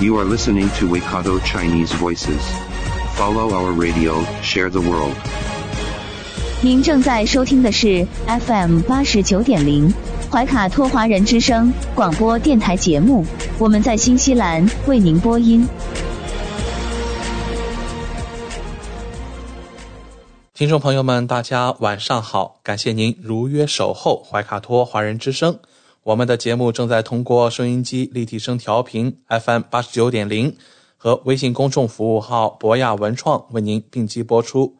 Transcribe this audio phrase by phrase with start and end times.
[0.00, 2.40] You are listening to Waikato Chinese Voices.
[3.16, 5.16] Follow our radio, share the world.
[6.62, 8.06] 您正在收听的是
[8.46, 9.92] FM 八十九点零
[10.30, 13.26] 怀卡托华人之声广播电台节目，
[13.58, 15.66] 我们在新西兰为您播音。
[20.54, 22.60] 听众朋友们，大家晚上好！
[22.62, 25.58] 感谢您如约守候怀卡托华人之声。
[26.08, 30.56] 我们的节目正在通过收音机立体声调频 FM 八十九点零
[30.96, 34.78] 和微信公众服务号博雅文创为您并机播出。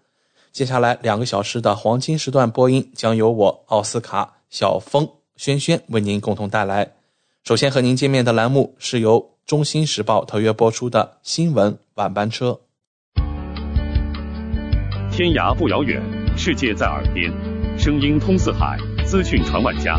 [0.52, 6.94] 接下来两个小时的黄金时段播音将由我奥斯卡、小峰、轩轩为您共同带来。
[7.44, 12.58] 首先和您见面的栏目是由《中新时报》特约播出的新闻晚班车。
[15.12, 16.02] 天涯不遥远，
[16.38, 17.30] 世界在耳边，
[17.78, 19.98] 声音通四海，资讯传万家。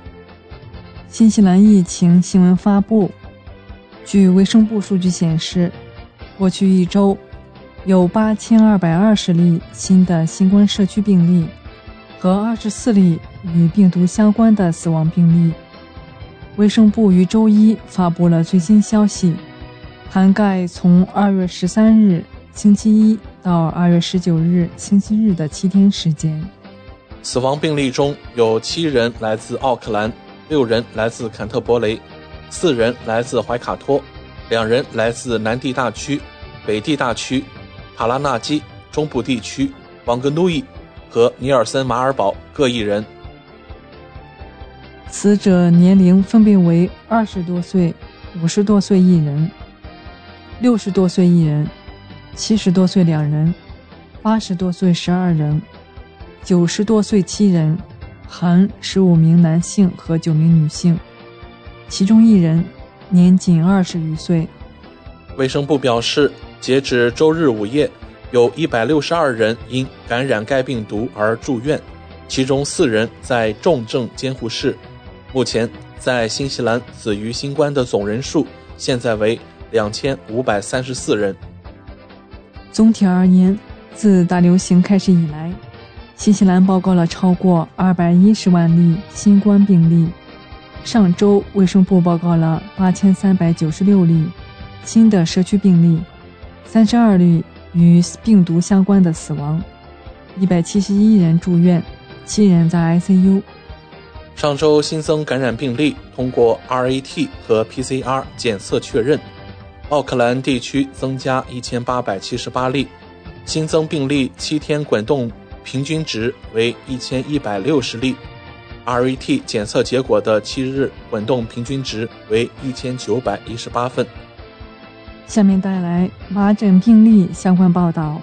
[1.11, 3.11] 新西兰疫情新闻发布。
[4.05, 5.69] 据卫生部数据显示，
[6.37, 7.17] 过去一周
[7.85, 11.45] 有八千二百二十例新的新冠社区病例
[12.17, 13.19] 和二十四例
[13.53, 15.53] 与病毒相关的死亡病例。
[16.55, 19.35] 卫生部于周一发布了最新消息，
[20.09, 22.23] 涵盖从二月十三日
[22.53, 26.41] 星期一到二月十九日星期日的七天时间。
[27.21, 30.09] 死亡病例中有七人来自奥克兰。
[30.51, 31.97] 六人来自坎特伯雷，
[32.49, 34.03] 四人来自怀卡托，
[34.49, 36.19] 两人来自南地大区、
[36.65, 37.41] 北地大区、
[37.95, 39.71] 塔拉纳基中部地区、
[40.03, 40.61] 王格努伊
[41.09, 43.05] 和尼尔森马尔堡各一人。
[45.07, 47.93] 死者年龄分别为二十多岁、
[48.43, 49.49] 五十多岁一人、
[50.59, 51.65] 六十多岁一人、
[52.35, 53.53] 七十多岁两人、
[54.21, 55.61] 八十多岁十二人、
[56.43, 57.77] 九十多岁七人。
[58.31, 60.97] 含十五名男性和九名女性，
[61.89, 62.63] 其中一人
[63.09, 64.47] 年仅二十余岁。
[65.35, 66.31] 卫生部表示，
[66.61, 67.91] 截止周日午夜，
[68.31, 71.77] 有一百六十二人因感染该病毒而住院，
[72.29, 74.77] 其中四人在重症监护室。
[75.33, 75.69] 目前，
[75.99, 79.37] 在新西兰死于新冠的总人数现在为
[79.71, 81.35] 两千五百三十四人。
[82.71, 83.59] 总体而言，
[83.93, 85.51] 自大流行开始以来，
[86.21, 90.07] 新西兰报告了超过二百一十万例新冠病例。
[90.83, 94.27] 上周，卫生部报告了八千三百九十六例
[94.83, 95.99] 新的社区病例，
[96.63, 97.43] 三十二例
[97.73, 99.59] 与病毒相关的死亡，
[100.39, 101.81] 一百七十一人住院，
[102.23, 103.41] 七人在 ICU。
[104.35, 109.19] 上周新增感染病例通过 RAT 和 PCR 检测确认，
[109.89, 112.87] 奥克兰地区增加一千八百七十八例，
[113.43, 115.31] 新增病例七天滚动。
[115.63, 118.15] 平均值为一千一百六十例
[118.85, 124.05] ，RAT 检测结果的七日滚动平均值为一千九百一十八份。
[125.27, 128.21] 下面带来麻疹病例相关报道。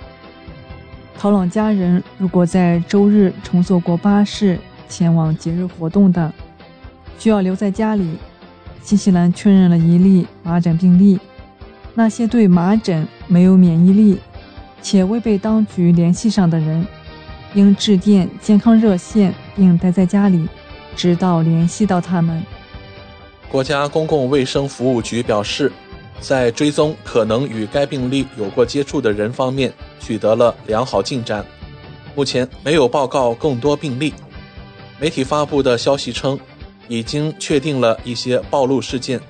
[1.16, 6.32] 陶朗家人如果在周日乘坐过巴士前往节日活动的，
[7.19, 8.16] 需要留在家里。
[8.82, 11.19] 新西兰确认了一例麻疹病例，
[11.94, 14.19] 那些对麻疹没有免疫力
[14.81, 16.86] 且未被当局联系上的人。
[17.54, 20.47] 应致电健康热线，并待在家里，
[20.95, 22.42] 直到联系到他们。
[23.50, 25.72] 国家公共卫生服务局表示，
[26.21, 31.45] 在追踪可能与该病例有过接触的人方面取得了良好进展，
[32.15, 34.12] 目前没有报告更多病例。
[35.01, 36.39] 媒体发布的消息称，
[36.89, 39.21] 已经确定了一些暴露事件，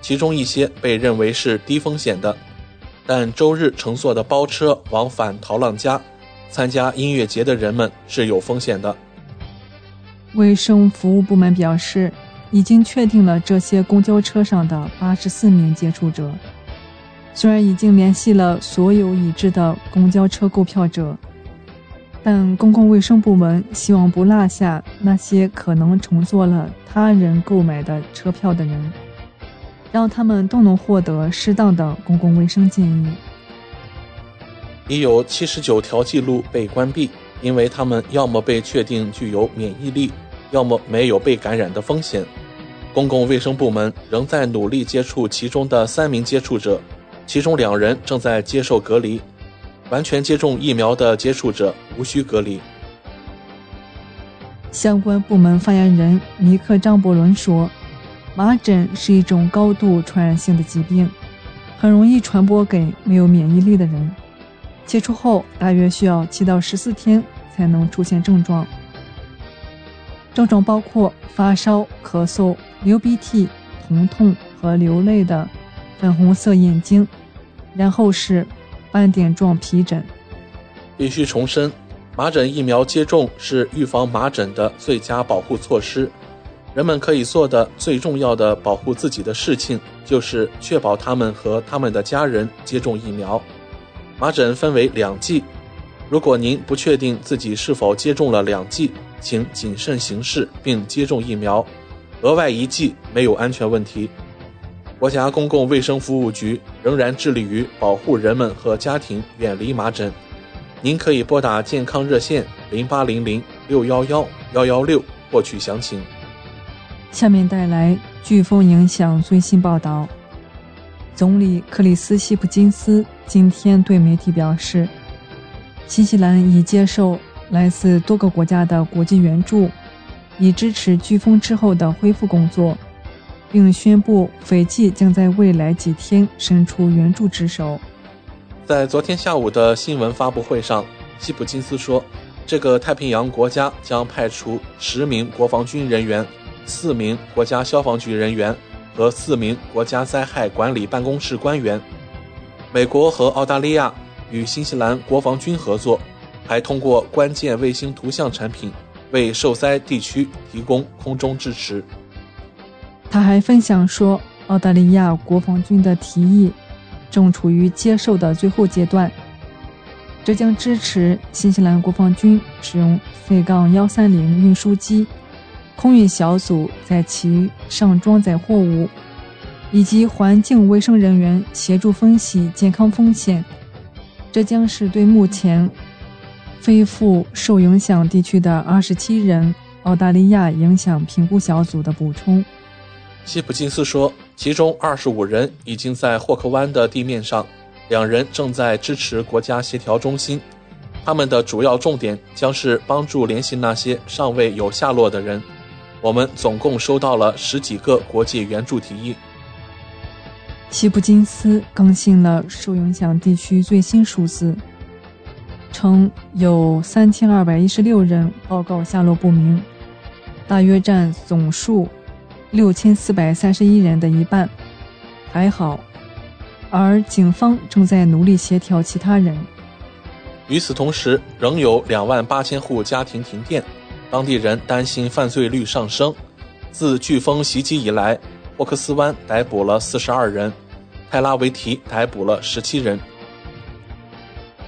[0.00, 2.36] 其中一些被认为是低风险的，
[3.06, 6.00] 但周日乘坐的包车往返陶朗加。
[6.50, 8.94] 参加音乐节的人们是有风险的。
[10.34, 12.12] 卫生服务部门表示，
[12.50, 16.30] 已经确定了这些公交车上的八十四名接触者。
[17.34, 21.16] 虽然已经联系了所有已知的公交车购票者，
[22.22, 28.92] 但公共卫生部门希望不落下那些可能乘坐了他人购买的车票的人，
[29.92, 33.12] 让他们都能获得适当的公共卫生建议。
[34.88, 37.10] 已有七十九条记录被关闭，
[37.42, 40.10] 因为他们要么被确定具有免疫力，
[40.50, 42.24] 要么没有被感染的风险。
[42.94, 46.80] 公共卫生部门仍在努力接触其中的三名接触者，
[47.26, 49.20] 其中两人正在接受隔离。
[49.90, 52.60] 完全接种疫苗的接触者无需隔离。
[54.70, 57.70] 相关部门发言人尼克·张伯伦说
[58.36, 61.08] ：“麻疹是一种高度传染性的疾病，
[61.78, 64.14] 很容易传播给没有免疫力的人。
[64.88, 67.22] 接触后大约需要七到十四天
[67.54, 68.66] 才能出现症状，
[70.34, 73.48] 症状包括发烧、咳嗽。”流鼻涕、
[73.88, 75.48] 疼痛和流泪的
[75.98, 77.06] 粉红色眼睛，
[77.74, 78.46] 然后是
[78.92, 80.00] 斑点状皮疹。
[80.96, 81.72] 必须重申，
[82.16, 86.08] 麻疹疫苗接种是预防麻疹的最佳保护措施。
[86.72, 93.42] 人们可以做的最重要的保护自己的事情，就是确保他们和他们的家人接种疫苗。
[94.18, 95.44] 麻疹分为两剂，
[96.10, 101.64] 如果您不确定自己是否接种了两剂，请谨慎行事并接种疫苗。
[102.22, 104.10] 额外一剂没有安全问题。
[104.98, 110.12] 国家公共卫生服务局仍然致力于保护人们和家庭远离麻疹。
[110.82, 115.00] 您可以拨打健康热线零八零零六幺幺幺幺六
[115.30, 116.02] 获取详情。
[117.12, 120.08] 下面带来飓风影响最新报道。
[121.18, 124.88] 总理克里斯希普金斯今天对媒体表示，
[125.88, 127.18] 新西兰已接受
[127.50, 129.68] 来自多个国家的国际援助。
[130.38, 132.78] 以支持飓风之后的恢复工作，
[133.50, 137.80] 并宣布斐济将在未来几天伸出援助之手。
[138.64, 140.84] 在昨天下午的新闻发布会上，
[141.18, 142.04] 希普金斯说，
[142.46, 146.24] 这个太平洋国家将派出十名国防军人员、
[146.64, 148.54] 四名国家消防局人员
[148.98, 151.80] 和四名国家灾害管理办公室官员。
[152.72, 153.94] 美国和澳大利亚
[154.32, 156.00] 与新西兰国防军合作，
[156.44, 158.72] 还通过关键卫星图像产品。
[159.10, 161.82] 为受灾地区提供空中支持。
[163.10, 166.52] 他还分享说，澳大利亚国防军的提议
[167.10, 169.10] 正处于接受的最后阶段，
[170.24, 175.06] 这将支持新西兰国防军使用 C- 杠幺三零运输机、
[175.80, 178.88] 空运小组在其上装载货物，
[179.70, 183.44] 以及环境卫生人员协助分析健康风险。
[184.32, 185.70] 这将是对目前。
[186.60, 189.54] 恢复受影响地区的二十七人
[189.84, 192.44] 澳大利亚影响评估小组的补充，
[193.24, 197.46] 希普金斯说，其中二十五人已经在霍克湾的地面上，
[197.88, 200.38] 两人正在支持国家协调中心。
[201.06, 205.42] 他们的主要重点将是帮助联系那些尚未有下落的人。
[206.00, 209.14] 我们总共收到了十几个国际援助提议。
[210.70, 214.56] 希布金斯更新了受影响地区最新数字。
[215.70, 219.62] 称有三千二百一十六人报告下落不明，
[220.48, 221.86] 大约占总数
[222.50, 224.48] 六千四百三十一人的一半，
[225.30, 225.78] 还好。
[226.70, 229.38] 而警方正在努力协调其他人。
[230.48, 233.62] 与此同时，仍有两万八千户家庭停电，
[234.10, 236.14] 当地人担心犯罪率上升。
[236.70, 238.18] 自飓风袭击以来，
[238.56, 240.52] 霍克斯湾逮捕了四十二人，
[241.10, 242.98] 泰拉维提逮捕了十七人。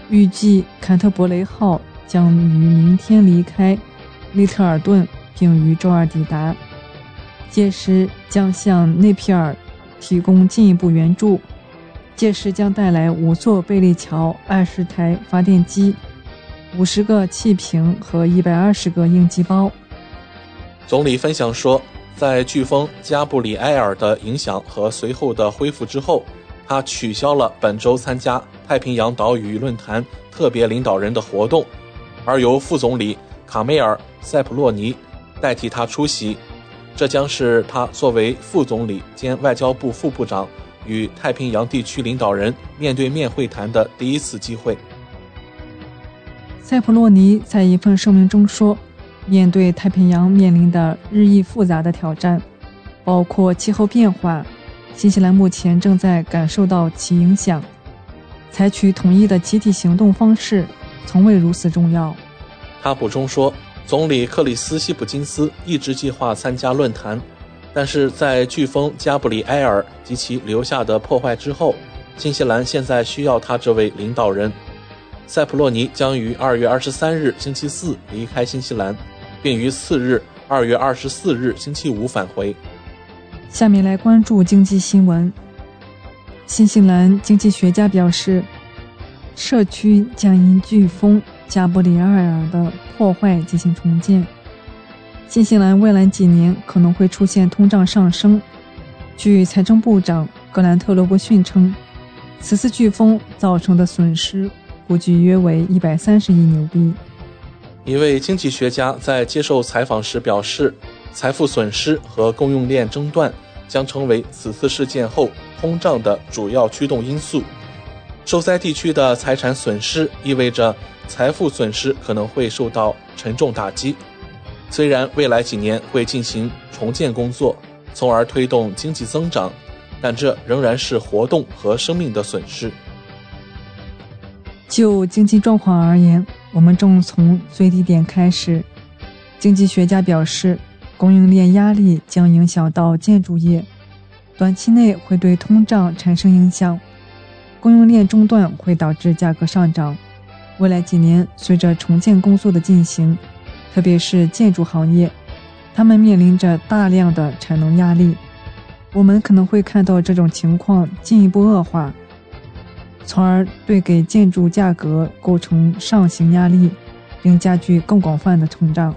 [0.08, 3.78] 预计坎特伯雷号将于明天离开
[4.32, 5.06] 利特尔顿，
[5.38, 6.54] 并于周二抵达。
[7.48, 9.54] 届时将向内皮尔
[10.00, 11.40] 提供进一步援助。
[12.16, 15.94] 届时将带来五座贝利桥、二十台发电机、
[16.78, 19.70] 五十个气瓶和一百二十个应急包。
[20.86, 21.80] 总理分享说，
[22.16, 26.24] 在飓风加布里埃尔的影响和随后的恢复之后，
[26.66, 28.42] 他取消了本周参加。
[28.68, 31.66] 太平洋岛屿论坛特别领导人的活动，
[32.24, 34.94] 而由副总理卡梅尔·塞普洛尼
[35.40, 36.36] 代替他出席。
[36.94, 40.46] 这将是他作为副总理兼外交部副部长
[40.86, 44.78] 与太平洋地区领导人面对面会谈的第一次机会。
[46.70, 48.78] 塞普洛尼在一份声明中说
[49.26, 52.40] ：“面对太平洋面临的日益复杂的挑战，
[53.02, 54.46] 包括气候变化，
[54.94, 57.60] 新西兰目前正在感受到其影响。”
[58.52, 60.64] 采取统一的集体行动方式，
[61.06, 62.14] 从未如此重要。
[62.80, 63.52] 他补充说，
[63.84, 67.20] 总理克里斯希普金斯一直计划参加论坛，
[67.74, 71.74] 但是在飓风加布里埃尔及其留下的破坏之后，
[72.16, 74.52] 新西兰现在需要他这位领导人。
[75.30, 78.92] 塞普洛尼将于二月二十三日星期四离开新西兰，
[79.40, 82.52] 并于次日二月二十四日星期五返回。
[83.48, 85.32] 下面来关注经济新闻。
[86.48, 88.42] 新西兰经济学家表示，
[89.36, 94.26] 社区将因飓风加布里埃尔的破坏进行重建。
[95.28, 98.42] 新西兰未来几年可能会出现通胀上升。
[99.16, 101.72] 据财政部长格兰特·罗伯逊称，
[102.40, 104.50] 此次飓风造成的损失。
[104.90, 106.92] 估计约为一百三十亿纽币。
[107.84, 110.74] 一位经济学家在接受采访时表示，
[111.12, 113.32] 财富损失和供应链中断
[113.68, 115.30] 将成为此次事件后
[115.60, 117.40] 通胀的主要驱动因素。
[118.26, 120.74] 受灾地区的财产损失意味着
[121.06, 123.94] 财富损失可能会受到沉重打击。
[124.70, 127.54] 虽然未来几年会进行重建工作，
[127.94, 129.52] 从而推动经济增长，
[130.02, 132.72] 但这仍然是活动和生命的损失。
[134.70, 138.64] 就经济状况而言，我们正从最低点开始。
[139.40, 140.56] 经济学家表示，
[140.96, 143.64] 供应链压力将影响到建筑业，
[144.38, 146.78] 短期内会对通胀产生影响。
[147.58, 149.94] 供应链中断会导致价格上涨。
[150.58, 153.18] 未来几年，随着重建工作的进行，
[153.74, 155.10] 特别是建筑行业，
[155.74, 158.14] 他们面临着大量的产能压力。
[158.92, 161.92] 我们可能会看到这种情况进一步恶化。
[163.04, 166.70] 从而对给建筑价格构成上行压力，
[167.22, 168.94] 并加剧更广泛的通胀。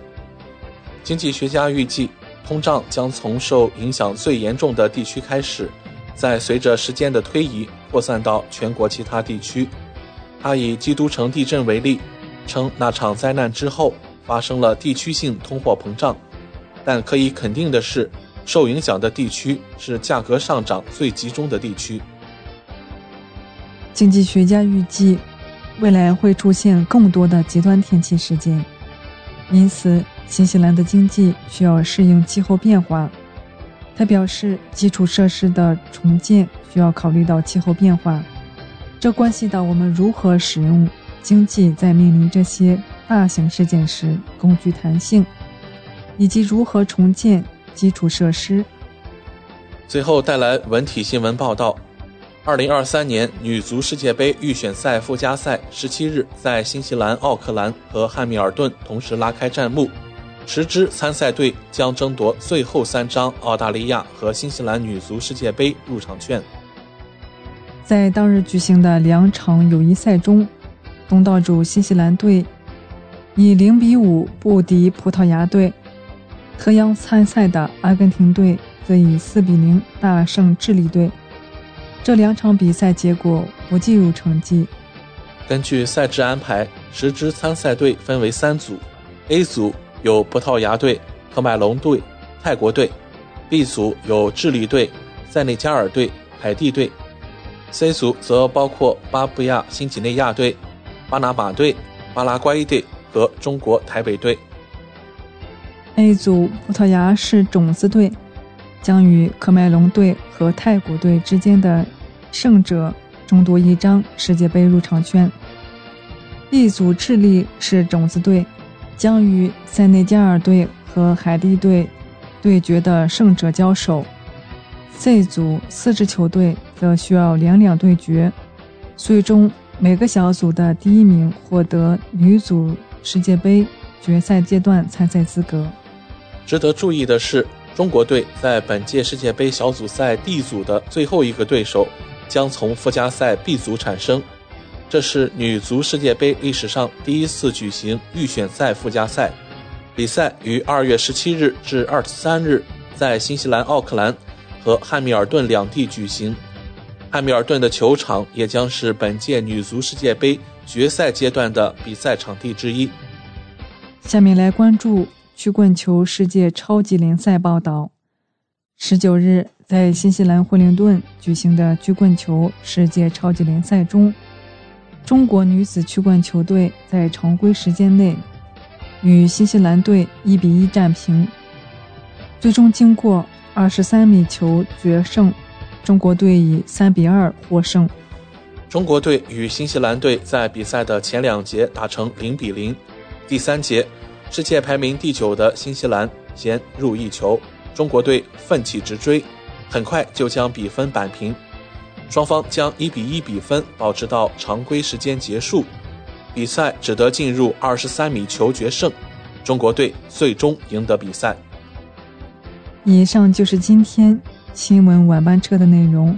[1.04, 2.10] 经济学家预计，
[2.46, 5.70] 通胀将从受影响最严重的地区开始，
[6.16, 9.68] 在随着时间的推移扩散到全国其他地区。
[10.42, 12.00] 他以基督城地震为例，
[12.46, 13.94] 称那场灾难之后
[14.26, 16.16] 发生了地区性通货膨胀，
[16.86, 18.10] 但可以肯定的是，
[18.46, 22.02] 受影响的地区是价格上涨最集中的地区。
[23.94, 25.20] 经济学家预计，
[25.80, 28.64] 未来会出现更多的极端天气事件，
[29.52, 33.10] 因此新西兰的经济需要适应气候变化。
[33.96, 38.24] 他表示，基础设施的重建需要考虑到气候变化，
[39.00, 40.90] 这关系到我们如何使用
[41.22, 45.24] 经济在面临这些大型事件时更具弹性，
[46.18, 47.44] 以及如何重建
[47.76, 48.66] 基础设施。
[49.88, 51.78] 最后带来文体新闻报道。
[52.46, 59.90] 二零二三年女足世界杯预选赛附加赛十七日在新西兰奥克兰和汉密尔顿同时拉开战幕，
[60.46, 66.44] 十支参赛队将争夺最后三张澳大利亚和新西兰女足世界杯入场券。
[67.86, 70.46] 在当日举行的两场友谊赛中，
[71.08, 72.46] 东道主新西兰队
[73.36, 75.72] 以零比五不敌葡萄牙队，
[76.58, 81.10] 特邀参赛的阿根廷队则以四比零大胜智利队。
[82.04, 84.68] 这两场比赛结果不计入成绩。
[85.48, 88.78] 根据赛制安排，十支参赛队分为三组
[89.30, 91.00] ：A 组有葡萄牙队、
[91.34, 92.02] 科麦隆队、
[92.42, 92.92] 泰国队
[93.50, 94.90] ；B 组有智利队、
[95.30, 96.92] 塞内加尔队、海地队
[97.72, 100.56] ；C 组则包括巴布亚新几内亚队、
[101.10, 101.74] 巴拿马队、
[102.14, 102.84] 巴拉圭队
[103.14, 104.38] 和中国台北队。
[105.96, 108.12] A 组葡萄牙是种子队。
[108.84, 111.84] 将与科麦隆队和泰国队之间的
[112.32, 112.94] 胜者
[113.26, 115.32] 争夺一张世界杯入场券。
[116.52, 118.46] B 组智利是种子队，
[118.98, 121.88] 将与塞内加尔队和海地队
[122.42, 124.06] 对决的胜者交手。
[124.92, 128.32] C 组四支球队则需要两两对决，
[128.96, 129.50] 最终
[129.80, 133.66] 每个小组的第一名获得女组世界杯
[134.02, 135.66] 决赛阶段参赛资格。
[136.46, 137.48] 值得注意的是。
[137.76, 141.88] 中国队在本届世界杯小组赛 D 组的最后一个对手
[142.28, 144.22] 将从附加赛 B 组产生，
[144.90, 149.32] 这是女足世界杯历史上第一次举行预选赛附加赛。
[149.96, 152.64] 比赛于二月十七日至二十三日
[152.96, 154.16] 在新西兰奥克兰
[154.64, 156.36] 和汉密尔顿两地举行，
[157.12, 162.90] 汉密尔顿的球场也将是本届女足世界杯决赛阶段的比赛场地之一。
[164.02, 165.08] 下面来关注。
[165.36, 167.90] 曲棍球世界超级联赛报道：
[168.78, 174.14] 十九日，在新西兰惠灵顿举行的曲棍球世界超级联赛中，
[175.04, 178.16] 中国女子曲棍球队在常规时间内
[179.02, 181.28] 与新西兰队一比一战平，
[182.40, 185.34] 最终经过二十三米球决胜，
[185.84, 187.90] 中国队以三比二获胜。
[188.70, 192.74] 中国队与新西兰队在比赛的前两节打成零比零，
[193.28, 193.86] 第三节。
[194.34, 197.40] 世界排名第九的新西兰先入一球，
[197.76, 199.24] 中国队奋起直追，
[199.70, 201.36] 很快就将比分扳平。
[202.10, 205.64] 双方将一比一比分保持到常规时间结束，
[206.34, 208.92] 比赛只得进入二十三米球决胜，
[209.44, 211.38] 中国队最终赢得比赛。
[212.84, 214.20] 以上就是今天
[214.56, 216.18] 新闻晚班车的内容，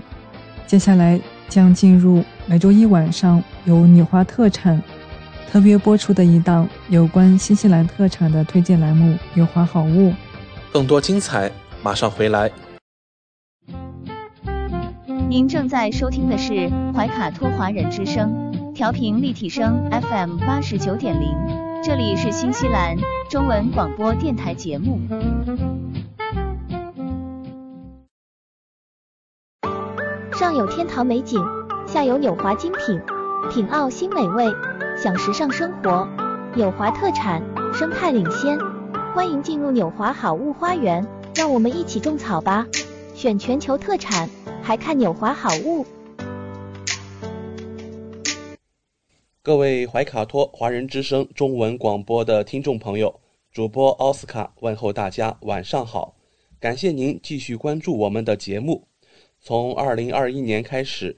[0.66, 1.20] 接下来
[1.50, 4.82] 将进入每周一晚上由纽华特产
[5.52, 10.10] 特别播出的一档有关新西兰特产的推荐栏目《纽华好物》，
[10.74, 11.50] 更多精彩
[11.82, 12.52] 马上回来。
[15.30, 21.30] 您正在收听的是怀卡托华人之声，调频立体声 FM 八十九点零，
[21.84, 22.96] 这里是新西兰
[23.30, 25.00] 中文广播电台节目。
[30.34, 31.42] 上有天堂美景，
[31.88, 33.02] 下有纽华精品，
[33.50, 34.46] 品澳新美味，
[34.98, 36.08] 享时尚生活。
[36.56, 38.58] 纽华特产，生态领先，
[39.14, 42.66] 欢迎进入纽华好物花园，让我们一起种草吧！
[43.14, 44.30] 选全球特产，
[44.64, 45.86] 还看纽华好物。
[49.44, 53.20] 各位怀卡托华人之声中文广播的听众朋友，
[53.52, 56.16] 主播奥斯卡问候大家晚上好，
[56.58, 58.88] 感谢您继续关注我们的节目。
[59.42, 61.18] 从二零二一年开始，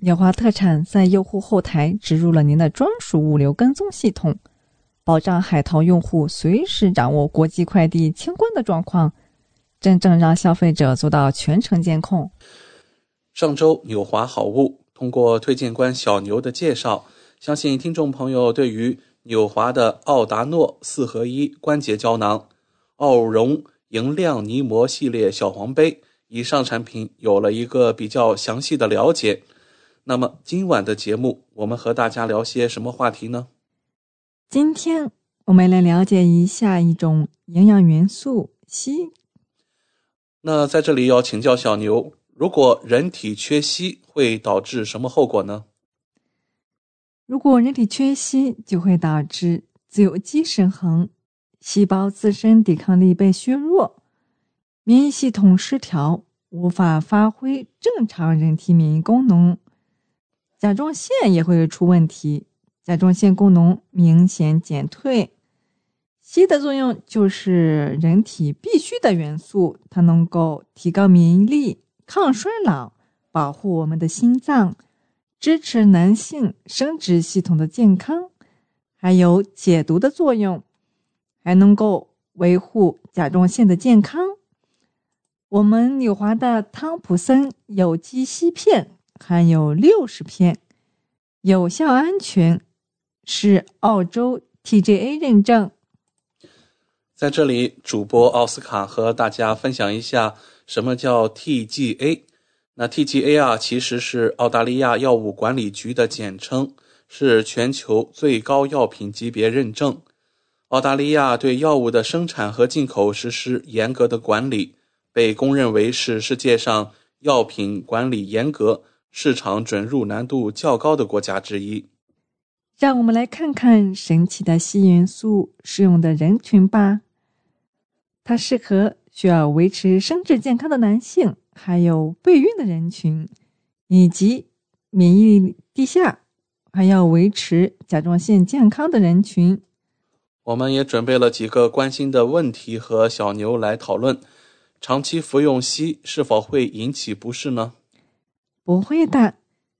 [0.00, 4.36] 纽华特产在用户后台植入了您的专属物流跟踪系统，
[5.02, 9.10] 保障海淘用户随时掌握国际快递清关的状况，
[9.80, 12.30] 真正让消费者做到全程监控。
[13.32, 17.06] 上周纽华好物通过推荐官小牛的介绍，
[17.40, 22.48] 相信听众朋友对于纽华的奥达诺四合一关节胶囊、
[22.96, 29.42] 奥绒莹亮泥膜系列小黄杯以上产品有了一个比较详细的了解。
[30.08, 33.48] 那么今晚的节目，我们和大家聊些什么话题呢？
[34.48, 35.10] 今天
[35.46, 39.10] 我们来了解一下一种营养元素硒。
[40.42, 45.64] 那在这里要请教小牛，如果人体缺硒，会导致什么后果呢？
[47.26, 51.08] 如果人体缺硒，就会导致自由基失衡，
[51.60, 54.00] 细胞自身抵抗力被削弱，
[54.84, 59.58] 免疫系统失调，无法发挥正常人体免疫功能，
[60.58, 62.46] 甲状腺也会出问题，
[62.82, 65.32] 甲状腺功能明显减退。
[66.24, 72.92] 硒的作用就是人体必需的元素，它能够提高免疫力、抗衰老、
[73.30, 74.76] 保护我们的心脏、
[75.38, 78.30] 支持男性生殖系统的健康，
[78.96, 80.62] 还有解毒的作用，
[81.44, 84.20] 还能够维护甲状腺的健康。
[85.48, 90.58] 我们纽华的汤普森有机硒片含有六十片，
[91.42, 92.60] 有效安全，
[93.24, 95.70] 是澳洲 TGA 认证。
[97.14, 100.34] 在这里，主播奥斯卡和大家分享一下
[100.66, 102.22] 什么叫 TGA。
[102.74, 106.74] 那 TGA 啊，其实是澳大利亚药物管理局的简称，
[107.08, 110.02] 是全球最高药品级别认证。
[110.68, 114.74] 澳大利亚对药物的生产和进口实施严格的管理。
[115.12, 118.82] 被公认为是世界上药品管理严格、
[119.18, 121.86] 市场准入难度较高的国家之一。
[122.76, 127.00] 让我们来看看神奇的硒元素适用的人群吧。
[128.22, 133.26] 它适合需要维持生殖健康的男性，还有备孕的人群，
[133.88, 134.48] 以及
[134.90, 136.18] 免疫力低下
[136.70, 139.62] 还要维持甲状腺健康的人群。
[140.42, 144.20] 我们也准备了几个关心的问题和小牛来讨论。
[144.78, 147.72] 长期服用硒是否会引起不适呢？
[148.66, 149.34] 不会的，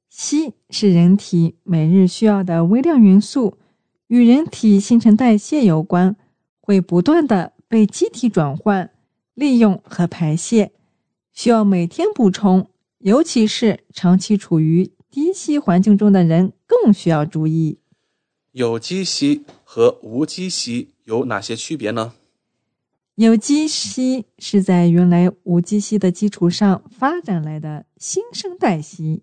[0.09, 3.59] 硒是人体每日需要的微量元素，
[4.07, 6.15] 与人体新陈代谢有关，
[6.61, 8.93] 会不断的被机体转换、
[9.35, 10.71] 利用和排泄，
[11.33, 12.71] 需要每天补充。
[13.01, 17.81] 尤其是长期处于低硒环境中的人，更需要注意。
[18.53, 22.13] 有机硒和无机硒有哪些区别呢？
[23.17, 29.23] 有机硒是在原来无机硒的基础上发展来的新生代硒。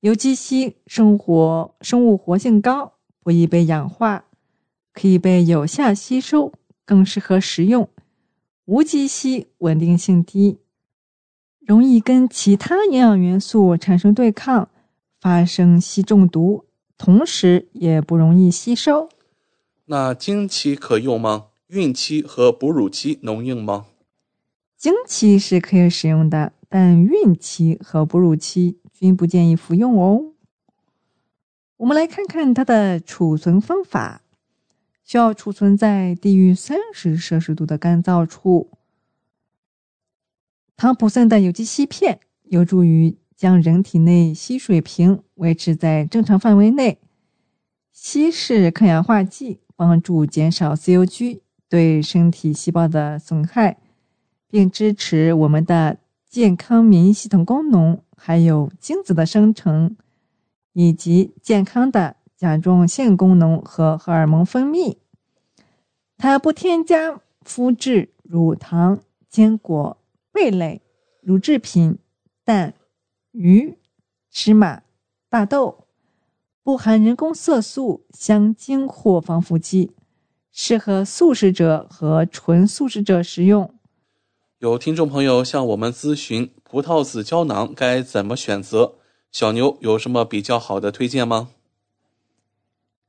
[0.00, 4.24] 有机硒生活生物活性高，不易被氧化，
[4.92, 6.52] 可以被有效吸收，
[6.84, 7.88] 更适合食用。
[8.64, 10.58] 无机硒稳定性低，
[11.60, 14.68] 容易跟其他营养元素产生对抗，
[15.20, 16.64] 发生硒中毒，
[16.98, 19.08] 同时也不容易吸收。
[19.84, 21.46] 那经期可用吗？
[21.68, 23.86] 孕期和哺乳期能用吗？
[24.76, 30.32] 经期是可以使用的，但孕期和哺乳期均不建议服用哦。
[31.78, 34.22] 我们来看看它的储存方法，
[35.02, 38.70] 需要储存在低于三十摄氏度的干燥处。
[40.76, 46.98] 汤普森的有机硒片有助于将人体内硒水平维持在正常范围内。
[47.92, 51.42] 硒是抗氧化剂，帮助减少自由基。
[51.68, 53.78] 对身体细胞的损害，
[54.48, 55.98] 并支持我们的
[56.28, 59.96] 健康免疫系统功能，还有精子的生成，
[60.72, 64.96] 以及健康的甲状腺功能和荷尔蒙分泌。
[66.16, 69.98] 它不添加麸质、乳糖、坚果、
[70.32, 70.80] 贝类、
[71.20, 71.98] 乳制品、
[72.44, 72.74] 蛋、
[73.32, 73.76] 鱼、
[74.30, 74.82] 芝麻、
[75.28, 75.86] 大豆，
[76.62, 79.92] 不含人工色素、香精或防腐剂。
[80.58, 83.74] 适合素食者和纯素食者食用。
[84.60, 88.94] 有听众朋友向我们咨询葡萄籽胶囊该怎么选择，
[89.30, 91.50] 小牛有什么比较好的推荐吗？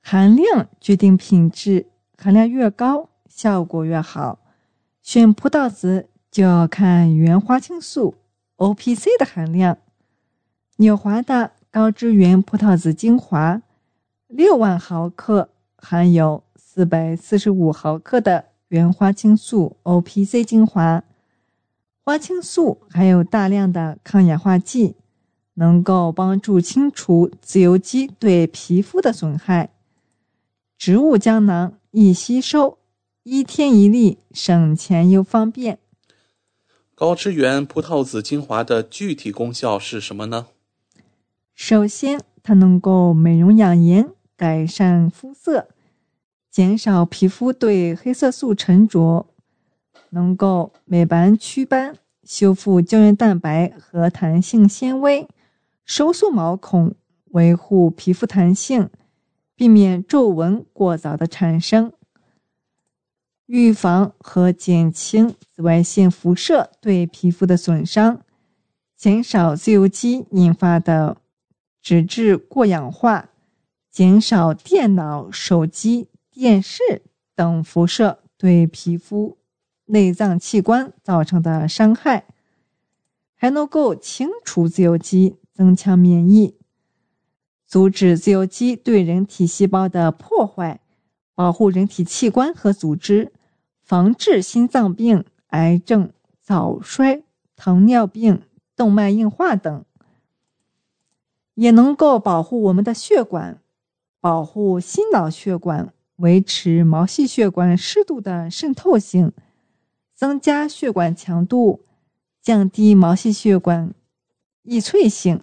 [0.02, 4.40] 含量决定品质，含量越高效果越好。
[5.02, 8.16] 选葡萄籽就要看原花青素
[8.58, 9.78] （OPC） 的含量。
[10.76, 13.62] 纽华的高支原葡萄籽精华，
[14.28, 16.44] 六万毫克含有。
[16.78, 21.04] 四百四十五毫克的原花青素 （OPC） 精华，
[22.06, 24.94] 花青素含有大量的抗氧化剂，
[25.56, 29.72] 能够帮助清除自由基对皮肤的损害。
[30.78, 32.78] 植物胶囊易吸收，
[33.24, 35.80] 一天一粒，省钱又方便。
[36.94, 40.50] 高支原葡萄籽精华的具体功效是什么呢？
[41.56, 45.70] 首先，它能够美容养颜，改善肤色。
[46.58, 49.28] 减少皮肤对黑色素沉着，
[50.10, 55.28] 能够美白祛斑、修复胶原蛋白和弹性纤维，
[55.86, 58.90] 收缩毛孔，维护皮肤弹性，
[59.56, 61.94] 避免皱纹过早的产生，
[63.46, 68.22] 预防和减轻紫外线辐射对皮肤的损伤，
[68.96, 71.18] 减少自由基引发的
[71.84, 73.30] 脂质过氧化，
[73.92, 76.08] 减少电脑、手机。
[76.38, 77.02] 电视
[77.34, 79.40] 等辐射对皮肤
[79.86, 82.28] 内脏器官造成的伤害，
[83.34, 86.56] 还能够清除自由基，增强免疫，
[87.66, 90.80] 阻止自由基对人体细胞的破坏，
[91.34, 93.34] 保护人体器官和组织，
[93.82, 97.24] 防治心脏病、癌症、早衰、
[97.56, 98.44] 糖尿病、
[98.76, 99.84] 动脉硬化等，
[101.56, 103.60] 也能够保护我们的血管，
[104.20, 105.92] 保护心脑血管。
[106.18, 109.32] 维持毛细血管适度的渗透性，
[110.16, 111.86] 增加血管强度，
[112.42, 113.94] 降低毛细血管
[114.64, 115.42] 易脆性，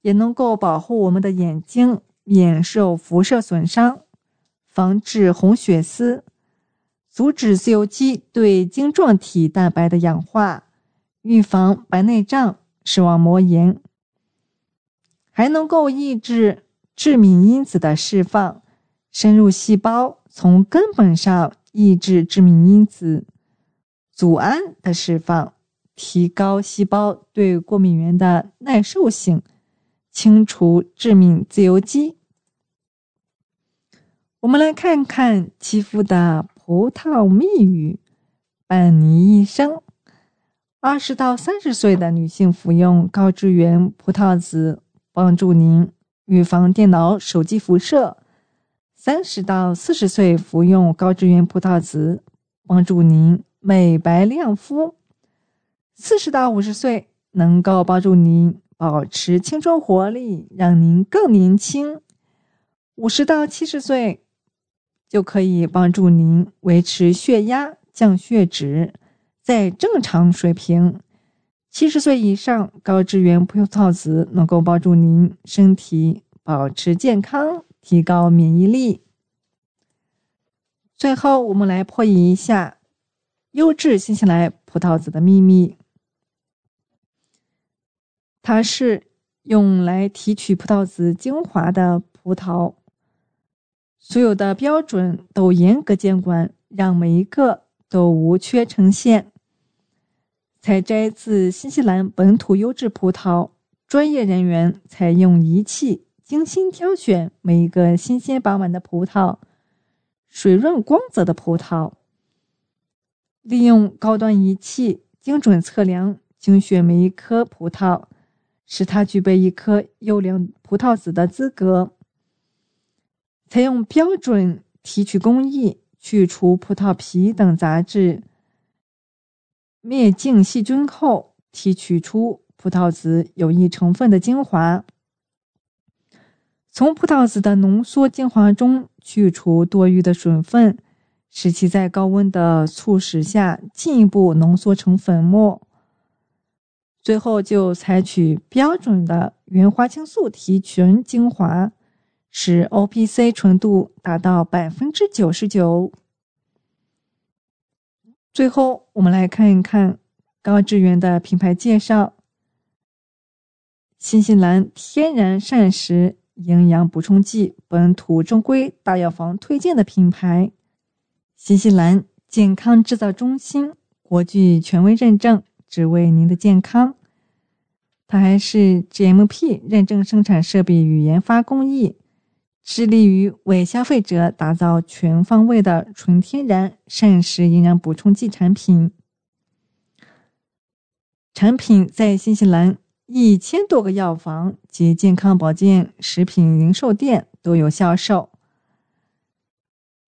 [0.00, 4.00] 也能够保护我们的眼睛免受辐射损伤，
[4.66, 6.24] 防治红血丝，
[7.08, 10.64] 阻止自由基对晶状体蛋白的氧化，
[11.22, 13.80] 预防白内障、视网膜炎，
[15.30, 16.64] 还能够抑制
[16.96, 18.61] 致敏因子的释放。
[19.12, 23.26] 深入细胞，从根本上抑制致敏因子
[24.10, 25.52] 组胺的释放，
[25.94, 29.42] 提高细胞对过敏原的耐受性，
[30.10, 32.16] 清除致敏自由基。
[34.40, 38.00] 我们来看看肌肤的葡萄蜜语，
[38.66, 39.82] 伴你一生。
[40.80, 44.80] 二十到三十岁的女性服用高支原葡萄籽，
[45.12, 45.92] 帮助您
[46.24, 48.16] 预防电脑、手机辐射。
[49.04, 52.22] 三十到四十岁服用高支原葡萄籽，
[52.68, 54.94] 帮助您美白亮肤；
[55.96, 61.96] 四十到五十岁能够帮助您保持青春活力，让您更年轻；
[62.94, 64.22] 五十到七十岁
[65.08, 68.94] 就可以帮助您维持血压、降血脂
[69.42, 71.00] 在正常水平；
[71.68, 77.64] 七十岁以上高支原葡萄籽能够帮助您身体保持健康。
[77.84, 79.02] 提高免疫力。
[80.96, 82.78] 最后，我们来破译一下
[83.50, 85.76] 优质新西兰葡萄籽的秘密。
[88.40, 89.08] 它是
[89.42, 92.74] 用来提取葡萄籽精华的葡萄，
[93.98, 99.32] 所有的标准都严格监管，让每一个都无缺呈现。
[100.60, 103.50] 采摘自新西兰本土优质葡萄，
[103.88, 106.06] 专业人员采用仪器。
[106.24, 109.38] 精心挑选每一个新鲜饱满的葡萄，
[110.28, 111.92] 水润光泽的葡萄。
[113.42, 118.04] 利用高端仪器精准测量、精选每一颗葡萄，
[118.66, 121.92] 使它具备一颗优良葡萄籽的资格。
[123.48, 128.22] 采用标准提取工艺，去除葡萄皮等杂质，
[129.80, 134.84] 灭净细菌后，提取出葡萄籽有益成分的精华。
[136.74, 140.78] 从葡萄籽的浓缩精华中去除多余的水分，
[141.28, 145.60] 使其在高温的促使下进一步浓缩成粉末。
[147.02, 151.70] 最后就采取标准的原花青素提纯精华，
[152.30, 155.92] 使 O P C 纯度达到百分之九十九。
[158.32, 159.98] 最后，我们来看一看
[160.40, 162.14] 高智源的品牌介绍：
[163.98, 166.16] 新西兰天然膳食。
[166.36, 170.50] 营养补充剂，本土正规大药房推荐的品牌，
[171.36, 176.94] 新西兰健康制造中心国际权威认证，只为您的健康。
[178.06, 181.96] 它还是 GMP 认证生产设备与研发工艺，
[182.62, 188.90] 致力于为消费者打造全方位的纯天然膳食营养补充剂产品。
[191.34, 192.78] 产品在新西兰。
[193.14, 198.30] 一千多个药房及健康保健食品零售店都有销售。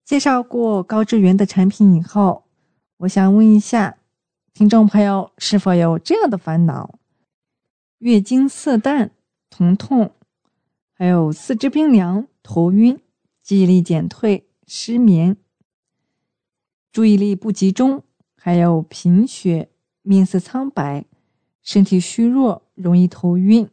[0.07, 2.45] 介绍过高志源的产品以后，
[2.97, 3.99] 我想问一下
[4.55, 6.99] 听众朋友，是否有这样的烦恼：
[7.99, 9.11] 月经色淡、
[9.51, 10.13] 疼痛，
[10.95, 12.99] 还有四肢冰凉、头晕、
[13.43, 15.37] 记忆力减退、失眠、
[16.91, 18.03] 注意力不集中，
[18.35, 19.69] 还有贫血、
[20.01, 21.05] 面色苍白、
[21.65, 22.63] 身体虚弱？
[22.75, 23.69] 容易头晕。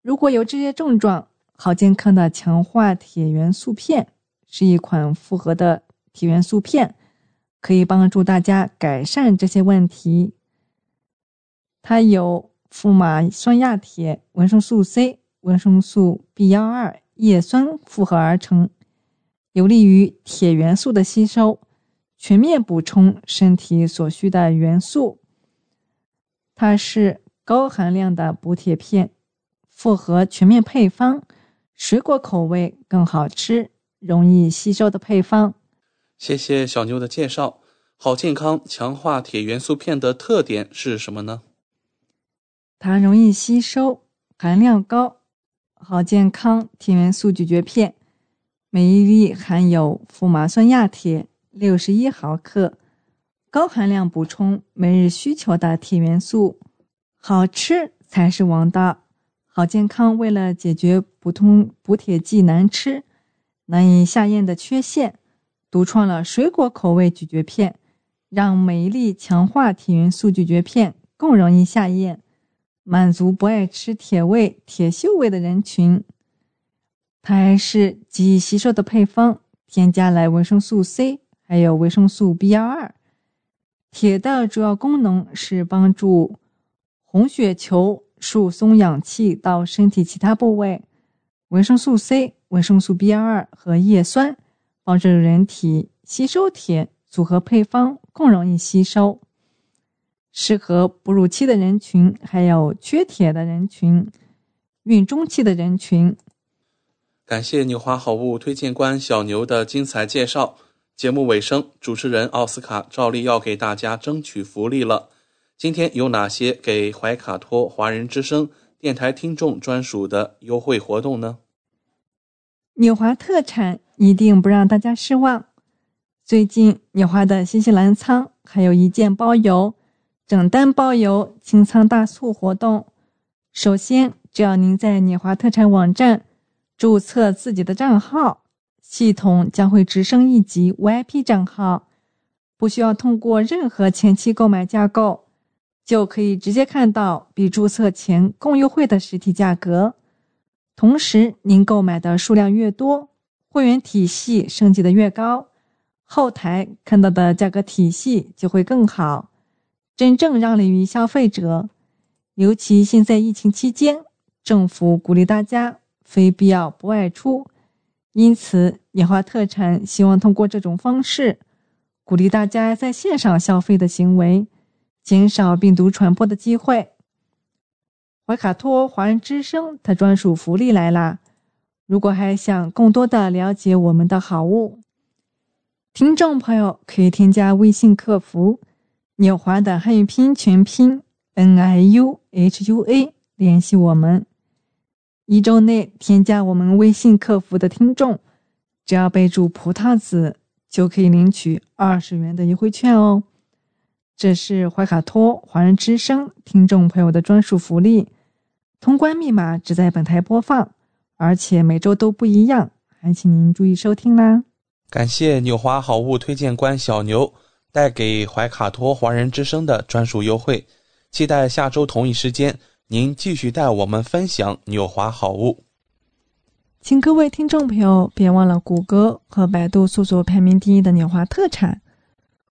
[0.00, 4.08] 如果有这些症状，好健康的强化铁元素片
[4.46, 6.94] 是一款复合的铁元素片，
[7.60, 10.32] 可以帮助大家改善这些问题。
[11.82, 18.70] 它由富马酸亚铁、维生素 C、维生素 B 幺二、叶酸复合而成，
[19.52, 21.60] 有利于铁元素的吸收，
[22.16, 25.20] 全面补充身体所需的元素。
[26.56, 29.10] 它是高含量的补铁片，
[29.68, 31.22] 复合全面配方，
[31.74, 35.52] 水果口味更好吃，容易吸收的配方。
[36.16, 37.60] 谢谢小妞的介绍。
[37.98, 41.42] 好健康强化铁元素片的特点是什么呢？
[42.78, 44.02] 它容易吸收，
[44.38, 45.18] 含量高。
[45.74, 47.94] 好健康铁元素咀嚼片，
[48.70, 52.78] 每一粒含有富马酸亚铁六十一毫克，
[53.56, 56.58] 高含量补充每日需求的铁元素。
[57.16, 59.04] 好吃才是王道。
[59.46, 63.02] 好健康为了解决补通补铁剂难吃、
[63.64, 65.18] 难以下咽的缺陷，
[65.70, 67.76] 独创了水果口味咀嚼片。
[68.28, 72.20] 让每一粒强化铁元素咀嚼片更容易下咽，
[72.82, 76.04] 满足不爱吃铁味、铁锈味的人群。
[77.22, 82.94] 它还是极易吸收的配方，添加了维生素 C，还有维生素 B 幺二。
[83.98, 86.36] 铁的主要功能是帮助
[87.02, 90.82] 红血球输送氧气到身体其他部位，
[91.48, 94.36] 维生素 C、维生素 B 二和叶酸
[94.84, 96.90] 帮助人体吸收铁。
[97.08, 99.22] 组合配方更容易吸收，
[100.30, 104.06] 适合哺乳期的人群，还有缺铁的人群、
[104.82, 106.14] 孕中期的人群。
[107.24, 110.58] 感谢纽华好物推荐官小牛的精彩介绍。
[110.96, 115.10] 节目尾声，主持人奥斯卡照例要给大家争取福利了。
[115.58, 121.36] 今天有哪些给怀卡托华人之声电台听众专属的优惠活动呢？
[122.76, 125.44] 纽华特产一定不让大家失望。
[126.24, 129.74] 最近纽华的新西兰仓还有一件包邮、
[130.26, 132.86] 整单包邮清仓大促活动。
[133.52, 136.24] 首先，只要您在纽华特产网站
[136.78, 138.44] 注册自己的账号，
[138.88, 141.88] 系统将会直升一级 VIP 账号，
[142.56, 145.24] 不需要通过任何前期购买架构，
[145.84, 149.94] 就可以直接看到比注册前更优惠的实体价格。
[150.76, 153.08] 同时，您购买的数量越多，
[153.48, 155.48] 会员体系升级的越高。
[156.04, 159.30] 后台看到的价格体系就会更好，
[159.96, 161.68] 真正让利于消费者。
[162.36, 164.04] 尤其现在疫情期间，
[164.44, 167.48] 政府鼓励大家非必要不外出，
[168.16, 171.38] 因此年华特产希望通过这种方式，
[172.02, 174.46] 鼓励大家在线上消费的行为，
[175.02, 176.92] 减少病毒传播的机会。
[178.26, 181.18] 怀卡托华人之声它专属福利来啦！
[181.86, 184.78] 如果还想更多的了解我们的好物。
[185.92, 188.60] 听众朋友可以添加微信客服
[189.16, 191.02] “纽华”的汉语拼音全拼
[191.34, 194.24] “n i u h u a” 联系我们。
[195.26, 198.18] 一周内添加我们微信客服的听众，
[198.84, 200.36] 只要备注“葡萄籽”，
[200.70, 203.24] 就可以领取二十元的优惠券哦。
[204.16, 208.06] 这是怀卡托华人之声听众朋友的专属福利，
[208.80, 210.70] 通关密码只在本台播放，
[211.16, 214.44] 而且每周都不一样，还请您注意收听啦。
[214.88, 217.34] 感谢纽华好物推荐官小牛
[217.72, 220.64] 带给怀卡托华人之声的专属优惠，
[221.10, 222.56] 期待下周同一时间
[222.88, 225.64] 您继续带我们分享纽华好物。
[226.80, 231.82] 请各位听众朋友别忘了谷歌和百度搜索排名第一的纽华特产，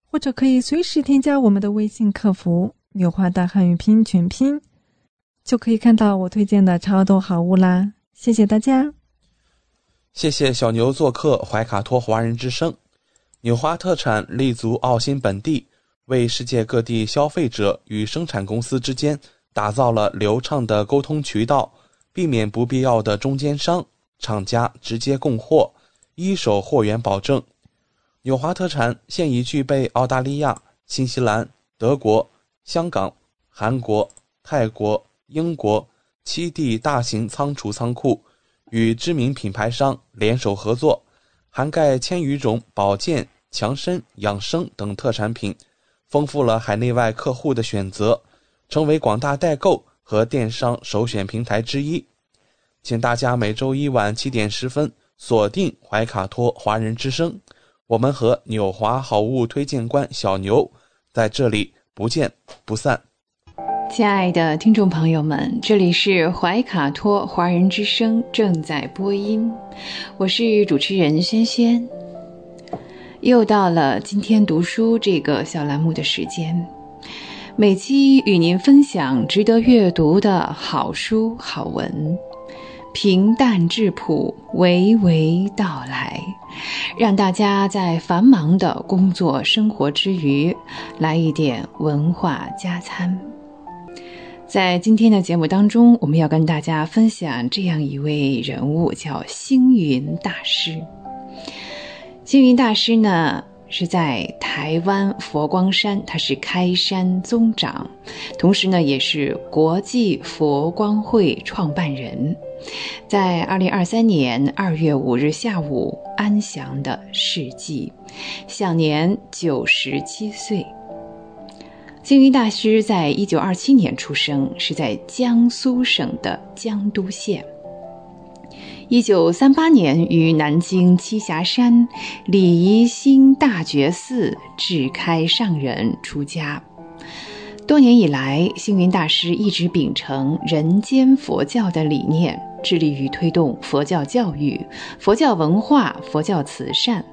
[0.03, 4.61] 或者可以随时添加我们的微信客服“纽华大汉语拼音全拼”，
[5.45, 7.93] 就可以看到我推荐的超多好物啦！
[8.13, 8.93] 谢谢大家。
[10.11, 12.75] 谢谢小牛做客怀卡托华人之声。
[13.39, 15.65] 纽华特产立足澳新本地，
[16.07, 19.17] 为世界各地消费者与生产公司之间
[19.55, 21.71] 打造了流畅的沟通渠道，
[22.11, 23.85] 避免不必要的中间商，
[24.19, 25.71] 厂家直接供货，
[26.15, 27.41] 一手货源保证。
[28.23, 32.29] 纽华特产现已具备澳大利亚、新西兰、德国、
[32.65, 33.15] 香港、
[33.47, 34.11] 韩国、
[34.43, 35.87] 泰国、英国
[36.25, 38.21] 七地大型仓储仓库。
[38.71, 41.01] 与知名品牌商联手合作，
[41.49, 45.55] 涵盖千余种保健、强身、养生等特产品，
[46.09, 48.21] 丰富了海内外客户的选择，
[48.69, 52.05] 成为广大代购和电商首选平台之一。
[52.83, 57.39] 请大家每周一晚七点十分锁定怀卡托华人之声，
[57.87, 60.71] 我们和纽华好物推荐官小牛
[61.11, 62.31] 在这里不见
[62.63, 63.01] 不散。
[63.89, 69.49] 亲爱的听众朋友们，这里是怀卡托华人之声正在播音，
[70.17, 71.87] 我是主持人轩轩。
[73.21, 76.67] 又到了今天读书这个小栏目的时间，
[77.57, 82.19] 每期与您分享值得阅读的好书好文，
[82.93, 86.19] 平淡质朴，娓娓道来，
[86.99, 90.53] 让大家在繁忙的工作生活之余，
[90.99, 93.17] 来一点文化加餐。
[94.45, 100.77] 在今天的节目当中，我们要跟大家分享这样一位人物，叫星云大师。
[102.25, 103.45] 星云大师呢，
[103.77, 107.85] 是在台湾佛光山，他是开山宗长，
[108.39, 112.33] 同时呢也是国际佛光会创办人，
[113.05, 117.91] 在二零二三年二月五日下午安详的逝迹，
[118.47, 120.65] 享年九十七岁。
[122.01, 127.45] 星云大师在一九二七年出生，是在江苏省的江都县。
[128.87, 131.87] 一九三八年于南京栖霞山
[132.25, 136.61] 礼仪兴大觉寺智开上人出家。
[137.67, 144.63] 多年以来，星云大师一直秉承人间佛教的理念，致力于推动佛教教育、
[144.99, 147.03] 佛教文化、佛教慈善、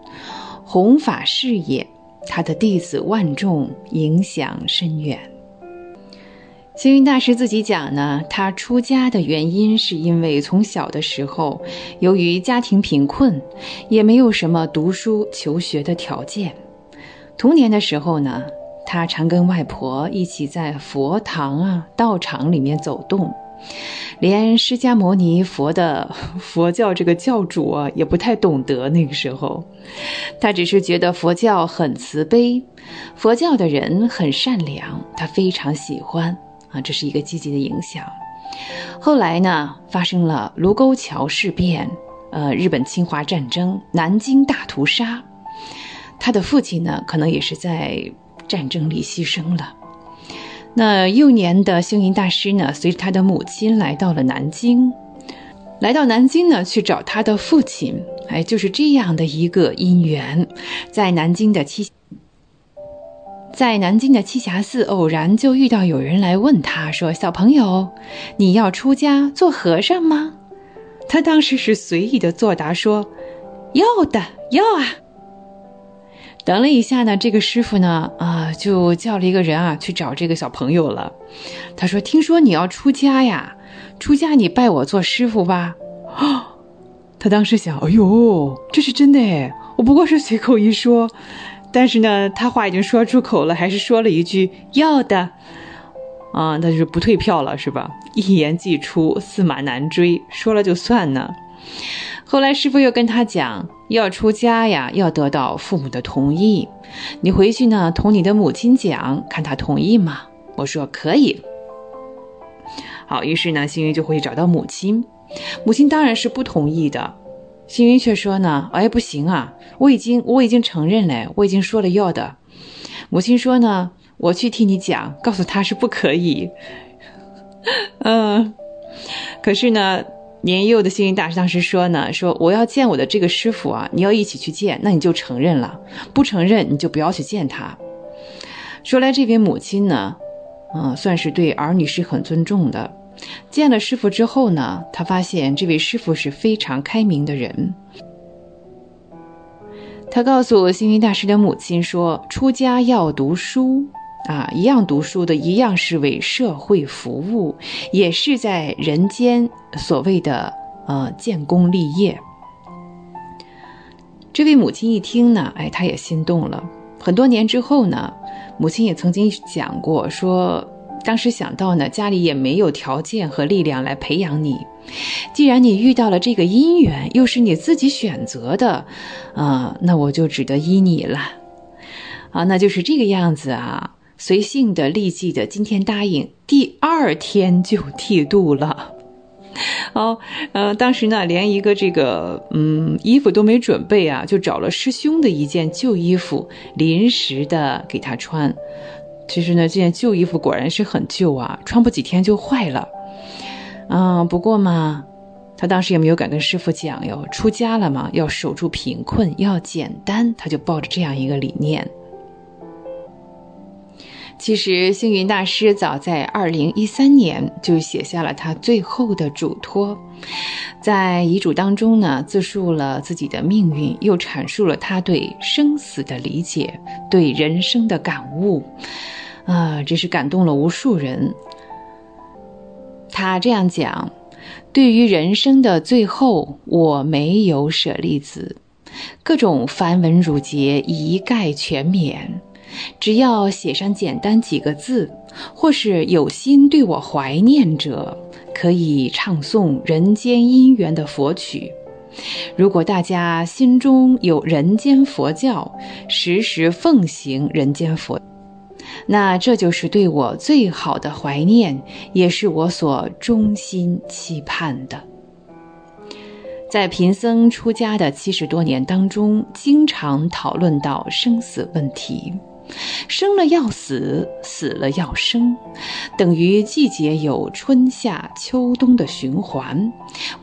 [0.65, 1.87] 弘法事业。
[2.29, 5.32] 他的弟子万众，影响深远。
[6.83, 11.63] 星云大师自己讲呢，他出家的原因是因为从小的时候，
[12.01, 13.41] 由于家庭贫困，
[13.89, 16.53] 也没有什么读书求学的条件。
[17.39, 18.43] 童年的时候呢，
[18.85, 23.33] 他常跟外婆一起在佛堂啊、道场里面走动，
[24.19, 26.11] 连释迦牟尼佛的
[26.41, 28.89] 佛教这个教主啊，也不太懂得。
[28.89, 29.63] 那个时候，
[30.41, 32.61] 他只是觉得佛教很慈悲，
[33.15, 36.37] 佛教的人很善良，他非常喜欢。
[36.73, 38.05] 啊，这是一个积极的影响。
[39.01, 41.91] 后来呢，发生了卢沟桥事变，
[42.31, 45.23] 呃，日本侵华战争，南京大屠杀。
[46.19, 48.13] 他的父亲呢，可能也是在
[48.47, 49.75] 战争里牺牲了。
[50.75, 54.93] 那幼年的星云大师呢，随着他的母亲来到了南京，
[55.81, 58.03] 来到南京呢，去找他的父亲。
[58.29, 60.47] 哎，就是这样的一个因缘，
[60.91, 61.89] 在南京的七。
[63.55, 67.91] 在南京的栖霞寺，偶然就遇到有人来问他说：“小朋友，
[68.39, 70.33] 你要出家做和尚吗？”
[71.07, 73.11] 他当时是随意的作答说
[73.75, 74.87] ：“要的，要啊。”
[76.45, 81.13] 等了一下呢，这个师傅呢，啊，就叫了一个人啊去找这个小朋友了。
[81.77, 83.57] 他说：“听说你要出家呀？
[84.01, 85.77] 出家你拜我做师傅吧。”
[86.17, 86.55] 啊，
[87.19, 91.11] 他当时想：“哎呦，这是真的哎，我不过是随口一说。”
[91.73, 95.31] 但是呢，他话已经说出口了，还是说了一句要的，
[96.33, 97.91] 啊，那就是不退票了，是吧？
[98.15, 101.31] 一言既出，驷马难追，说了就算呢。
[102.25, 106.69] 后来师傅又跟他讲，要出家呀，要得到父母的同意。
[107.23, 110.23] 你回去呢，同你的母亲讲，看他同意吗？
[110.57, 111.43] 我说可以。
[113.07, 115.05] 好，于是呢，星云就回去找到母亲，
[115.65, 117.15] 母亲当然是不同意的。
[117.73, 122.37] 星云却说呢，哎，不行啊，我已经我已经承认了，我已经说了要的。
[123.09, 126.51] 母亲说呢，我去替你讲，告诉他是不可以。
[128.05, 128.53] 嗯，
[129.43, 130.05] 可是呢，
[130.43, 135.81] 年幼的星云大师当时说呢，说我要见我的这个师傅啊，你要一起去见，那你就承认了，
[136.13, 137.79] 不承认你就不要去见他。
[138.85, 140.15] 说来这位母亲呢，
[140.75, 142.93] 嗯，算是对儿女是很尊重的。
[143.51, 147.75] 见了师傅之后呢，他发现这位师傅是非常开明的人。
[150.11, 153.85] 他告诉星云大师的母亲说：“出家要读书
[154.29, 157.55] 啊，一样读书的，一样是为社会服务，
[157.93, 160.53] 也是在人间所谓的
[160.87, 162.19] 呃建功立业。”
[164.33, 166.63] 这位母亲一听呢，哎，她也心动了。
[166.99, 168.13] 很多年之后呢，
[168.59, 170.67] 母亲也曾经讲过说。
[171.05, 174.57] 当时想到呢，家里也没有条件和力量来培养你。
[175.33, 178.85] 既然你遇到了这个姻缘，又是你自己选择的，
[179.35, 181.19] 啊，那我就只得依你了。
[182.31, 188.93] 啊，那就是这个样子啊，随性的、立即的，今天答应，第二天就剃度了。
[189.93, 190.19] 哦，
[190.53, 198.55] 呃，当时呢，连一个这个嗯衣服都没准备啊，就找了师兄的一件旧衣服，临时的给他穿。
[199.33, 202.87] 其实呢，这件旧衣服果然是很旧啊，穿不几天就坏了。
[203.89, 205.07] 嗯，不过嘛，
[205.57, 211.89] 他当时也没有敢跟师傅讲哟，出家了嘛，要守住贫困，要简单，他就抱着这样一个理念。
[214.39, 219.97] 其实星云大师早在二零一三年就写下了他最后的嘱托。
[220.81, 228.63] 在遗嘱当中呢，自述了自己的命运，又阐述了他对生死的理解，对人生的感悟，
[229.45, 231.35] 啊，真是感动了无数人。
[233.11, 234.11] 他这样讲：，
[234.73, 238.57] 对于人生的最后，我没有舍利子，
[239.23, 242.41] 各种繁文缛节一概全免，
[242.99, 245.11] 只要写上简单几个字，
[245.55, 248.19] 或是有心对我怀念者。
[248.55, 251.73] 可以唱诵人间姻缘的佛曲，
[252.55, 255.75] 如果大家心中有人间佛教，
[256.07, 258.21] 时时奉行人间佛，
[259.07, 261.83] 那这就是对我最好的怀念，
[262.13, 265.03] 也是我所衷心期盼的。
[266.71, 272.33] 在贫僧出家的七十多年当中，经常讨论到生死问题。
[273.09, 275.55] 生了要死，死了要生，
[276.17, 279.93] 等于季节有春夏秋冬的循环，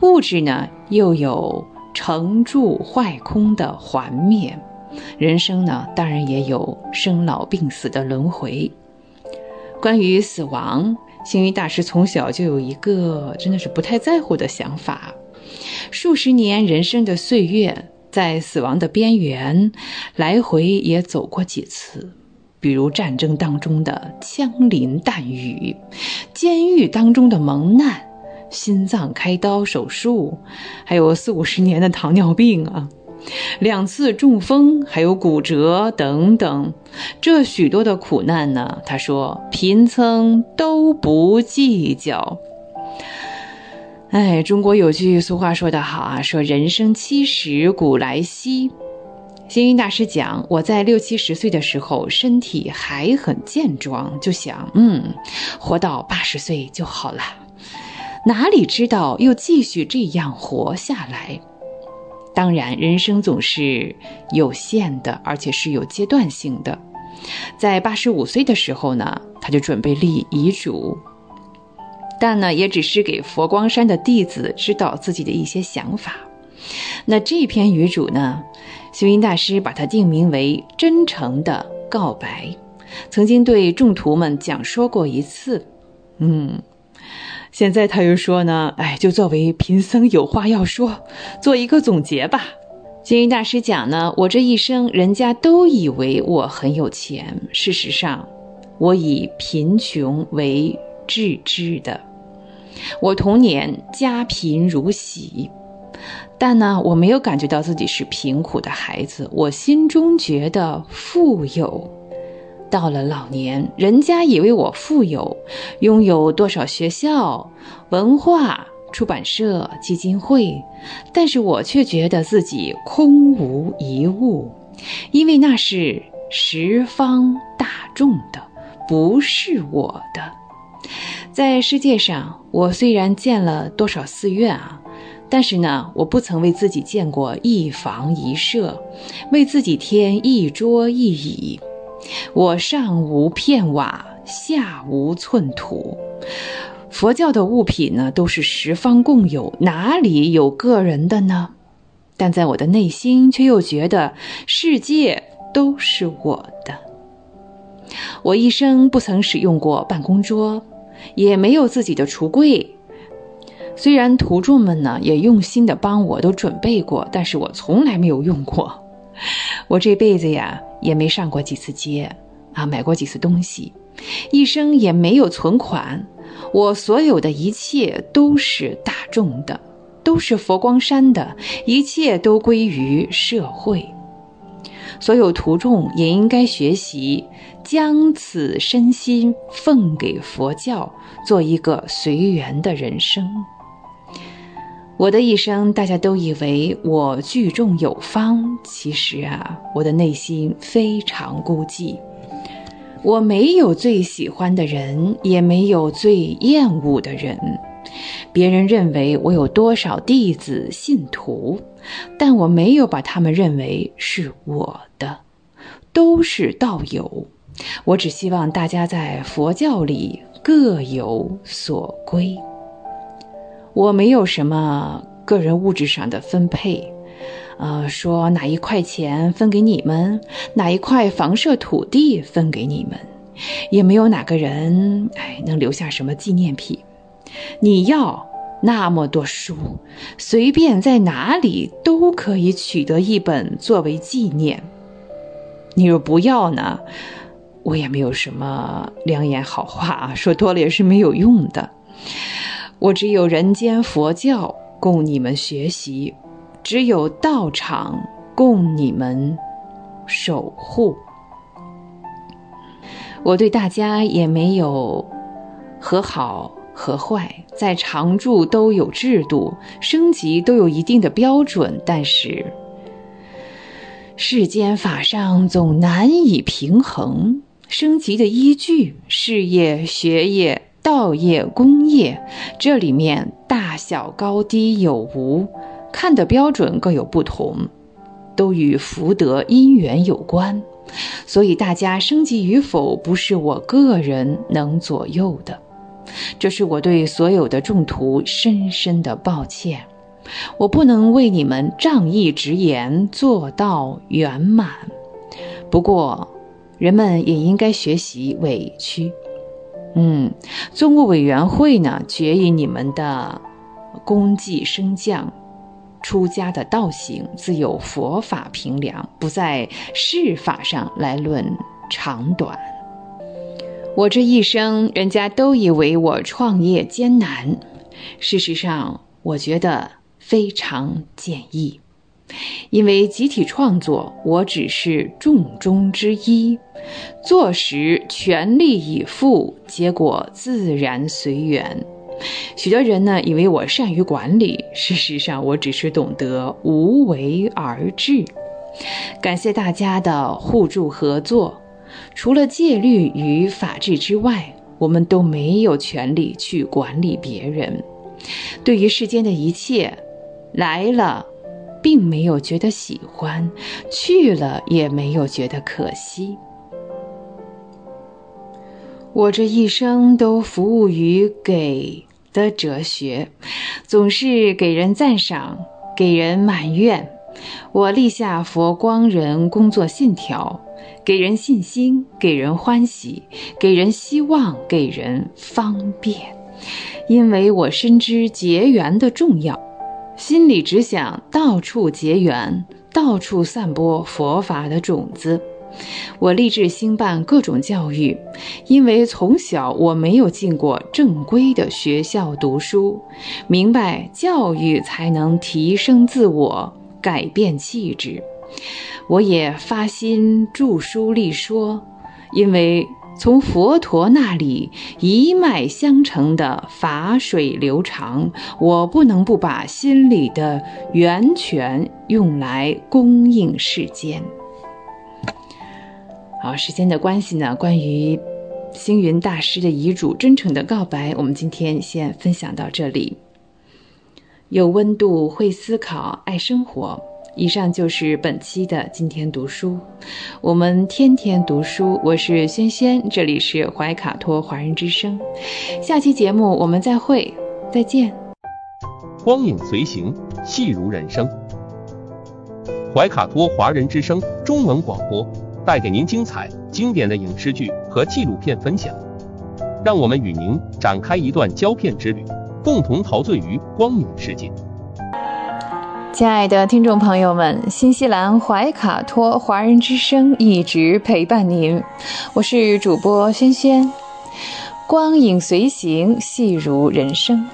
[0.02, 4.56] 物质呢又有成住坏空的环灭，
[5.18, 8.70] 人生呢当然也有生老病死的轮回。
[9.80, 15.14] 关于死亡，星云大师从小就有一个真的是不太在乎的想法。
[15.90, 19.72] 数十年人生的岁月，在死亡的边缘
[20.16, 22.12] 来回也走过几次，
[22.60, 25.74] 比如战争当中的枪林弹雨，
[26.34, 28.02] 监狱当中的蒙难，
[28.50, 30.36] 心脏开刀手术，
[30.84, 32.88] 还有四五十年的糖尿病啊，
[33.58, 36.72] 两次中风，还有骨折等等，
[37.20, 42.38] 这许多的苦难呢，他说贫僧都不计较。
[44.10, 48.70] 哎，中国有句俗话说得好啊，说人生七十古来稀。
[49.48, 55.14] 星云大师讲，我在六七十岁的时候，身体还很健壮，就想，嗯，
[55.58, 57.22] 活到八十岁就好了。
[58.26, 61.40] 哪里知道又继续这样活下来？
[62.40, 63.94] 当然，人生总是
[64.32, 66.78] 有限的，而且是有阶段性的。
[67.58, 70.96] 在八十五岁的时候呢，他就准备立遗嘱。
[72.18, 76.16] 但呢，也只是给佛光山的弟子知道自己的一些想法。
[77.04, 78.42] 那这篇遗嘱呢，
[78.94, 82.56] 修云大师把它定名为“真诚的告白”，
[83.10, 85.66] 曾经对众徒们讲说过一次。
[86.16, 86.62] 嗯，
[87.52, 90.96] 现在他又说呢，哎，就作为贫僧有话要说，
[91.42, 92.44] 做一个总结吧。
[93.02, 98.28] 金云大师讲呢，我这一生，人家都以为我很有钱，事实上，
[98.78, 102.00] 我以贫穷为致知的。
[103.02, 105.50] 我童年家贫如洗，
[106.38, 111.90] 但呢，我没有感觉到自己是贫苦的孩子，我心中觉得富有。
[112.70, 115.36] 到了老年，人家以为我富有，
[115.80, 117.50] 拥有多少学校、
[117.90, 120.62] 文化、出版社、基金会，
[121.12, 124.50] 但是我却觉得自己空无一物，
[125.10, 126.00] 因为那是
[126.30, 128.40] 十方大众的，
[128.88, 130.22] 不是我的。
[131.32, 134.80] 在世界上，我虽然建了多少寺院啊，
[135.28, 138.80] 但是呢，我不曾为自己建过一房一舍，
[139.32, 141.60] 为自己添一桌一椅。
[142.34, 145.96] 我上无片瓦，下无寸土。
[146.90, 151.50] 佛教的物品呢，都是十方共有，哪里有个人的呢？
[152.16, 154.14] 但在我的内心，却又觉得
[154.46, 155.22] 世界
[155.54, 156.74] 都是我的。
[158.22, 160.62] 我一生不曾使用过办公桌。
[161.14, 162.76] 也没有自己的橱柜，
[163.74, 168.70] 虽然徒众们呢也用心的帮我都准备过，但是我从来没有用过。
[169.66, 172.14] 我这辈子呀也没上过几次街，
[172.52, 173.72] 啊买过几次东西，
[174.30, 176.06] 一生也没有存款。
[176.52, 179.60] 我所有的一切都是大众的，
[180.02, 183.88] 都是佛光山的，一切都归于社会。
[184.98, 187.24] 所有徒众也应该学习。
[187.62, 190.90] 将此身心奉给佛教，
[191.26, 193.28] 做一个随缘的人生。
[195.00, 201.96] 我的一生，大家都以为我聚众有方，其实啊，我的内心非常孤寂。
[203.02, 207.40] 我没有最喜欢的人，也没有最厌恶的人。
[208.30, 211.58] 别人认为我有多少弟子信徒，
[212.18, 215.20] 但我没有把他们认为是我的，
[215.94, 217.26] 都是道友。
[217.86, 222.36] 我只希望大家在佛教里各有所归。
[223.72, 226.92] 我没有什么个人物质上的分配，
[227.58, 230.20] 呃，说哪一块钱分给你们，
[230.54, 232.98] 哪一块房舍土地分给你们，
[233.70, 236.78] 也没有哪个人哎能留下什么纪念品。
[237.60, 238.28] 你要
[238.62, 239.54] 那么多书，
[240.18, 244.62] 随便在哪里都可以取得一本作为纪念。
[245.74, 246.80] 你若不要呢？
[247.62, 251.70] 我也没有什么良言好话啊，说多了也是没有用的。
[252.80, 256.14] 我只有人间佛教供你们学习，
[256.62, 258.02] 只有道场
[258.34, 259.36] 供你们
[260.06, 260.96] 守护。
[263.22, 265.06] 我对大家也没有
[265.78, 269.52] 和好、和坏，在常住都有制度，
[269.82, 272.50] 升级都有一定的标准，但是
[274.16, 277.42] 世间法上总难以平衡。
[277.68, 282.20] 升级的依据，事业、学业、道业、功业，
[282.58, 285.46] 这里面大小高低有无，
[285.92, 287.68] 看的标准各有不同，
[288.34, 290.62] 都与福德因缘有关。
[291.26, 295.58] 所以，大家升级与否，不是我个人能左右的。
[296.38, 299.82] 这是我对所有的众徒深深的抱歉，
[300.58, 304.70] 我不能为你们仗义直言，做到圆满。
[305.70, 306.26] 不过，
[306.78, 309.12] 人们也应该学习委屈。
[309.94, 310.32] 嗯，
[310.72, 313.40] 宗务委员会呢，决议你们的
[314.04, 315.32] 功绩升降。
[316.02, 321.44] 出家的道行自有佛法评量，不在事法上来论
[321.90, 322.58] 长短。
[323.94, 327.58] 我这一生，人家都以为我创业艰难，
[328.18, 331.80] 事实上，我觉得非常简易。
[332.70, 336.58] 因为集体创作，我只是众中之一，
[337.24, 341.84] 做时全力以赴，结果自然随缘。
[342.56, 348.24] 许多人呢以为我善于管理，事实上我只是懂得无为而治。
[349.20, 351.60] 感谢大家的互助合作。
[352.14, 357.82] 除了戒律与法治之外，我们都没有权利去管理别人。
[358.62, 359.92] 对于世间的一切，
[360.52, 361.26] 来了，
[361.82, 363.48] 并没有觉得喜欢；
[363.90, 366.36] 去了，也没有觉得可惜。
[369.12, 372.04] 我这一生都服务于给。
[372.32, 373.28] 的哲学，
[373.88, 375.58] 总是给人赞赏，
[375.96, 377.10] 给人埋怨。
[377.72, 380.60] 我立下佛光人工作信条：
[381.04, 383.24] 给人信心，给人欢喜，
[383.58, 386.20] 给人希望，给人方便。
[387.08, 389.60] 因为我深知结缘的重要，
[390.20, 395.40] 心里只想到处结缘，到处散播佛法的种子。
[396.18, 398.18] 我立志兴办各种教育，
[398.66, 403.00] 因为从小我没有进过正规的学校读书，
[403.46, 408.22] 明白教育才能提升自我、改变气质。
[409.08, 411.82] 我也发心著书立说，
[412.34, 412.86] 因为
[413.20, 420.62] 从佛陀那里一脉相承的法水流长，我不能不把心里的
[420.94, 424.22] 源泉用来供应世间。
[426.42, 428.18] 好，时间的关系呢，关于
[428.72, 433.18] 星云大师的遗嘱真诚的告白，我们今天先分享到这里。
[434.48, 437.09] 有温度，会思考，爱生活。
[437.36, 439.78] 以上就是本期的今天读书，
[440.40, 442.00] 我们天天读书。
[442.04, 445.18] 我是轩轩，这里是怀卡托华人之声。
[445.80, 447.32] 下期节目我们再会，
[447.72, 448.12] 再见。
[449.24, 450.14] 光影随行，
[450.44, 451.28] 戏如人生。
[452.94, 455.26] 怀卡托华人之声中文广播。
[455.62, 458.94] 带给您精彩经典的影视剧和纪录片分享，
[459.84, 462.24] 让我们与您展开一段胶片之旅，
[462.64, 464.50] 共同陶醉于光影世界。
[466.12, 471.80] 亲爱的听众朋友们，新西兰怀卡托华人之声一直陪伴您，
[472.34, 473.90] 我是主播轩轩。
[474.88, 477.48] 光影随行，戏如人生。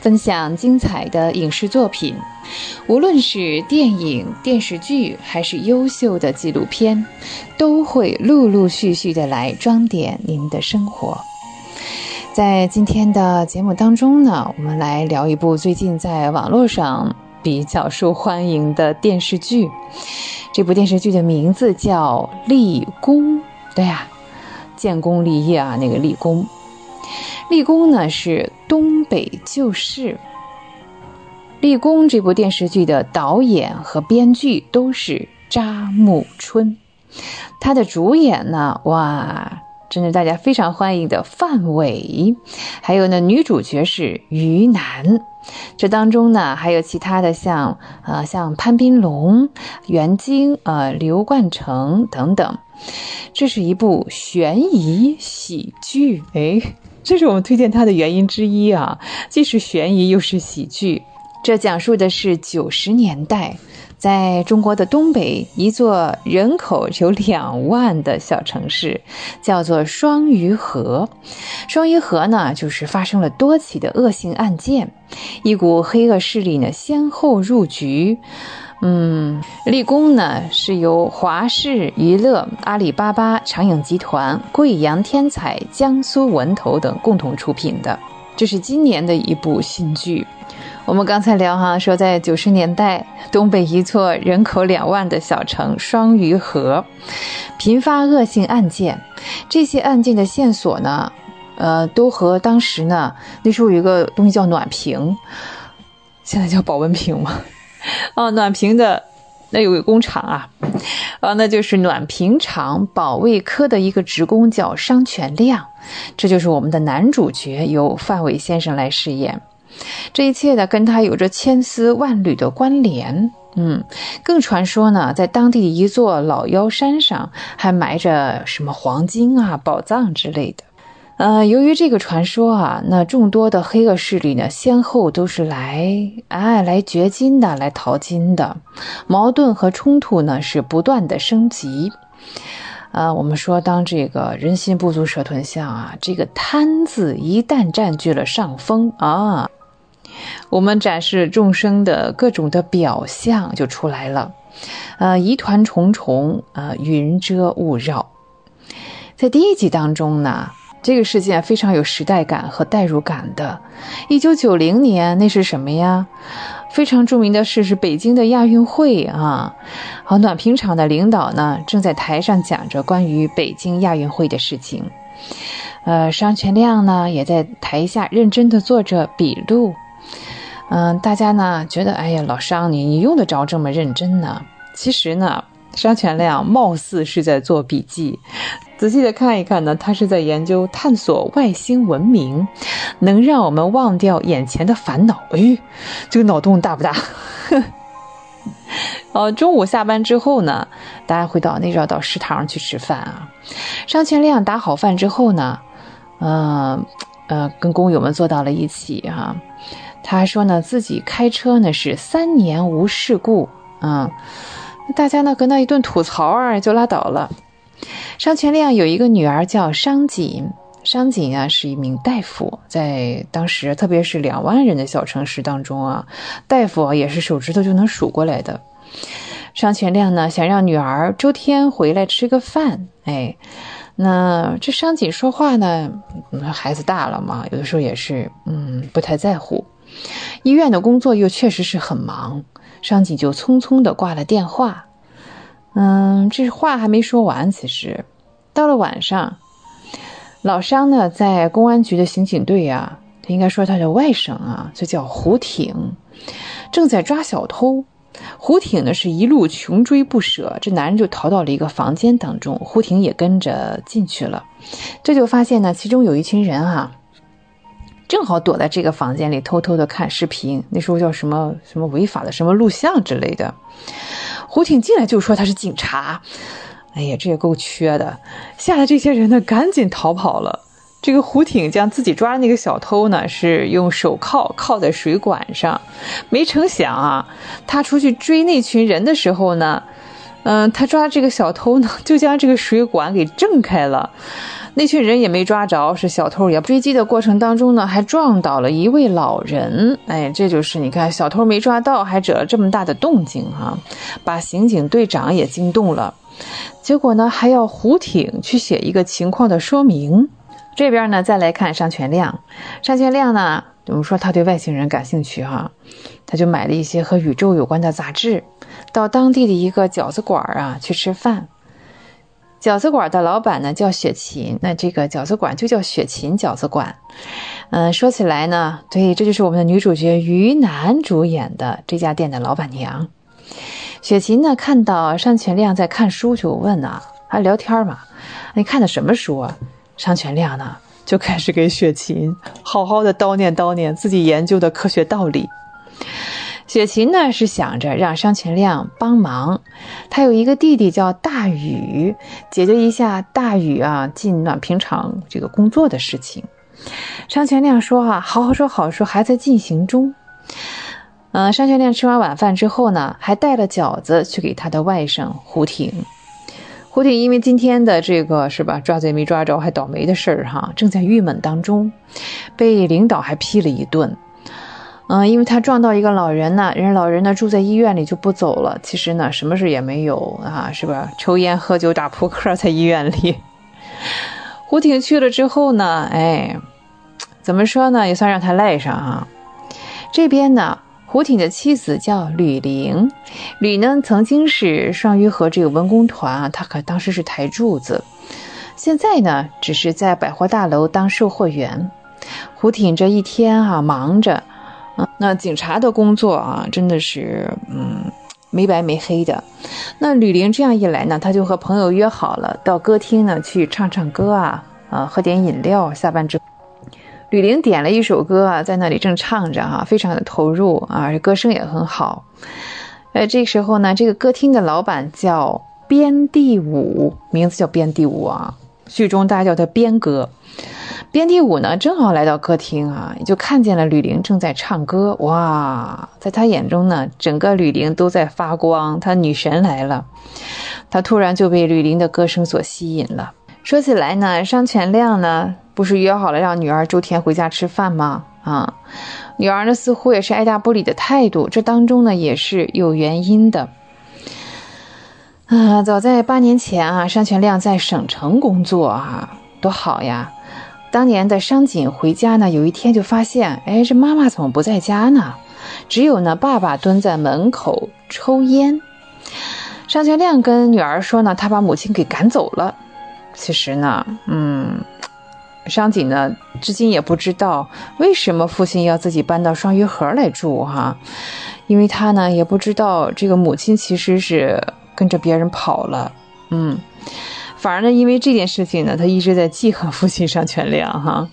[0.00, 2.14] 分享精彩的影视作品，
[2.86, 7.06] 无论是电影、电视剧，还是优秀的纪录片，
[7.56, 11.16] 都会陆陆续续的来装点您的生活。
[12.34, 19.70] 在今天的节目当中呢，我们来聊一部最近在网络上比较受欢迎的电视剧。
[20.52, 23.36] 这部电视剧的名字叫《立功》，
[23.76, 24.08] 对呀，
[24.74, 26.44] 建功立业啊，那个立功。
[27.50, 30.18] 立功呢是东北旧事。
[31.60, 36.76] 立功这部电视剧的导演和编剧都是扎木春，
[37.60, 42.36] 他的主演呢，哇，真是大家非常欢迎的范伟，
[42.82, 45.20] 还有呢女主角是于南，
[45.76, 49.48] 这当中呢还有其他的像呃像潘斌龙、
[49.86, 52.58] 袁晶、呃刘冠成等等，
[53.32, 56.60] 这是一部悬疑喜剧，哎。
[57.06, 61.02] 这是我们推荐它的原因之一啊，既是悬疑又是喜剧。
[61.42, 63.58] 这讲述的是九十年代，
[64.04, 69.00] 在中国的东北一座人口有两万的小城市，
[69.40, 71.08] 叫做双鱼河。
[71.68, 74.92] 双鱼河呢，就是发生了多起的恶性案件，
[75.42, 78.18] 一股黑恶势力呢先后入局。
[78.82, 87.98] 嗯，立功呢是由华视娱乐、阿里巴巴、长影集团、贵阳天彩、江苏文投等共同出品的。
[88.36, 90.26] 这是今年的一部新剧。
[90.86, 96.84] 我们刚才聊哈，说在九十年代，东北一座人口两万的小城双鱼河，
[97.58, 99.00] 频发恶性案件。
[99.48, 101.10] 这些案件的线索呢，
[101.56, 105.16] 呃，都和当时呢，那时候有一个东西叫暖瓶，
[106.22, 107.40] 现在叫保温瓶嘛，
[108.12, 109.02] 啊， 暖瓶的
[109.50, 110.48] 那有个工厂啊，
[111.20, 115.66] 啊，那就是暖瓶厂保卫科的一个职工叫商全亮，
[116.14, 119.40] 这就是我们的男主角，由范伟先生来饰演。
[120.12, 123.32] 这一切呢，跟他有着千丝万缕的关联。
[123.56, 123.84] 嗯，
[124.24, 130.64] 更传说呢，在当地一座老妖山上，还埋着什么黄金啊、宝藏之类的。
[131.16, 138.56] 呃，由于这个传说啊，那众多的黑恶势力呢，先后都是来哎来掘金的，来淘金的，
[139.06, 141.92] 矛盾和冲突呢是不断的升级。
[142.94, 149.50] 啊，我们说，当这个人心不足蛇吞象啊，这个贪字一旦占据了上风啊。
[150.48, 154.32] 我们展示众生的各种的表象就出来了，
[155.00, 158.12] 呃，疑团重重，呃，云遮雾绕。
[159.16, 163.58] 在第一集当中呢，这个事件非常有时代感和代入感的。
[164.08, 166.06] 一九九零年，那是什么呀？
[166.74, 169.54] 非常著名的事是北京的亚运会啊。
[170.02, 174.90] 好，暖瓶厂的领导呢，正在台上讲着关于北京亚运会的事情。
[175.84, 179.72] 呃，商全亮呢，也在台下认真的做着笔录。
[180.68, 184.42] 嗯，大家呢觉得，哎呀，老商你你用得着这么认真呢？
[184.74, 185.44] 其实呢，
[185.76, 188.18] 商全亮貌似是在做笔记。
[188.76, 192.46] 仔细的看一看呢，他是在研究探索外星文明，
[192.98, 195.22] 能让我们忘掉眼前的烦恼。
[195.30, 195.58] 哎，
[196.10, 196.92] 这个脑洞大不大？
[199.12, 200.66] 哦，中午下班之后呢，
[201.06, 203.30] 大家会到那要到食堂去吃饭啊。
[203.86, 205.60] 商全亮打好饭之后呢，
[206.18, 206.84] 嗯
[207.28, 209.34] 呃，跟工友们坐到了一起哈。
[210.02, 213.48] 他说呢，自己开车呢是三年无事故，
[213.80, 214.10] 嗯，
[214.94, 217.30] 大家呢跟他一顿吐槽啊，就拉倒了。
[218.18, 220.48] 商全亮有一个女儿叫商锦，
[220.84, 226.06] 商锦啊是一名大夫，在当时特别是两万人的小城市当中啊，
[226.46, 228.60] 大夫也是手指头就能数过来的。
[229.54, 233.36] 商全亮呢想让女儿周天回来吃个饭，哎，
[233.96, 235.92] 那这商锦说话呢，
[236.52, 239.64] 孩子大了嘛，有的时候也是嗯不太在乎。
[240.42, 242.42] 医院的工作又确实是很忙，
[242.84, 244.84] 商锦就匆匆的挂了电话。
[245.72, 248.04] 嗯，这话还没说完，其实
[248.52, 249.38] 到了晚上，
[250.42, 255.74] 老商呢在公安局的刑警队啊，他应该说他的外甥啊，就叫胡挺，
[256.70, 257.86] 正在抓小偷。
[258.36, 264.44] 胡挺呢是一路穷追不舍，这男人就逃到了一个房间当中，胡挺也跟着进去了。
[265.02, 266.92] 这就发现呢，其中有一群人啊。
[268.14, 273.52] 正好躲在这个房间里偷偷的看视频，那时候叫什么什么违法的什么录像之类的。
[274.46, 276.22] 胡挺进来就说他是警察，
[276.94, 278.16] 哎呀，这也够缺的，
[278.56, 280.60] 吓得这些人呢赶紧逃跑了。
[281.02, 285.80] 这个胡挺将自己抓的那个小偷呢是用手铐铐在水管上，
[286.30, 287.26] 没成想啊，
[287.66, 289.82] 他出去追那群人的时候呢，
[290.44, 294.10] 嗯，他抓这个小偷呢就将这个水管给挣开了。
[294.76, 299.98] 那群人也没抓着，是小偷也追击的过程当中呢，还撞倒了一位老人。
[300.06, 303.78] 哎，这就是你看，小偷没抓到，还惹了这么大的动静哈，
[304.24, 306.14] 把刑警队长也惊动了。
[306.82, 310.28] 结果呢，还要胡挺去写一个情况的说明。
[310.76, 312.40] 这边呢，再来看商全亮。
[312.82, 315.70] 商全亮呢，我们说他对外星人感兴趣哈，
[316.26, 318.42] 他就买了一些和宇宙有关的杂志，
[318.92, 321.46] 到当地的一个饺子馆啊去吃饭。
[322.64, 326.96] 饺子馆的老板呢叫雪琴，那这个饺子馆就叫雪琴饺子馆。
[327.68, 333.06] 嗯，说起来呢，对，这就是我们的女主角于楠主演的这家店的老板娘。
[334.00, 337.98] 雪琴呢看到商全亮在看书，就问啊，还聊天嘛？
[338.54, 339.58] 你看的什么书啊？
[339.98, 345.50] 商全亮呢就开始给雪琴好好的叨念叨念自己研究的科学道理。
[346.66, 349.60] 雪琴呢是想着让商全亮帮忙，
[350.08, 352.14] 他有一个弟弟叫大宇，
[352.50, 356.42] 解决一下大宇啊进暖瓶厂这个工作的事情。
[357.28, 360.14] 商全亮说：“啊，好好说好说，还在进行中。”
[361.32, 365.92] 嗯，商全亮吃完晚饭之后呢，还带了饺子去给他的外甥胡挺。
[366.88, 371.92] 胡挺因为今天的这个是吧抓贼没抓着，还倒霉的事儿哈，正在郁闷当中，
[372.56, 374.16] 被领导还批了一顿。
[375.06, 378.78] 嗯，因为他撞到一个老人呢，人老人呢住在医院里就不走了。
[378.82, 381.10] 其实呢，什么事也没有啊，是吧？
[381.18, 383.36] 抽烟喝酒打扑克在医院里。
[384.66, 386.56] 胡挺去了之后呢，哎，
[387.42, 389.28] 怎么说呢，也算让他赖上啊。
[390.10, 393.10] 这边呢，胡挺的妻子叫吕玲，
[393.60, 398.02] 吕呢曾经是双鱼河这个文工团啊，他可当时是台柱子，
[398.74, 401.90] 现在呢只是在百货大楼当售货员。
[402.54, 404.42] 胡挺这一天啊忙着，
[404.96, 408.04] 嗯，那警察的工作啊真的是嗯
[408.50, 409.42] 没白没黑的。
[409.98, 415.92] 那吕玲这样一来呢，他就和朋友约好了到歌厅呢去唱唱歌啊，啊喝点饮料。
[415.92, 416.44] 下班之后。
[417.30, 422.22] 吕玲点了一首歌啊，在那里正唱着哈，非常的投入啊，歌声也很好。
[423.12, 428.54] 呃，这时候呢，这个歌厅的老板叫边地武，名字叫边地武啊，
[428.86, 430.30] 剧中大家叫他边哥。
[431.10, 435.14] 边地武呢，正好来到歌厅啊，就看见了吕玲正在唱歌。
[435.20, 440.04] 哇，在他眼中呢，整个吕玲都在发光，他女神来了。
[440.90, 443.32] 他突然就被吕玲的歌声所吸引了。
[443.62, 445.54] 说起来呢，商全亮呢。
[445.74, 448.24] 不是约好了让女儿周天回家吃饭吗？
[448.44, 448.74] 啊，
[449.38, 453.68] 女儿呢似乎也是爱答不理的态度，这当中呢也是有原因的。
[455.54, 460.32] 啊，早在八年前啊，商全亮在省城工作啊，多好呀！
[460.90, 465.36] 当年的商锦回家呢，有一天就发现，哎，这妈妈怎么不在家呢？
[465.88, 468.80] 只有呢爸爸蹲在门口抽烟。
[469.86, 472.74] 商全亮跟女儿说呢，他把母亲给赶走了。
[473.32, 474.80] 其实呢，嗯。
[475.66, 480.96] 商锦呢，至今也不知道为什么父亲要自己搬到双鱼河来住哈，
[481.68, 484.60] 因为他呢也不知道这个母亲其实是
[484.94, 486.12] 跟着别人跑了，
[486.50, 486.78] 嗯，
[487.56, 491.28] 反而呢因为这件事情呢，他一直在记恨父亲商全亮哈。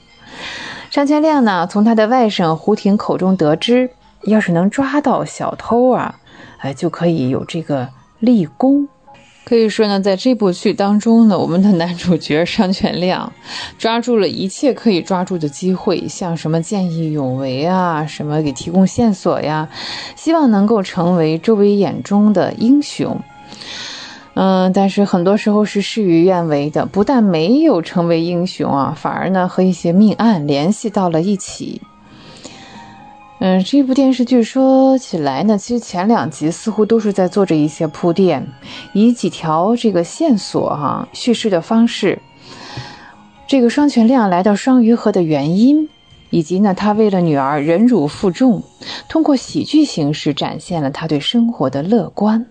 [0.89, 3.89] 商全亮呢从他的外甥胡婷口中得知，
[4.23, 6.19] 要是能抓到小偷啊，
[6.57, 7.87] 哎就可以有这个
[8.19, 8.87] 立功。
[9.43, 13.33] 可以说呢，在这部剧当中呢，我们的男主角商全亮
[13.77, 19.67] 抓住了一切可以抓住的机会，像什么见义勇为啊，什么给提供线索呀，
[20.15, 23.19] 希望能够成为周围眼中的英雄。
[24.33, 31.81] 嗯，但是很多时候是事与愿违的，不但没有成为英雄啊，反而呢和一些命案联系到了一起。
[33.39, 38.47] 嗯，这部电视剧说起来呢，其实前两集似乎都是在做着一些铺垫，
[38.93, 42.19] 以几条这个线索哈叙事的方式，
[43.47, 45.89] 这个双全亮来到双鱼河的原因，
[46.29, 48.61] 以及呢他为了女儿忍辱负重，
[49.09, 52.45] 通过喜剧形式展现了他对生活的乐观，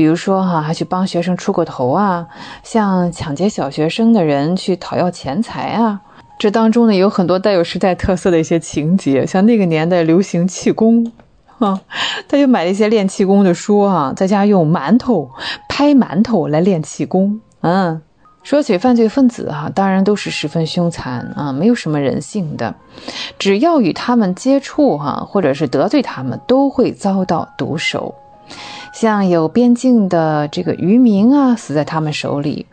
[0.00, 2.26] 比如说哈还去帮学生出过头啊，
[2.62, 6.00] 向抢劫小学生的人去讨要钱财啊。
[6.38, 11.12] 这当中呢，有很多带有时代特色的一些情节，像那个年代流行气功，
[11.58, 11.78] 啊，
[12.26, 15.30] 他就买了一些练气功的书啊，在家用馒头
[15.68, 17.38] 拍馒头来练气功。
[17.60, 18.00] 嗯，
[18.42, 22.74] 说起犯罪分子哈，当然都是十分凶残啊，没有什么人性的，
[23.38, 28.14] 只要与他们接触哈，或者是得罪他们，都会遭到毒手。
[28.92, 32.66] 像有边境的这个渔民啊，死在他们手里；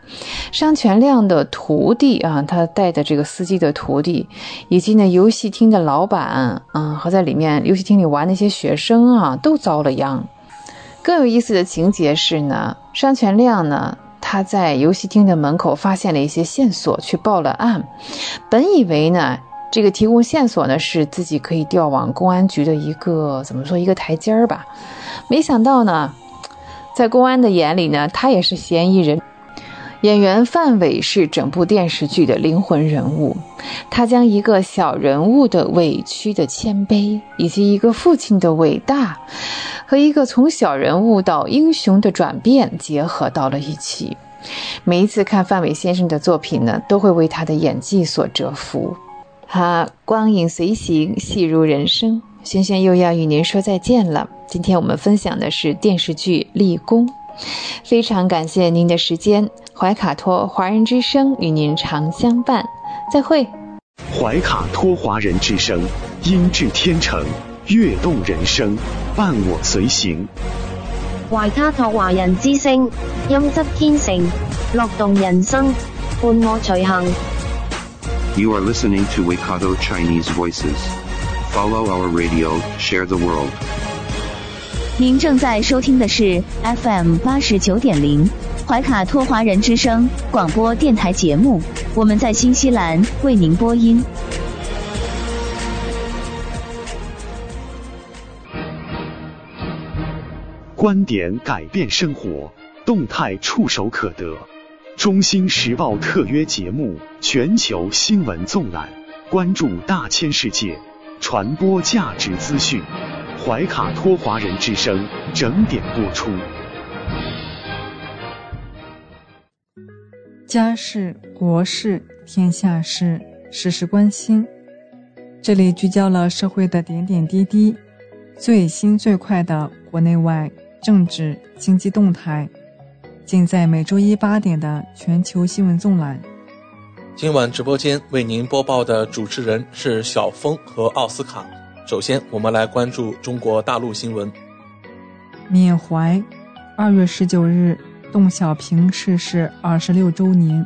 [0.52, 4.28] 商全亮的徒弟啊，他带的这个司机的徒弟，
[4.68, 10.24] 以及呢游戏厅的老板啊，和在里面游戏厅里玩那些学生啊，都遭了殃。
[11.02, 17.88] 更有意思的情节是呢，商全亮呢，他在游戏厅的门口发现了一些线索，去报了案。
[18.50, 19.38] 本以为呢，
[19.70, 24.66] 这个提供线索呢，是自己可以调往公安局的一个怎么说一个台阶儿吧。
[25.28, 26.14] 没想到呢，
[26.96, 29.20] 在公安的眼里呢，他也是嫌疑人。
[30.02, 33.36] 演员范伟是整部电视剧的灵魂人物，
[33.90, 39.18] 他将一个小人物的委屈的谦卑，以及一个父亲的伟大，
[39.86, 44.16] 和一个从小人物到英雄的转变结合到了一起。
[44.84, 48.96] 每一次看范伟先生的作品呢，都会为他的演技所折服。
[49.50, 52.20] 哈，光影随行，戏如人生。
[52.44, 54.28] 轩轩又要与您说再见了。
[54.46, 57.06] 今天我们分享的是电视剧《立功》，
[57.82, 59.48] 非常感谢您的时间。
[59.74, 62.62] 怀卡托华人之声与您常相伴，
[63.10, 63.46] 再会。
[64.20, 65.80] 怀卡托华人之声，
[66.24, 67.24] 音质天成，
[67.68, 68.76] 悦动人生，
[69.16, 70.28] 伴我随行。
[71.30, 72.90] 怀卡托华人之声，
[73.30, 74.22] 音质天成，
[74.74, 75.72] 乐动人生，
[76.20, 77.06] 伴我随行。
[78.38, 80.78] You are listening to Waikato Chinese Voices.
[81.50, 83.50] Follow our radio, share the world.
[84.96, 88.30] 您正在收听的是 FM 八十九点零
[88.64, 91.60] 怀卡托华人之声广播电台节目，
[91.96, 94.04] 我们在新西兰为您播音。
[100.76, 102.52] 观点改变生活，
[102.86, 104.36] 动态触手可得。
[104.98, 108.88] 中新时报特约节目《全球新闻纵览》。
[109.30, 110.76] 关注大千世界，
[111.20, 112.82] 传播价值资讯。
[113.38, 116.32] 怀卡托华人之声整点播出。
[120.48, 123.20] 家事、国事、天下事，
[123.52, 124.44] 事事关心。
[125.40, 127.72] 这里聚焦了社会的点点滴滴，
[128.36, 130.50] 最新最快的国内外
[130.82, 132.48] 政治经济动态，
[133.28, 136.18] 尽在每周一八点的全球新闻纵览。
[137.14, 141.44] 今晚直播间为您播报的主持人是小峰和奥斯卡。
[141.86, 144.32] 首先，我们来关注中国大陆新闻。
[145.50, 146.22] 缅怀
[146.74, 147.78] 二月十九日。
[148.10, 150.64] 邓小平逝世二十六周年，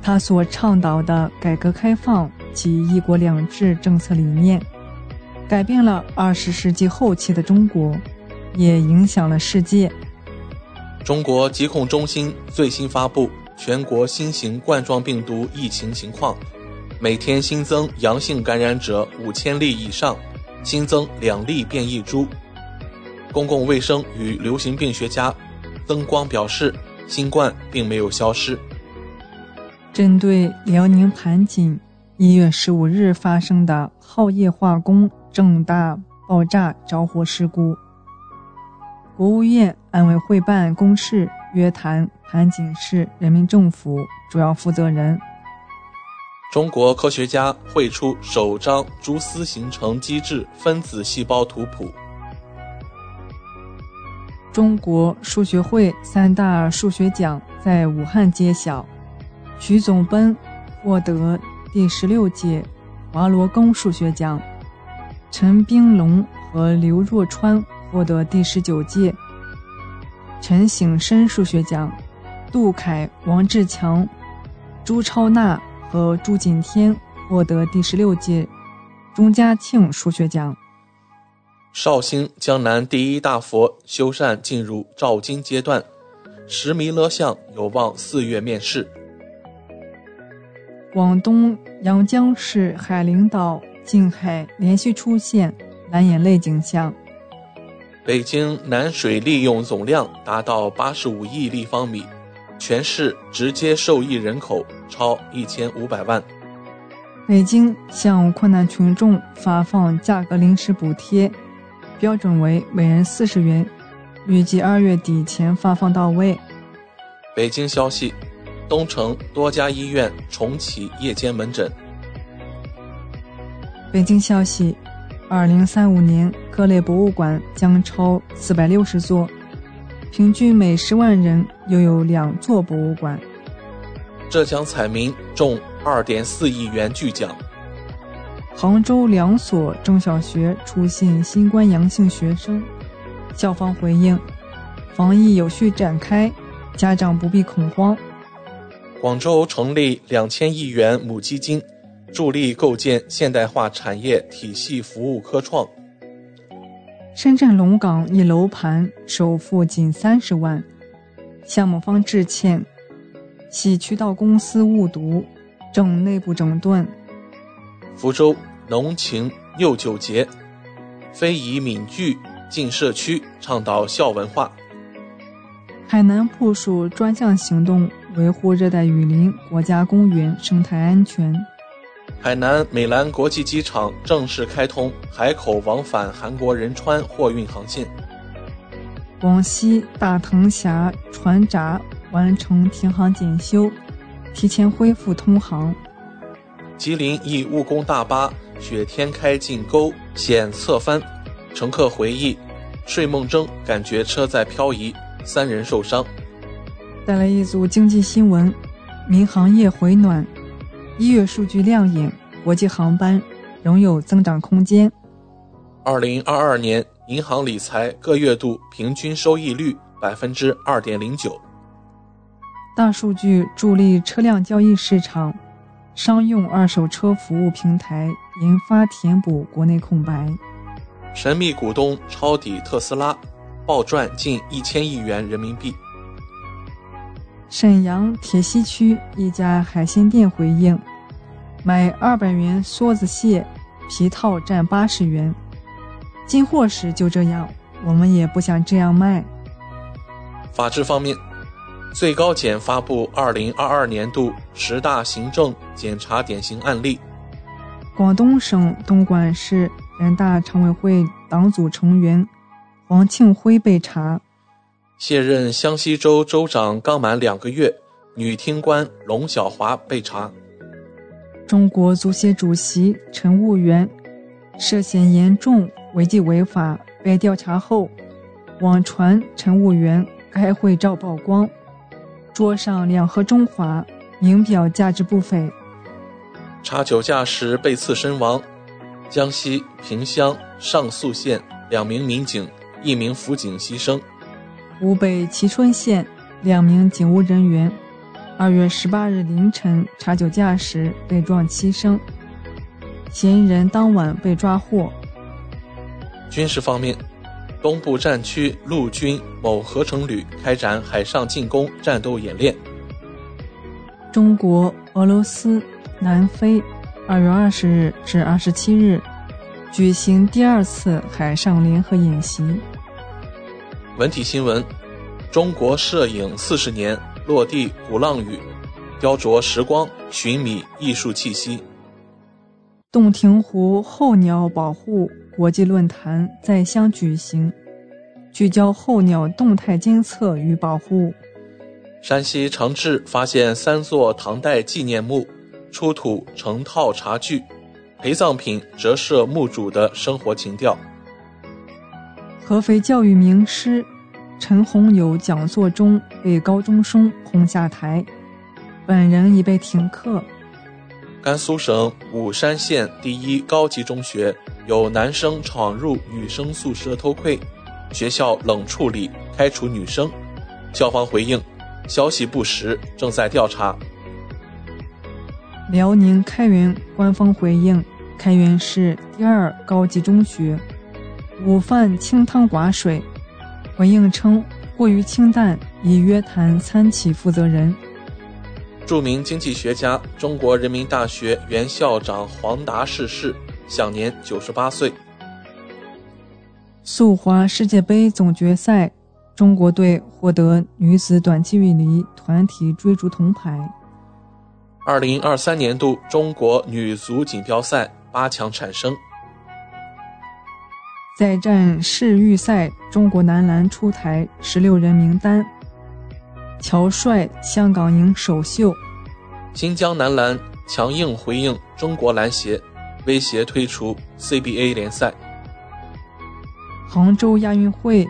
[0.00, 4.62] 他所倡导的改革开放及“一国两制”政策理念，
[5.48, 7.92] 改变了二十世纪后期的中国，
[8.54, 9.90] 也影响了世界。
[11.04, 13.28] 中国疾控中心最新发布
[13.58, 16.34] 全国新型冠状病毒疫情情况，
[16.98, 20.16] 每天新增阳性感染者五千例以上，
[20.62, 22.26] 新增两例变异株。
[23.32, 25.32] 公共卫生与流行病学家。
[25.86, 26.74] 曾光表示，
[27.06, 28.58] 新冠并没有消失。
[29.92, 31.78] 针对辽宁盘锦
[32.16, 37.76] 一月十五日发生的浩业化工重大爆炸着火事故，
[39.16, 45.16] 国务院安委会办公室约谈盘锦市人民政府主要负责人。
[46.52, 51.88] 中国科学家绘出首张蛛丝形成机制分子细胞图谱。
[54.52, 58.84] 中国数学会三大数学奖在武汉揭晓，
[59.60, 60.36] 徐总奔
[60.82, 61.38] 获得
[61.72, 62.64] 第十六届
[63.12, 64.40] 华罗庚数学奖，
[65.30, 67.64] 陈冰龙和刘若川
[67.94, 69.14] 获得第十九届
[70.42, 71.88] 陈省身数学奖，
[72.50, 74.06] 杜凯、王志强、
[74.84, 76.94] 朱超娜和朱锦天
[77.28, 78.48] 获得第十六届
[79.14, 80.56] 钟嘉庆数学奖。
[81.72, 85.80] 绍兴江南第一大佛修缮进入照经阶段，
[86.48, 88.88] 石弥勒像有望四月面世。
[90.92, 95.54] 广东阳江市海陵岛近海连续出现
[95.92, 96.92] 蓝眼泪景象。
[98.06, 102.04] 北京南水利用总量达到八十五亿立方米，
[102.58, 106.22] 全市直接受益人口超一千五百万。
[107.26, 111.30] 北京向困难群众发放价格临时补贴。
[111.98, 113.64] 标准为每人四十元，
[114.26, 116.38] 预计二月底前发放到位。
[117.34, 118.12] 北京消息，
[118.68, 121.72] 东城多家医院重启夜间门诊。
[123.90, 124.76] 北京消息，
[125.34, 129.28] 二零三五年各类博物馆将超四百六十座，
[130.12, 133.18] 平均每十万人又有两座博物馆。
[134.30, 137.36] 浙江彩民中二点四亿元巨奖。
[138.54, 142.62] 杭州两所中小学出现新冠阳性学生，
[143.34, 144.16] 校方回应：
[144.94, 146.30] 防疫有序展开，
[146.76, 147.96] 家长不必恐慌。
[149.00, 151.60] 广州成立两千亿元母基金，
[152.14, 155.68] 助力构建现代化产业体系服务科创。
[157.16, 160.62] 深圳龙岗一楼盘首付仅三十万，
[161.44, 162.64] 项目方致歉，
[163.50, 165.24] 系渠道公司误读，
[165.72, 166.86] 正内部整顿。
[167.96, 168.34] 福州
[168.68, 170.26] 浓情六九节，
[171.12, 172.16] 非遗闽剧
[172.48, 174.50] 进社区，倡导孝文化。
[175.86, 181.34] 海南部署专项行动，维护热带雨林国家公园生态安全。
[182.24, 187.86] 海南美兰国际机场正式开通海口往返韩国仁川货运航线。
[189.20, 191.78] 广西大藤峡船闸
[192.12, 193.70] 完成停航检修，
[194.32, 195.74] 提前恢复通航。
[196.78, 200.98] 吉林一务工大巴雪天开进沟险侧翻，
[201.52, 202.38] 乘客回忆
[202.86, 204.94] 睡梦中感觉车在漂移，
[205.26, 206.02] 三人受伤。
[207.04, 208.50] 带来一组经济新闻：
[209.06, 210.26] 民航业回暖，
[210.96, 212.12] 一月数据亮眼，
[212.44, 213.20] 国际航班
[213.64, 214.90] 仍有增长空间。
[215.84, 221.40] 二零二二年银行理财各月度平均收益率百分之二点零九。
[222.76, 225.34] 大数据助力车辆交易市场。
[225.96, 228.10] 商用二手车服务平台
[228.42, 230.26] 研发填补国内空白。
[231.14, 233.16] 神秘股东抄底特斯拉，
[233.64, 235.72] 暴赚近一千亿元人民币。
[237.54, 240.76] 沈阳铁西区一家海鲜店回应：
[241.62, 243.46] 买二百元梭子蟹
[243.88, 245.32] 皮套占八十元，
[246.26, 247.48] 进货时就这样，
[247.84, 249.24] 我们也不想这样卖。
[250.52, 251.16] 法治方面。
[251.92, 256.98] 最高检发布二零二二年度十大行政检查典型案例，
[257.96, 262.28] 广东省东莞市人大常委会党组成员
[262.88, 264.20] 黄庆辉被查。
[265.06, 267.70] 卸任湘西州州长刚满两个月，
[268.14, 270.32] 女厅官龙小华被查。
[271.46, 273.86] 中国足协主席陈务员
[274.58, 277.86] 涉嫌严重违纪违法，被调查后，
[278.62, 280.02] 网传陈务员
[280.32, 281.46] 开会照曝光，
[282.32, 283.84] 桌上两盒中华，
[284.20, 285.46] 名表价值不菲。
[286.62, 288.42] 查酒驾时被刺身亡，
[289.10, 291.38] 江西萍乡上宿县
[291.68, 292.48] 两名民警、
[292.82, 294.00] 一名辅警牺牲。
[294.84, 296.06] 湖北蕲春县
[296.42, 297.72] 两名警务人员，
[298.36, 301.98] 二月十八日凌晨查酒驾时被撞牺牲，
[303.10, 304.92] 嫌疑人当晚被抓获。
[306.28, 306.94] 军事方面，
[307.62, 312.54] 东部战区陆军某合成旅开展海上进攻战斗演练。
[314.12, 315.62] 中国、俄罗斯。
[315.98, 316.62] 南非，
[317.08, 319.00] 二月二十日至二十七日
[319.72, 322.44] 举行第二次海上联合演习。
[323.96, 324.62] 文体新闻：
[325.30, 328.40] 中国摄影四十年落地鼓浪屿，
[328.98, 331.62] 雕琢时光，寻觅艺术气息。
[332.90, 337.52] 洞庭湖候鸟保护国际论坛在湘举行，
[338.32, 341.14] 聚焦候鸟动态监测与保护。
[342.02, 345.24] 山西长治发现三座唐代纪念墓。
[345.70, 347.42] 出土成套茶具，
[347.98, 350.78] 陪葬品折射墓主的生活情调。
[352.46, 353.82] 合肥教育名师
[354.38, 358.04] 陈洪友讲座中被高中生轰下台，
[358.84, 360.22] 本人已被停课。
[361.22, 364.34] 甘肃省武山县第一高级中学
[364.66, 367.40] 有男生闯入女生宿舍偷窥，
[367.92, 370.10] 学校冷处理开除女生，
[370.74, 371.40] 校方回应
[371.88, 373.74] 消息不实，正在调查。
[375.70, 377.82] 辽宁开原官方回应：
[378.18, 380.58] 开原市第二高级中学
[381.42, 383.02] 午饭清汤寡水。
[383.76, 384.44] 回应称
[384.76, 387.74] 过于清淡，已约谈餐企负责人。
[388.86, 393.34] 著名经济学家、中国人民大学原校长黄达逝世，
[393.66, 394.92] 享年九十八岁。
[396.84, 398.92] 速滑世界杯总决赛，
[399.34, 403.58] 中国队获得女子短距离团体追逐铜牌。
[404.86, 408.94] 二零二三年度中国女足锦标赛八强产生。
[411.16, 415.46] 在战世预赛，中国男篮出台十六人名单，
[416.60, 418.74] 乔帅香港赢首秀。
[419.52, 420.36] 新疆男篮
[420.66, 422.60] 强硬回应中国篮协
[423.06, 425.14] 威胁退出 CBA 联赛。
[426.88, 428.04] 杭州亚运会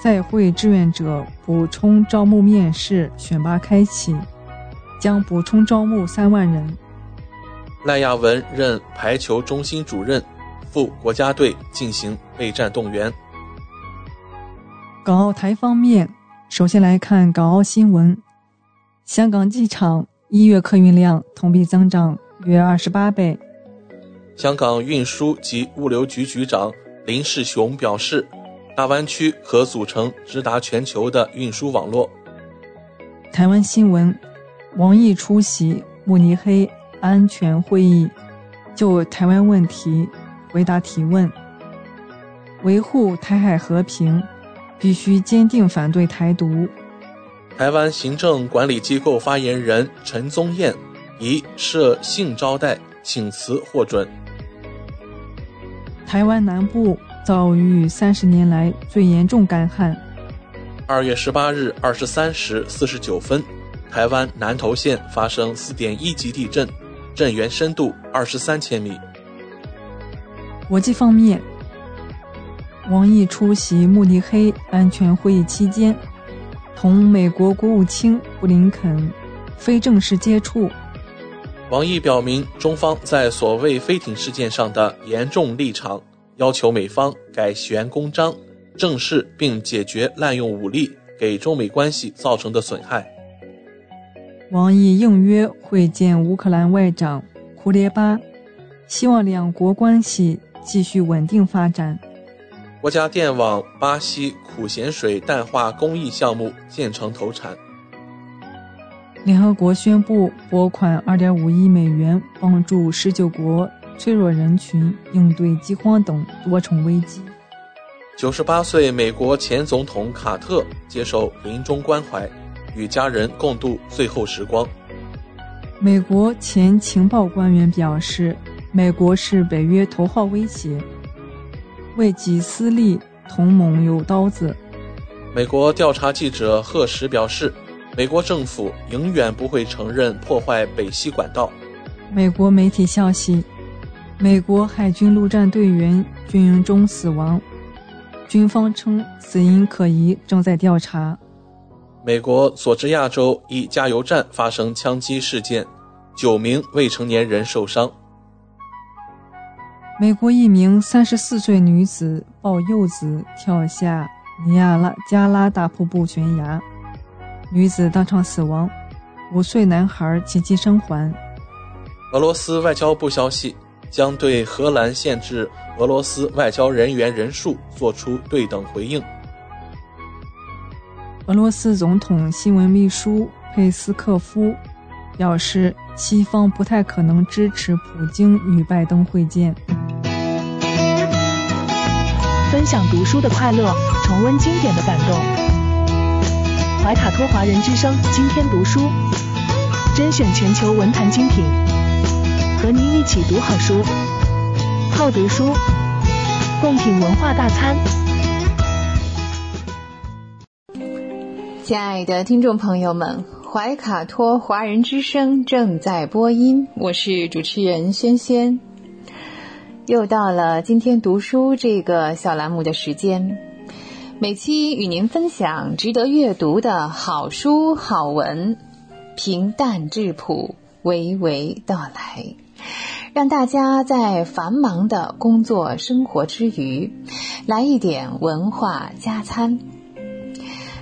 [0.00, 4.16] 赛会志愿者补充招募面试选拔开启。
[5.00, 6.78] 将补充招募三万人。
[7.84, 10.24] 赖亚文任排球中心主任，
[10.70, 13.12] 赴国家队进行备战动员。
[15.04, 16.08] 港澳台方面，
[16.48, 18.16] 首先来看港澳新闻：
[19.04, 23.38] 香港机场一月客运量同比增长约二十八倍。
[24.36, 26.72] 香港运输及物流局局长
[27.06, 28.26] 林世雄表示，
[28.76, 32.08] 大湾区可组成直达全球的运输网络。
[33.32, 34.16] 台湾新闻。
[34.76, 36.68] 王毅出席慕尼黑
[37.00, 38.10] 安全会议，
[38.74, 40.08] 就台湾问题
[40.50, 41.30] 回答提问。
[42.64, 44.22] 维护台海和平，
[44.78, 46.66] 必须坚定反对台独。
[47.56, 50.74] 台湾行政管理机构发言人陈宗彦
[51.20, 54.08] 以设性招待请辞获准。
[56.06, 59.96] 台湾南部遭遇三十年来最严重干旱。
[60.86, 63.42] 二月十八日二十三时四十九分。
[63.90, 66.68] 台湾南投县发生四点一级地震，
[67.14, 68.98] 震源深度二十三千米。
[70.68, 71.40] 国际方面，
[72.90, 75.96] 王毅出席慕尼黑安全会议期间，
[76.76, 79.10] 同美国国务卿布林肯
[79.56, 80.70] 非正式接触。
[81.70, 86.00] 王毅表明中方在所谓飞艇事件上的严重立场，
[86.36, 88.34] 要求美方改弦公章，
[88.76, 93.10] 正视并解决滥用武力给中美关系造成的损害。
[94.50, 97.22] 王毅应约会见乌克兰外长
[97.56, 98.20] 库列巴，
[98.86, 101.98] 希望两国关系继续稳定发展。
[102.84, 107.56] 国家电网巴西苦咸水淡化工艺项目建成投产。
[109.24, 113.66] 联合国宣布拨款2.5亿美元，帮助19国
[113.96, 117.22] 脆弱人群应对饥荒等多重危机。
[118.18, 122.28] 98岁美国前总统卡特接受临终关怀。
[122.76, 124.68] 与家人共度最后时光。
[125.80, 128.36] 美国前情报官员表示，
[128.72, 130.78] 美国是北约头号威胁，
[131.96, 132.98] 为己私利，
[133.28, 134.54] 同盟有刀子。
[135.34, 137.52] 美国调查记者赫什表示，
[137.96, 141.50] 美国政府永远不会承认破坏北溪管道。
[142.12, 143.42] 美国媒体消息，
[144.18, 147.40] 美国海军陆战队员军营中死亡，
[148.28, 151.18] 军方称死因可疑，正在调查。
[152.06, 155.66] 美国佐治亚州一加油站发生枪击事件，
[156.16, 157.90] 九名未成年人受伤。
[160.00, 164.10] 美国一名三十四岁女子抱幼子跳下
[164.44, 166.60] 尼亚拉加拉大瀑布悬崖，
[167.52, 168.68] 女子当场死亡，
[169.32, 171.14] 五岁男孩奇迹生还。
[172.12, 173.54] 俄罗斯外交部消息，
[173.88, 175.48] 将对荷兰限制
[175.78, 179.00] 俄罗斯外交人员人数作出对等回应。
[181.26, 184.52] 俄罗斯总统新闻秘书佩斯科夫
[185.16, 189.54] 表示，西方不太可能支持普京与拜登会见。
[192.54, 193.74] 分享读书的快乐，
[194.04, 195.18] 重温经典的感动。
[196.84, 198.78] 怀卡托华人之声今天读书，
[199.96, 201.44] 甄选全球文坛精品，
[202.62, 203.82] 和您一起读好书，
[204.92, 205.52] 好读书，
[206.60, 207.76] 共品文化大餐。
[211.64, 218.60] 亲爱的听众朋友们，怀卡托华人之声正在播音，我是主持人轩轩。
[219.86, 223.36] 又到了今天读书这个小栏目的时间，
[224.18, 228.56] 每期与您分享值得阅读的好书好文，
[229.14, 232.34] 平淡质朴，娓娓道来，
[233.12, 236.90] 让大家在繁忙的工作生活之余，
[237.46, 239.58] 来一点文化加餐。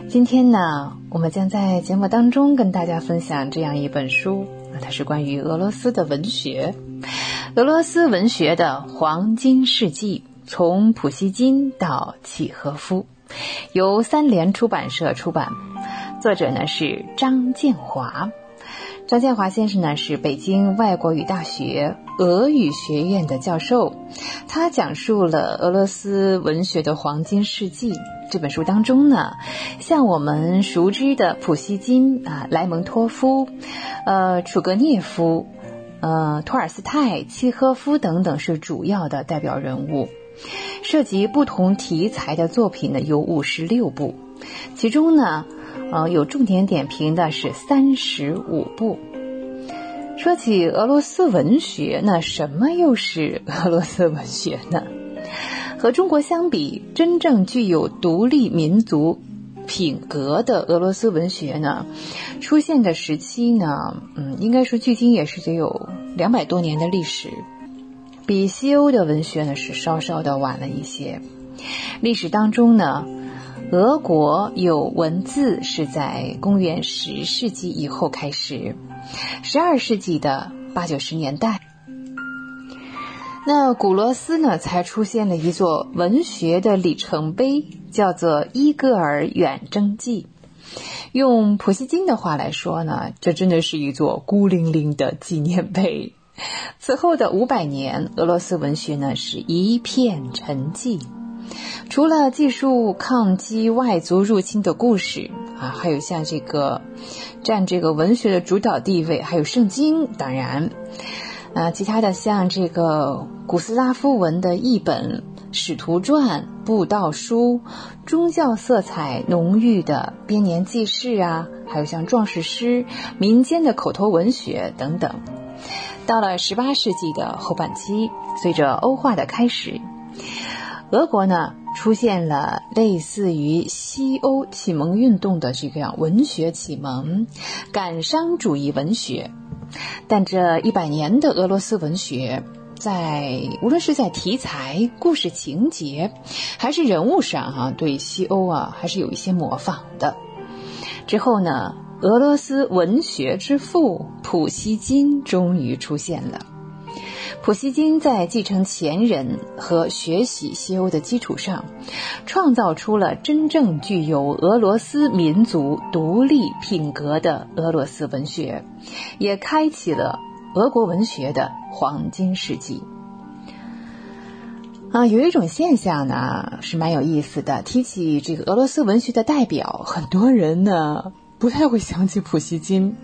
[0.08, 4.46] 今天呢，我们将在节目当中跟大家分享这样一本书，
[4.80, 6.72] 它是关于俄罗斯的文学。
[7.54, 13.04] 俄罗斯文学的黄金世纪，从普希金到契诃夫，
[13.74, 15.50] 由三联出版社出版。
[16.22, 18.30] 作者呢是张建华。
[19.06, 23.96] 张建华先生呢是北京外国语大学俄语学院的教授，
[24.48, 27.92] 他讲述了俄罗斯文学的黄金世纪。
[28.30, 29.34] 这本书当中呢，
[29.78, 33.46] 像我们熟知的普希金啊、莱蒙托夫、
[34.06, 35.46] 呃、楚格涅夫。
[36.02, 40.08] 呃，托尔斯泰、契诃夫等等是主要的代表人物，
[40.82, 44.16] 涉及不同题材的作品呢有五十六部，
[44.74, 45.46] 其中呢，
[45.92, 48.98] 呃，有重点点评的是三十五部。
[50.18, 54.82] 说起俄罗斯文学，那什么又是俄罗斯文学呢？
[55.78, 59.20] 和中国相比，真正具有独立民族。
[59.74, 61.86] 品格的俄罗斯文学呢，
[62.42, 67.30] 出现的时期呢，嗯，应该说距今也是得有两百多年的历史，
[68.26, 71.22] 比西欧的文学呢是稍稍的晚了一些。
[72.02, 73.06] 历史当中呢，
[73.70, 78.76] 俄国有文字是在公元十世纪以后开始，
[79.42, 81.60] 十二世纪的八九十年代。
[83.44, 90.28] 那古罗斯呢，才出现了一座文学的里程碑，叫做《伊戈尔远征记》。
[91.10, 96.14] 用普希金的话来说呢，这真的是一座孤零零的纪念碑。
[96.78, 101.00] 此后的五百年，俄罗斯文学呢是一片沉寂。
[101.90, 106.80] 除了记述抗击外族入侵的故事啊，还有像这个
[107.42, 110.70] 占这个文学的主导地位，还有圣经，当然。
[111.54, 115.22] 啊，其他的像这个古斯拉夫文的译本、
[115.52, 117.60] 使徒传、布道书、
[118.06, 122.86] 宗教色彩浓郁的编年记事啊，还有像壮士诗、
[123.18, 125.20] 民间的口头文学等等。
[126.06, 128.10] 到了十八世纪的后半期，
[128.42, 129.78] 随着欧化的开始，
[130.90, 137.26] 俄国呢出现了类似于西欧启蒙运动的这个样文学启蒙，
[137.72, 139.30] 感伤主义文学。
[140.08, 142.42] 但这一百年的俄罗斯文学，
[142.78, 146.12] 在无论是在题材、故事情节，
[146.58, 150.16] 还是人物上，哈，对西欧啊，还是有一些模仿的。
[151.06, 156.46] 之后呢，俄罗斯文学之父普希金终于出现了。
[157.42, 161.64] 普希金在继承前人和学习西欧的基础上，
[162.24, 168.64] 创造出了真正具有俄罗斯民族独立品格的俄罗斯文学，
[169.18, 170.20] 也开启了
[170.54, 172.80] 俄国文学的黄金世纪。
[174.92, 182.94] 啊，有一种现象呢是蛮有意思的，提起这个俄罗斯文学的代表，很多人呢不太会想起普希金。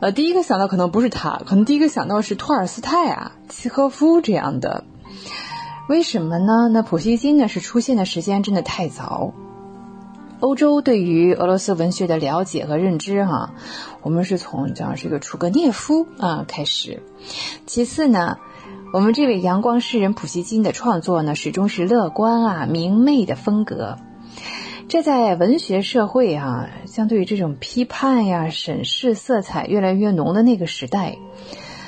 [0.00, 4.84] 呃，第一个想到可能不是他，可能第一个想到是托尔斯泰啊、契诃夫这样的。
[5.90, 6.68] 为什么呢？
[6.72, 9.34] 那普希金呢是出现的时间真的太早。
[10.38, 13.50] 欧洲对于俄罗斯文学的了解和认知，哈，
[14.00, 17.02] 我们是从讲这个楚格涅夫啊开始。
[17.66, 18.38] 其次呢，
[18.94, 23.98] 我们这位阳光诗人普希金的创作呢，始终是乐观啊、明媚的风格。
[24.90, 31.16] 这在文学社会啊，相对于这种批判呀、审视色彩越来越浓的那个时代。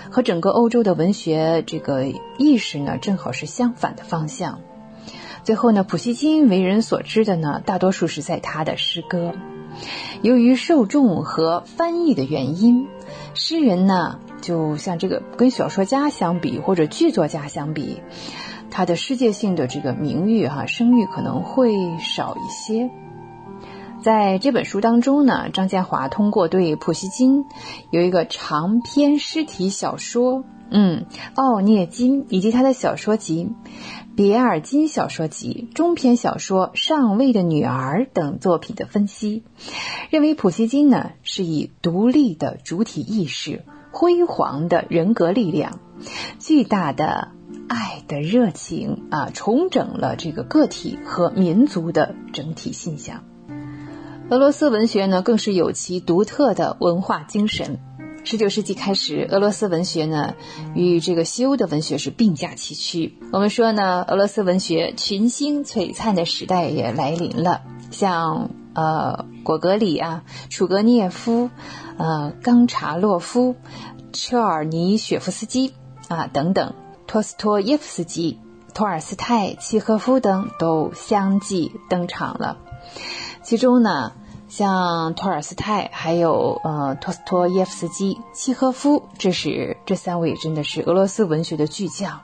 [0.08, 2.04] 和整个欧洲的文学这个
[2.38, 4.60] 意识呢，正好是相反的方向。
[5.42, 9.32] 最后呢，普希金为人所知的呢，大多数是在他的诗歌。
[10.22, 12.86] 由于受众和翻译的原因，
[13.34, 18.00] 诗人呢，就像这个跟小说家相比，或者剧作家相比，
[18.72, 22.90] 他的世界性的这个名誉哈声誉可能会少一些。
[24.02, 27.44] 在这本书当中呢，张建华通过对普希金
[27.90, 31.04] 有一个长篇诗体小说，嗯，
[31.34, 33.52] 《奥涅金》以及他的小说集
[34.16, 39.44] 《别尔金小说集》中篇小说《上尉的女儿》等作品的分析，
[40.10, 43.62] 认为普希金呢是以独立的主体意识、
[43.92, 45.78] 辉煌的人格力量、
[46.40, 47.28] 巨大的
[47.68, 53.24] 爱的热情啊，重整了这个个体和民族的整体形象。
[54.30, 57.78] 俄罗斯文学呢，更是有其独特的文化精神。
[58.24, 60.34] 十九世纪开始，俄罗斯文学呢
[60.74, 63.18] 与这个西欧的文学是并驾齐驱。
[63.32, 67.62] 我们说呢，俄罗斯文学群星璀璨的时代也来临了。
[67.90, 71.50] 像呃，果戈里啊、楚格涅夫、
[71.98, 73.54] 呃，冈察洛夫、
[74.14, 75.74] 车尔尼雪夫斯基
[76.08, 76.72] 啊等等，
[77.12, 78.38] 托斯托耶夫斯基、
[78.72, 82.56] 托尔斯泰、契诃夫等都相继登场了。
[83.42, 84.12] 其中呢。
[84.48, 92.20] 像托尔斯泰，还有呃托斯托耶夫斯基、契诃夫，这是这三位真的是俄罗斯文学的巨匠，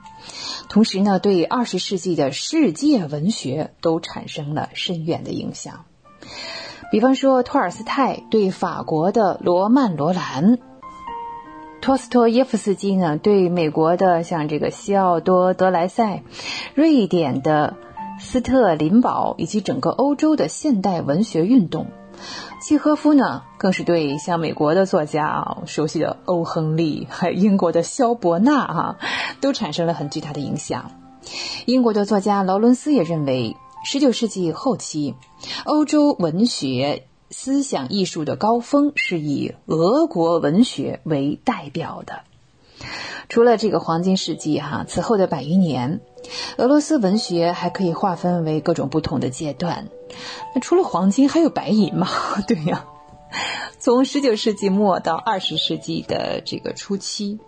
[0.69, 5.85] 同时呢，对二十世纪的世界文学都产生了深远的影响。
[6.91, 10.59] 比方说，托尔斯泰对法国的罗曼·罗兰，
[11.81, 16.23] 托斯托耶夫斯基呢对美国的像这个西奥多·德莱塞，
[16.75, 17.77] 瑞典的
[18.19, 21.87] 斯特林堡以及整个欧洲的现代文学运动。
[22.61, 28.97] 契诃夫呢，更是对像美国的作家啊，熟悉的欧亨利，还有英国的萧伯纳哈，
[29.39, 30.91] 都产生了很巨大的影响。
[31.65, 35.15] 英国的作家劳伦斯也认为，十九世纪后期，
[35.63, 42.21] 欧洲文学思想艺术的高峰是以俄国文学为代表的。
[43.27, 46.01] 除了这个黄金世纪哈，此后的百余年，
[46.57, 49.89] 俄罗斯文学还可以划分为各种不同的阶段。
[50.55, 52.07] 那除了黄金，还有白银吗？
[52.47, 52.85] 对呀，
[53.77, 57.39] 从十九世纪末到二十世纪的这个初期，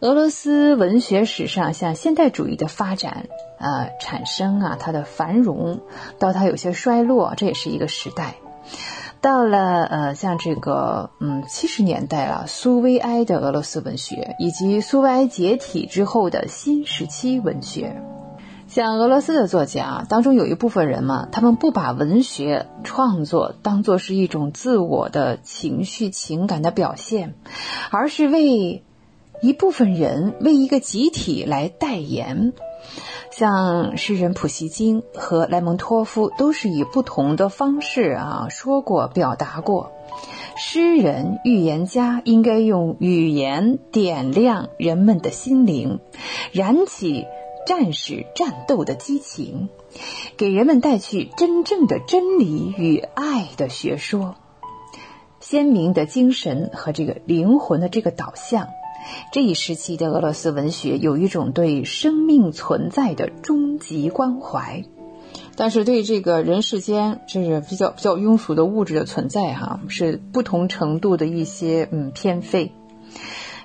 [0.00, 5.82] 俄罗斯文学史上像现代主义的发展啊产生啊，它的繁荣
[6.18, 8.34] 到它有些衰落，这也是一个时代。
[9.20, 18.00] 到了呃，像这个嗯七十年代了，苏维埃的俄罗斯文学，以及苏维埃解体之后的新时期文学。
[18.68, 27.34] 像俄罗斯的作家当中有一部分人嘛，他们不把文学创作当做是一种自我的情绪情感的表现，
[27.90, 28.84] 而是为
[29.40, 32.52] 一部分人为一个集体来代言。
[33.38, 39.92] 像诗人普希金和莱蒙托夫都是以不同的方式啊说过表达过，
[40.56, 46.00] 诗人预言家应该用语言点亮人们的心灵，
[46.50, 47.26] 燃起。
[47.64, 49.68] 战士战斗的激情，
[50.38, 54.36] 给人们带去真正的真理与爱的学说，
[55.38, 58.68] 鲜明的精神和这个灵魂的这个导向。
[59.32, 64.84] 这一时期的俄罗斯文学有一种对生命存在的终极关怀，
[65.56, 72.72] 但是对这个人世间就是比较比较庸俗的物质的存在哈，是不同程度的一些嗯偏废。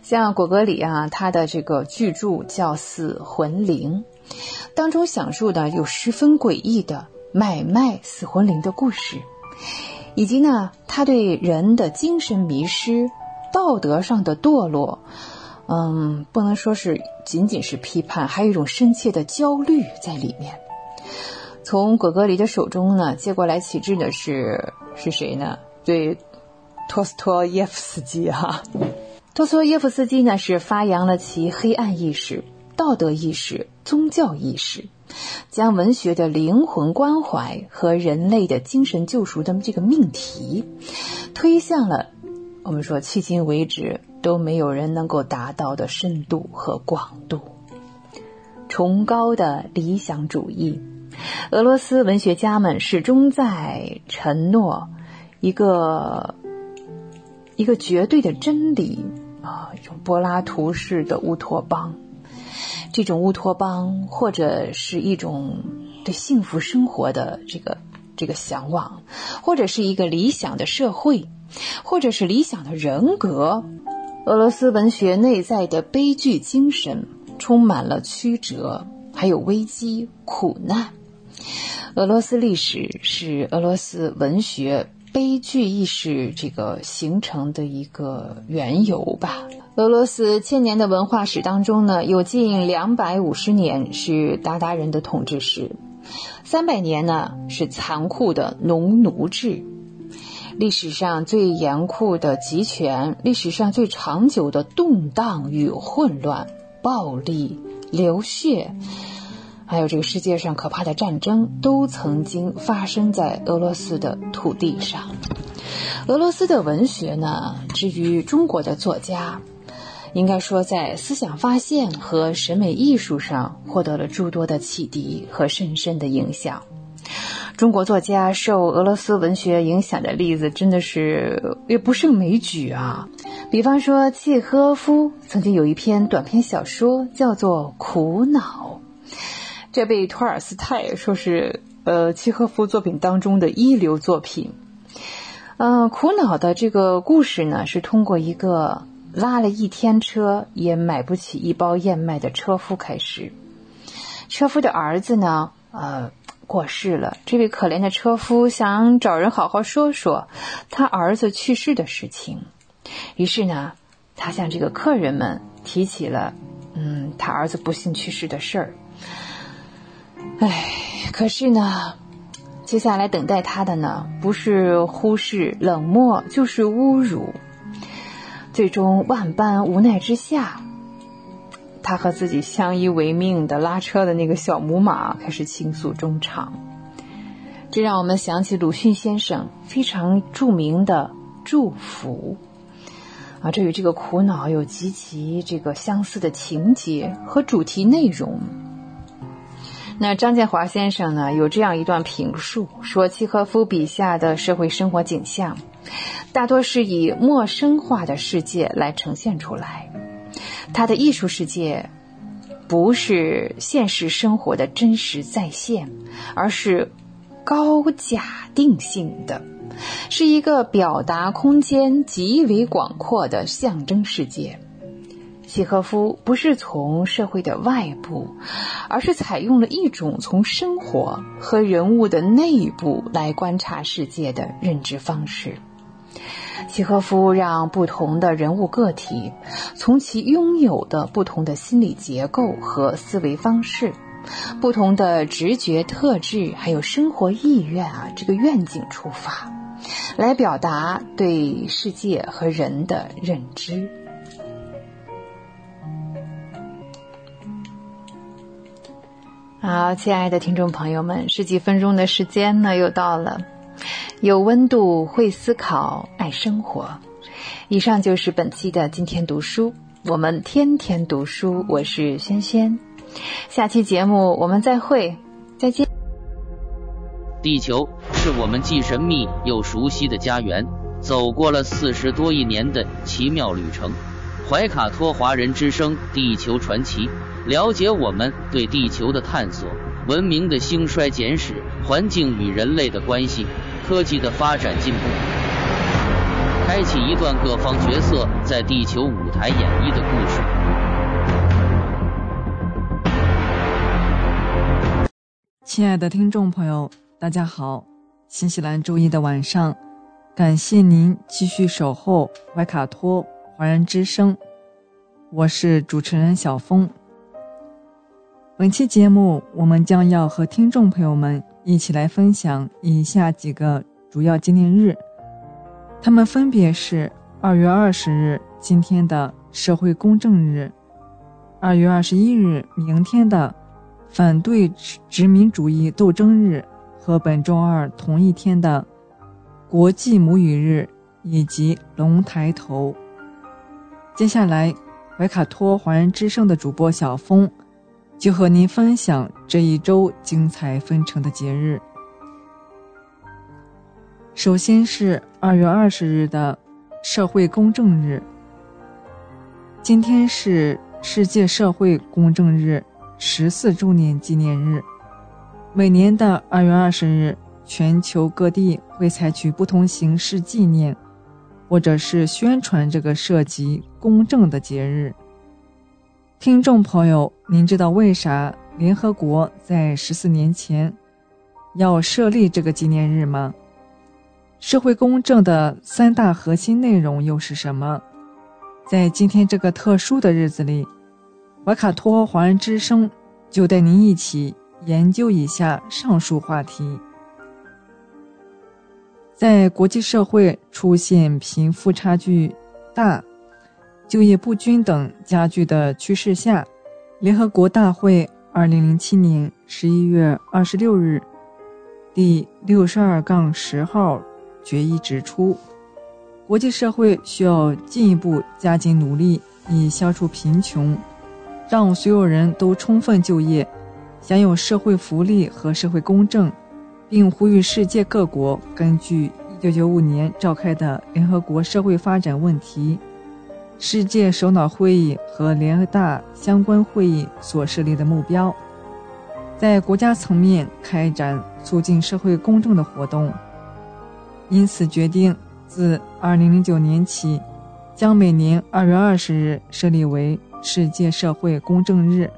[0.02, 4.03] 像果戈里啊，他的这个巨著叫《死魂灵》，
[4.76, 9.18] 当中讲述的有十分诡异的买卖死魂灵的故事，
[10.14, 13.10] 以及呢，他对人的精神迷失、
[13.53, 14.99] 道德上的堕落，
[15.68, 20.60] 嗯，不能说是仅仅是批判，还有一种深切的焦虑在里面。
[21.64, 25.57] 从果戈里的手中呢接过来旗帜的是是谁呢？
[25.85, 26.18] 对，
[26.90, 28.61] 托斯托耶夫斯基哈。
[29.34, 32.44] 托斯托耶夫斯基呢，是发扬了其黑暗意识、
[32.76, 34.90] 道德意识、宗教意识，
[35.49, 40.65] 将文学的灵魂关怀和人类的精神救赎的这个命题，
[41.34, 42.10] 推向了
[42.64, 47.41] 我们说迄今为止都没有人能够达到的深度和广度。
[48.69, 50.81] 崇高的理想主义，
[51.52, 54.90] 俄罗斯文学家们始终在承诺
[55.41, 56.35] 一个
[57.57, 59.06] 一个绝对的真理
[59.41, 61.95] 啊，用柏拉图式的乌托邦。
[62.94, 65.64] 这种乌托邦，或者是一种
[66.06, 67.77] 对幸福生活的这个
[68.15, 69.03] 这个向往，
[69.41, 71.27] 或者是一个理想的社会，
[71.84, 73.64] 或者是理想的人格。
[74.26, 77.08] 俄罗斯文学内在的悲剧精神，
[77.40, 80.90] 充满了曲折，还有危机、苦难。
[81.96, 89.44] 俄罗斯历史是俄罗斯文学悲剧意识这个形成的一个缘由吧。
[89.76, 95.72] 俄罗斯千年的文化史当中呢，有近两百五十年是鞑靼人的统治史，
[96.44, 99.66] 三百年呢是残酷的农奴制，
[100.58, 106.48] 历史上最严酷的集权，历史上最长久的动荡与混乱、
[106.82, 107.60] 暴力、
[107.92, 108.76] 流血，
[109.66, 115.16] 还有这个世界上可怕的战争，都曾经发生在俄罗斯的土地上。
[116.08, 119.42] 俄罗斯的文学呢，至于中国的作家。
[120.14, 126.62] 应该说，在思想发现和审美艺术上获得了诸多的启迪和深深的影响。
[127.58, 133.08] 中国作家受俄罗斯文学影响的例子真的是也不胜枚举啊。
[133.52, 138.82] 比方说，契诃夫曾经有一篇短篇小说叫做《苦恼》，
[139.72, 144.52] 这被托尔斯泰说是呃契诃夫作品当中的一流作品。
[145.58, 148.84] 嗯，《苦恼》的这个故事呢，是通过一个。
[149.16, 153.32] 拉了一天车也买不起一包燕麦的车夫开始，
[154.28, 156.12] 车夫的儿子呢，呃，
[156.54, 157.18] 过世了。
[157.26, 160.28] 这位可怜的车夫想找人好好说说
[160.70, 162.44] 他儿子去世的事情，
[163.16, 163.72] 于是呢，
[164.16, 166.36] 他向这个客人们提起了，
[166.76, 168.74] 嗯，他儿子不幸去世的事儿。
[170.40, 170.70] 唉，
[171.12, 171.96] 可是呢，
[172.66, 177.34] 接下来等待他的呢，不是忽视、冷漠，就是侮辱。
[178.54, 180.62] 最终万般无奈之下，
[181.84, 186.54] 他和自己相依为命的拉车的那个小母马开始倾诉衷肠。
[187.70, 191.12] 这让我们想起鲁迅先生非常著名的
[191.44, 192.38] 祝福
[193.42, 198.40] 啊，这与这个苦恼有极其这个相似的情节和主题内容。
[200.00, 205.58] 那张建华先生呢，有这样一段评述，说契诃夫笔下的社会生活景象。
[206.32, 209.92] 大多是以陌生化的世界来呈现出来，
[210.74, 211.90] 他的艺术世界
[212.68, 215.90] 不是现实生活的真实再现，
[216.34, 216.92] 而是
[217.44, 218.24] 高假
[218.56, 219.42] 定性的，
[220.10, 224.60] 是一个表达空间极为广阔的象征世界。
[225.46, 228.36] 契诃夫不是从社会的外部，
[228.90, 235.58] 而是采用了一种从生活和人物的内部来观察世界的认知方式。
[236.69, 239.31] 契诃夫让不同的人物个体
[239.76, 243.94] 从其拥有的不同的心理结构和思维方式、
[244.60, 249.52] 不同的直觉特质，还有生活意愿啊这个愿景出发，
[250.18, 253.90] 来表达对世界和人的认知。
[259.61, 263.38] 好，亲爱的听众朋友们，十几分钟的时间呢，又到了。
[264.22, 267.00] 有温度，会思考，爱生活。
[267.68, 269.74] 以上就是本期的今天读书，
[270.06, 271.66] 我们天天读书。
[271.68, 272.80] 我是轩轩，
[273.50, 275.18] 下期节目我们再会，
[275.58, 275.88] 再见。
[277.42, 280.66] 地球是我们既神秘又熟悉的家园，
[281.02, 283.92] 走过了四十多亿年的奇妙旅程。
[284.50, 287.08] 怀卡托华人之声《地球传奇》，
[287.46, 289.68] 了解我们对地球的探索，
[290.08, 293.46] 文明的兴衰简史，环境与人类的关系。
[293.86, 295.00] 科技的发展进步，
[296.66, 300.42] 开启一段各方角色在地球舞台演绎的故事。
[305.66, 306.90] 亲爱的听众朋友，
[307.20, 307.84] 大家好！
[308.30, 309.76] 新西兰周一的晚上，
[310.34, 313.26] 感谢您继续守候怀卡托
[313.58, 314.38] 华人之声，
[315.30, 316.90] 我是主持人小峰。
[318.56, 321.44] 本期节目，我们将要和听众朋友们。
[321.65, 324.95] 一起来分享以下几个主要纪念日，
[326.02, 330.72] 他们分别是二月二十日今天的社会公正日，
[331.61, 333.53] 二月二十一日明天的
[334.10, 334.69] 反对
[335.10, 336.64] 殖民主义斗争日
[336.99, 338.85] 和本周二同一天的
[339.69, 340.88] 国际母语日
[341.22, 342.94] 以及龙抬头。
[344.15, 344.73] 接下来，
[345.18, 347.49] 怀卡托华人之声的主播小峰
[348.24, 351.78] 就和您分享这一周精彩纷呈的节日。
[354.34, 356.58] 首先是二月二十日的
[357.04, 358.24] 社会公正日，
[359.82, 362.82] 今天是世界社会公正日
[363.18, 364.82] 十四周年纪念日。
[365.74, 370.95] 每年的二月二十日，全球各地会采取不同形式纪念，
[371.68, 375.14] 或者是宣传这个涉及公正的节日。
[376.44, 380.94] 听众朋友，您知道为啥联合国在十四年前
[381.76, 383.53] 要设立这个纪念日吗？
[384.60, 388.03] 社会公正的三大核心内容又是什么？
[388.86, 390.86] 在今天这个特殊的日子里，
[391.65, 393.10] 怀卡托华人之声
[393.49, 394.53] 就带您一起
[394.86, 396.99] 研究一下上述话题。
[399.34, 402.53] 在国际社会出现贫富差距
[402.94, 403.24] 大、
[404.08, 406.66] 就业不均等加剧的趋势下，
[407.20, 411.22] 联合国大会二零零七年十一月二十六日
[412.14, 414.22] 第六十二杠十号。
[414.66, 415.58] 决议指出，
[416.48, 420.98] 国际社会需要进一步加紧努力，以消除贫穷，
[421.70, 423.68] 让所有人都充分就业，
[424.22, 426.50] 享有社会福利和社会公正，
[427.10, 429.30] 并呼吁世界各国根据
[429.62, 432.98] 1995年召开的联合国社会发展问题
[433.86, 438.56] 世界首脑会议和联合大相关会议所设立的目标，
[439.58, 443.30] 在国家层面开展促进社会公正的活动。
[444.48, 445.36] 因此，决定
[445.68, 447.42] 自2009年起，
[447.94, 452.32] 将每年2月20日设立为世界社会公正日，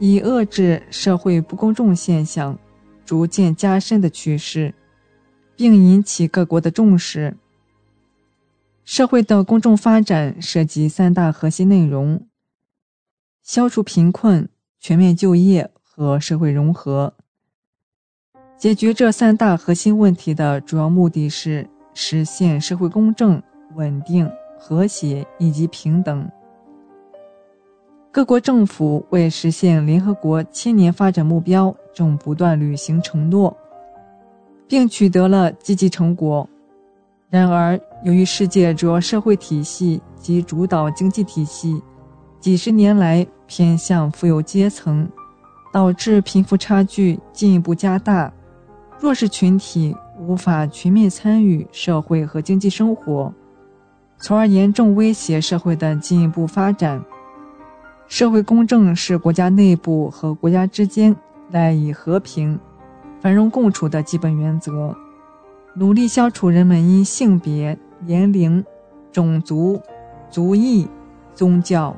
[0.00, 2.58] 以遏制社会不公正现象
[3.06, 4.74] 逐渐加深的趋势，
[5.54, 7.36] 并引起各国的重视。
[8.84, 12.26] 社会的公众发展涉及三大核心内容：
[13.42, 14.46] 消除贫困、
[14.78, 17.14] 全面就业和社会融合。
[18.58, 23.42] 解决这三大核心问题的主要目的是实现社会公正、
[23.74, 26.30] 稳定、和谐以及平等。
[28.12, 33.56] 各国政府为实现联合国千年发展目标，正不断履行承诺，
[34.68, 36.48] 并取得了积极成果。
[37.28, 41.82] 然而，由于世界主要社会体系及主导经济体系
[42.38, 45.08] 几十年来偏向富有阶层，
[45.72, 48.30] 导致贫富差距进一步加大。
[49.00, 53.32] 弱势群体无法全面参与社会和经济生活，
[54.18, 57.02] 从而严重威胁社会的进一步发展。
[58.06, 61.16] 社会公正是国家内部和国家之间
[61.50, 62.60] 赖以和平、
[63.18, 64.94] 繁荣共处的基本原则。
[65.76, 68.64] 努力消除人们因性别、年龄、
[69.12, 69.80] 种族、
[70.30, 70.88] 族裔、
[71.34, 71.96] 宗教、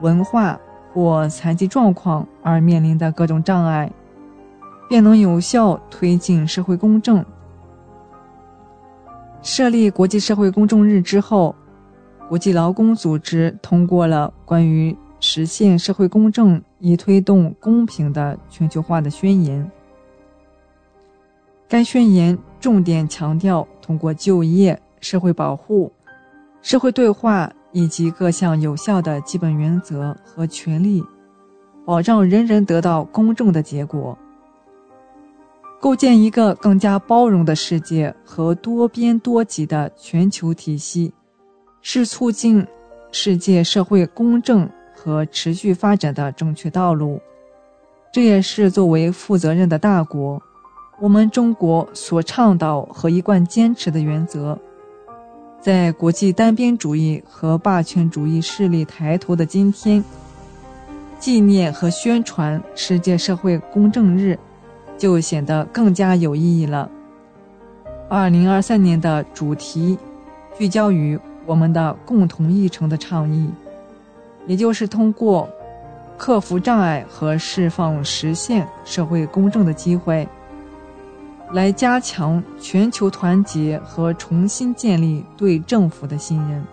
[0.00, 0.58] 文化
[0.92, 3.90] 或残疾状况而面临的各种障碍。
[4.88, 7.22] 便能有效推进社会公正。
[9.42, 11.54] 设立国际社会公正日之后，
[12.26, 19.70] 国际劳工组织通过了关于实现社会公正以推动公平的全球化的宣言。
[21.68, 25.92] 该宣言重点强调通过就业、社会保护、
[26.62, 31.04] 社会对话以及各项有效的基本原则和权利，
[31.84, 34.16] 保障人人得到公正的结果。
[35.80, 41.14] 构建一个更加包容的世界和多边多极的全球体系，
[41.80, 42.66] 是促进
[43.12, 47.20] 世界社会公正和持续发展的正确道路。
[48.12, 50.42] 这也是作为负责任的大国，
[50.98, 54.58] 我们中国所倡导和一贯坚持的原则。
[55.60, 60.02] 在国际单边主义和霸权主义势力抬头的今天，
[61.18, 64.38] 纪念和宣传世界社会公正日。
[64.98, 66.90] 就显得更加有意义了。
[68.08, 69.96] 二零二三年的主题
[70.58, 71.16] 聚焦于
[71.46, 73.48] 我们的共同议程的倡议，
[74.48, 75.48] 也就是通过
[76.16, 80.26] 克服障碍和释放实现社会公正的机会，
[81.52, 86.64] 来加强全球团结和重新建立对政府的信任。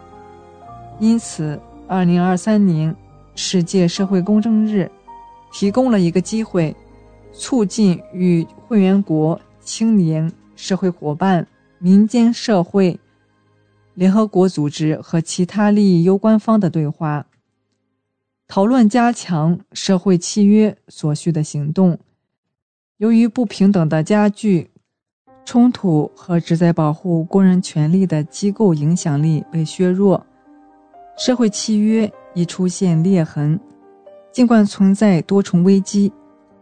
[1.00, 2.96] 因此，二零二三年
[3.36, 4.90] 世界社会公正日
[5.52, 6.76] 提供了一个机会。
[7.38, 11.46] 促进与会员国、青年、社会伙伴、
[11.80, 12.98] 民间社会、
[13.94, 17.26] 联合国组织和其他利益攸关方的对话，
[18.48, 22.00] 讨论加强社会契约所需的行动。
[22.98, 24.70] 由于不平等的加剧，
[25.44, 30.26] 冲突和旨在保护工人权利的机构影响力被削弱，
[31.18, 33.60] 社会契约已出现裂痕。
[34.32, 36.10] 尽管存在多重危机，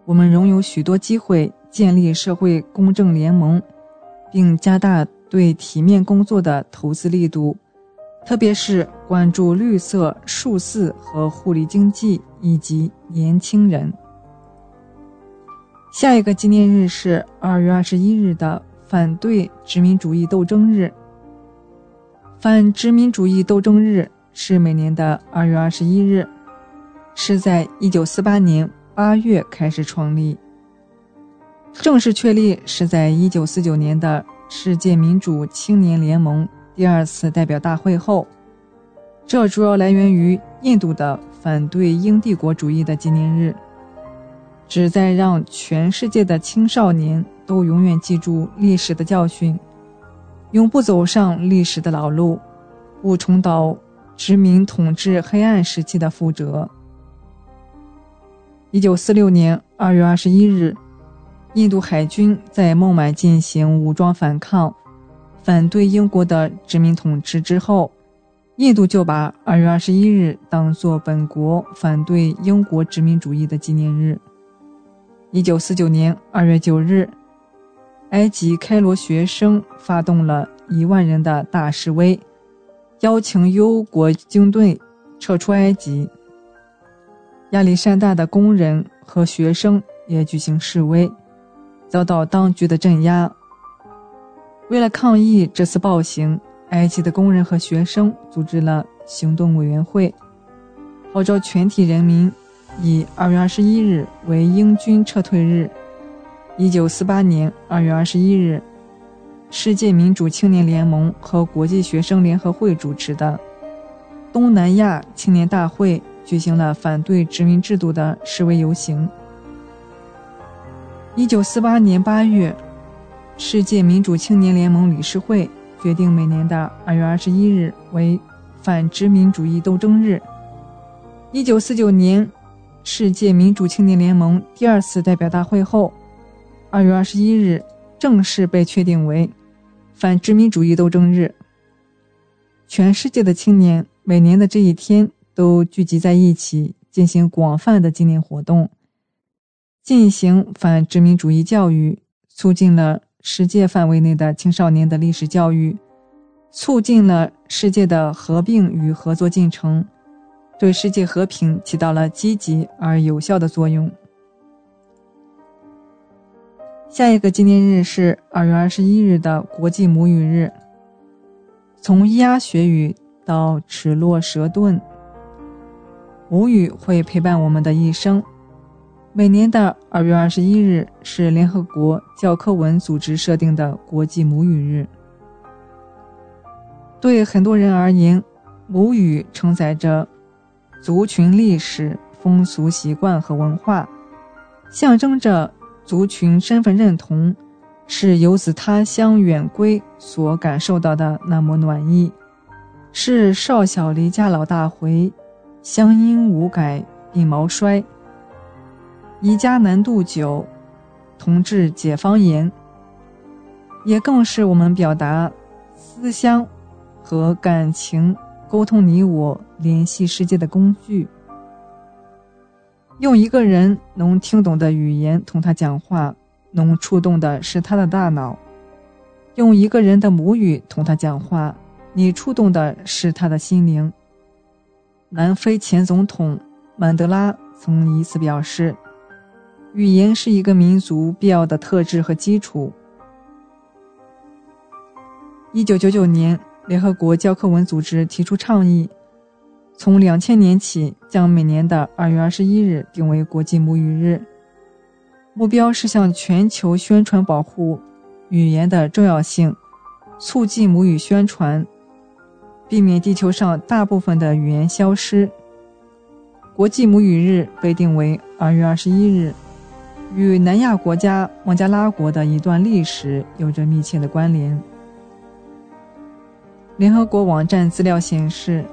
[0.06, 3.62] 我们仍有许多机会建立社会公正联盟，
[4.32, 7.56] 并加大对体面工作的投资力度，
[8.26, 13.94] 特别是关注绿色、数字和互利经济以及年轻人。
[15.94, 18.62] 下一个纪念日是二月二十一日的。
[18.84, 20.92] 反对殖民主义斗争日。
[22.38, 26.28] 反殖民主义斗争日是每年的二月二十一日，
[27.16, 30.38] 是在一九四八年八月开始创立，
[31.74, 38.28] 正式确立是在一九四九年的世界民主青年联盟第二次代表大会后。
[39.26, 43.56] 这主要来源于印度的反对英帝国主义的纪念日，
[44.74, 47.24] 旨在让全世界的青少年。
[47.46, 49.60] 都永远记住历史的教训，
[50.52, 52.40] 永不走上历史的老路，
[53.02, 53.78] 不重蹈
[54.16, 56.68] 殖民统治黑暗时期的覆辙。
[58.72, 60.74] 一九四六年二月二十一日，
[61.54, 64.74] 印度海军在孟买进行武装反抗，
[65.44, 67.92] 反对英国的殖民统治之后，
[68.56, 74.18] 印度就把二月二十一日当作本国反对英国殖民主义的纪念日。
[75.36, 77.10] 一九四九年二月九日。
[78.12, 82.20] 埃及开罗学生发动了一万人的大示威，
[83.00, 84.80] 邀请忧国军队
[85.18, 86.08] 撤出埃及。
[87.50, 91.12] 亚历山大的工人和学生也举行示威，
[91.90, 93.28] 遭到当局的镇压。
[94.70, 96.40] 为了抗议这次暴行，
[96.70, 100.14] 埃及的工人和学生组织了行动委员会，
[101.12, 102.32] 号召全体人民
[102.82, 105.70] 以二月二十一日为英军撤退日。
[106.58, 108.62] 一九四八年二月二十一日，
[109.50, 113.40] 世界民主青年联盟和国际学生联合会主持的
[114.32, 119.08] 东南亚青年大会举行了反对殖民制度的示威游行。
[121.16, 122.56] 一九四八年八月，
[123.38, 125.50] 世界民主青年联盟理事会
[125.82, 128.20] 决定每年的二月二十一日为
[128.62, 130.22] 反殖民主义斗争日。
[131.32, 132.30] 一九四九年，
[132.84, 135.94] 世界民主青年联盟第二次代表大会后。
[136.70, 137.64] 二月二十一日
[138.00, 139.30] 正式被确定为
[139.94, 141.34] 反殖民主义斗争日。
[142.68, 148.70] 全世界的青年每年的这一天都聚集在一起，进行广泛的纪念活动，
[149.84, 155.78] 进行反殖民主义教育，促进了世界范围内的青少年的历史教育，
[156.52, 159.86] 促进了世界的合并与合作进程，
[160.64, 163.92] 对世界和平起到了积极而有效的作用。
[166.88, 170.50] 下一个纪念日是二月二十一日的国际母语日。
[171.82, 172.96] 从咿呀学语
[173.26, 174.80] 到齿落舌钝，
[176.30, 178.24] 母语会陪伴我们的一生。
[179.12, 184.88] 每年的二月二十一日是联合国教科文组织设定的国际母语日。
[187.02, 188.24] 对很多人而言，
[188.66, 190.08] 母语承载着
[190.84, 193.88] 族群历史、风俗习惯和文化，
[194.70, 195.50] 象征着。
[195.86, 197.36] 族群身份认同，
[197.88, 202.10] 是游子他乡远归所感受到的那抹暖意，
[202.94, 205.12] 是少小离家老大回，
[205.62, 206.82] 乡音无改
[207.14, 207.84] 鬓毛衰，
[209.20, 210.46] 宜家难度久，
[211.20, 212.50] 同志解方言，
[213.84, 215.30] 也更是我们表达
[215.76, 216.48] 思乡
[217.04, 218.16] 和感情、
[218.50, 221.08] 沟通你我、联系世界的工具。
[223.00, 226.16] 用一个人能听懂的语言同他讲话，
[226.52, 228.38] 能触动的是他的大脑；
[229.36, 231.56] 用一个人的母语同他讲话，
[231.94, 233.92] 你触动的是他的心灵。
[235.10, 236.40] 南非前总统
[236.76, 238.76] 曼德拉曾以此表示
[239.74, 242.72] ：“语言是一个民族必要的特质和基础。”
[245.52, 248.88] 一九九九年，联合国教科文组织提出倡议。
[249.76, 254.22] 从两千年起，将每年的二月二十一日定为国际母语日，
[255.34, 257.80] 目标是向全球宣传保护
[258.30, 259.54] 语言的重要性，
[260.20, 261.66] 促进母语宣传，
[262.70, 265.30] 避免地球上大部分的语言消失。
[266.56, 269.34] 国际母语日被定为二月二十一日，
[270.16, 274.58] 与南亚国家孟加拉国的一段历史有着密切的关联。
[276.78, 278.64] 联合国网站资料显示。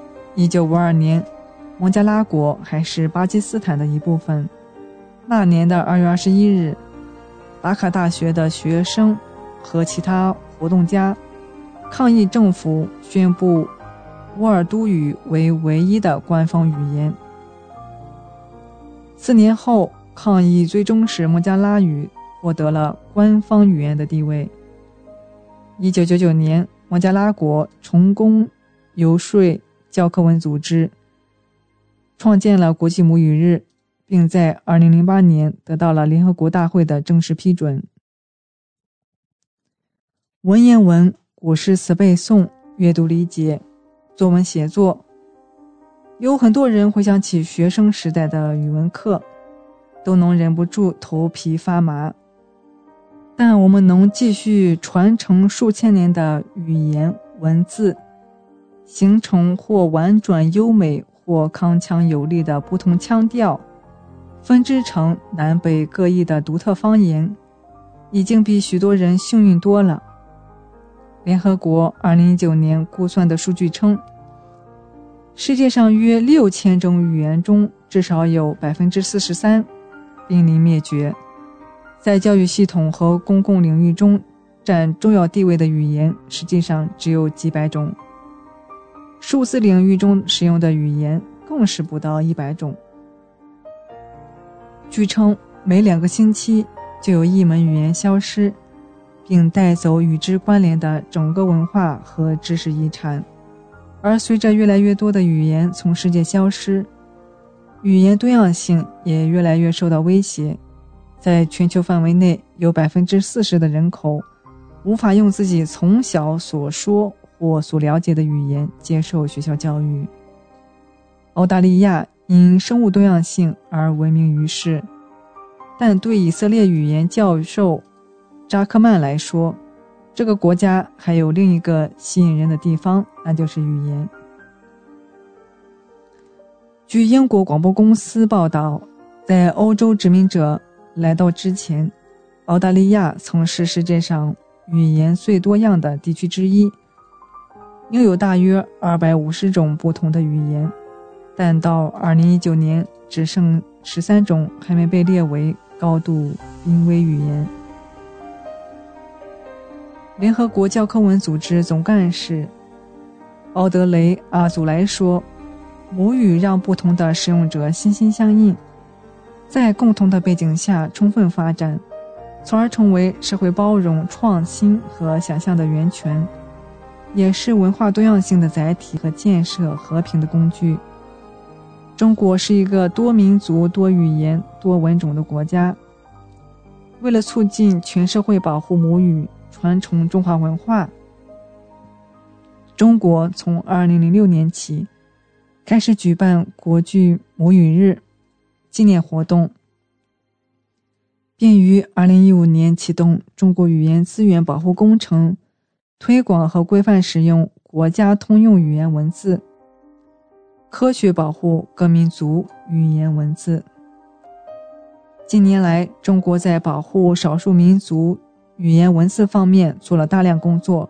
[0.41, 1.23] 一九五二年，
[1.77, 4.49] 孟加拉国还是巴基斯坦的一部分。
[5.27, 6.75] 那年的二月二十一日，
[7.61, 9.15] 达卡大学的学生
[9.63, 11.15] 和其他活动家
[11.91, 13.69] 抗议政府宣布
[14.39, 17.13] 乌尔都语为唯一的官方语言。
[19.19, 22.09] 四年后，抗议最终使孟加拉语
[22.41, 24.49] 获得了官方语言的地位。
[25.79, 28.49] 一九九九年，孟加拉国成功
[28.95, 29.61] 游说
[29.91, 30.91] 教科文组织，
[32.17, 33.65] 创建了国际母语日。
[34.11, 37.81] 并在2008年得到了联合国大会的正式批准。
[40.41, 43.61] 文言文、古诗词背诵、阅读理解、
[44.17, 45.05] 作文写作，
[46.19, 49.23] 有很多人回想起学生时代的语文课，
[50.05, 52.13] 都能忍不住头皮发麻。
[53.37, 57.97] 但我们能继续传承数千年的语言文字，
[58.91, 63.59] 形成或婉转优美，或铿锵有力的不同腔调。
[64.43, 67.37] 分支成南北各异的独特方言，
[68.11, 70.03] 已经比许多人幸运多了。
[71.23, 73.97] 联合国2019年估算的数据称，
[75.37, 79.65] 世界上约六千种语言中，至少有百分之四十三
[80.27, 81.15] 濒临灭绝。
[82.01, 84.21] 在教育系统和公共领域中
[84.65, 87.95] 占重要地位的语言，实际上只有几百种。
[89.21, 92.75] 数字领域中使用的语言，更是不到一百种。
[94.89, 96.67] 据称，每两个星期
[97.01, 98.53] 就有一门语言消失，
[99.29, 103.23] 并带走与之关联的整个文化和知识遗产。
[104.03, 106.85] 而随着越来越多的语言从世界消失，
[107.83, 110.57] 语言多样性也越来越受到威胁。
[111.21, 114.19] 在全球范围内，有百分之四十的人口
[114.85, 120.07] 无法用自己从小所说我所了解的语言接受学校教育。
[121.35, 122.07] 澳大利亚。
[122.33, 124.81] 因生物多样性而闻名于世，
[125.81, 127.83] 但对以色列语言教授
[128.47, 129.53] 扎克曼来说，
[130.15, 134.09] 这个国家还有另一个吸引人的地方，那就是语言。
[136.87, 138.81] 据英国广播公司报道，
[139.25, 140.61] 在欧洲殖民者
[140.95, 141.91] 来到之前，
[142.45, 144.33] 澳大利亚曾是世界上
[144.69, 146.71] 语言最多样的地区之一，
[147.91, 150.71] 拥有大约二百五十种不同的语言。
[151.37, 156.33] 但到2019年，只剩十三种还没被列为高度
[156.65, 157.47] 濒危语言。
[160.19, 162.47] 联合国教科文组织总干事
[163.55, 165.23] 奥德雷·阿祖莱说
[165.91, 168.55] ：“母语让不同的使用者心心相印，
[169.49, 171.81] 在共同的背景下充分发展，
[172.45, 176.25] 从而成为社会包容、创新和想象的源泉，
[177.15, 180.77] 也是文化多样性的载体和建设和平的工具。”
[181.97, 185.77] 中国是一个多民族、多语言、多文种的国家。
[187.03, 190.89] 为了促进全社会保护母语、传承中华文化，
[192.77, 194.87] 中国从2006年起
[195.65, 198.03] 开始举办国剧母语日
[198.71, 199.51] 纪念活动，
[201.37, 205.37] 并于2015年启动中国语言资源保护工程，
[206.01, 209.39] 推广和规范使用国家通用语言文字。
[210.71, 213.63] 科学保护各民族语言文字。
[215.27, 218.19] 近年来，中国在保护少数民族
[218.57, 220.89] 语言文字方面做了大量工作，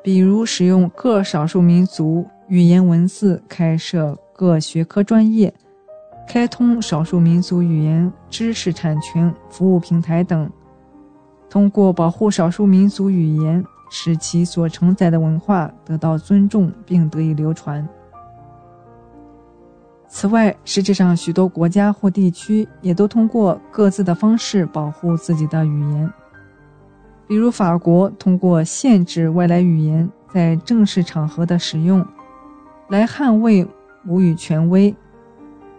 [0.00, 5.52] 比如使用各少数民族语言文字开设各学科专业、
[6.28, 10.48] 开通少数民族语言知识产权服务平台等，
[11.50, 17.86] 通过保护少数民族语言，使其所承载的文化得到尊重并得以流传。
[20.06, 26.10] 此外，世界上许多国家或地区也都通过各自的方式保护自己的语言。
[27.26, 32.06] 比如，法国通过限制外来语言在正式场合的使用，
[32.88, 33.68] 来捍卫
[34.02, 34.94] 母语权威；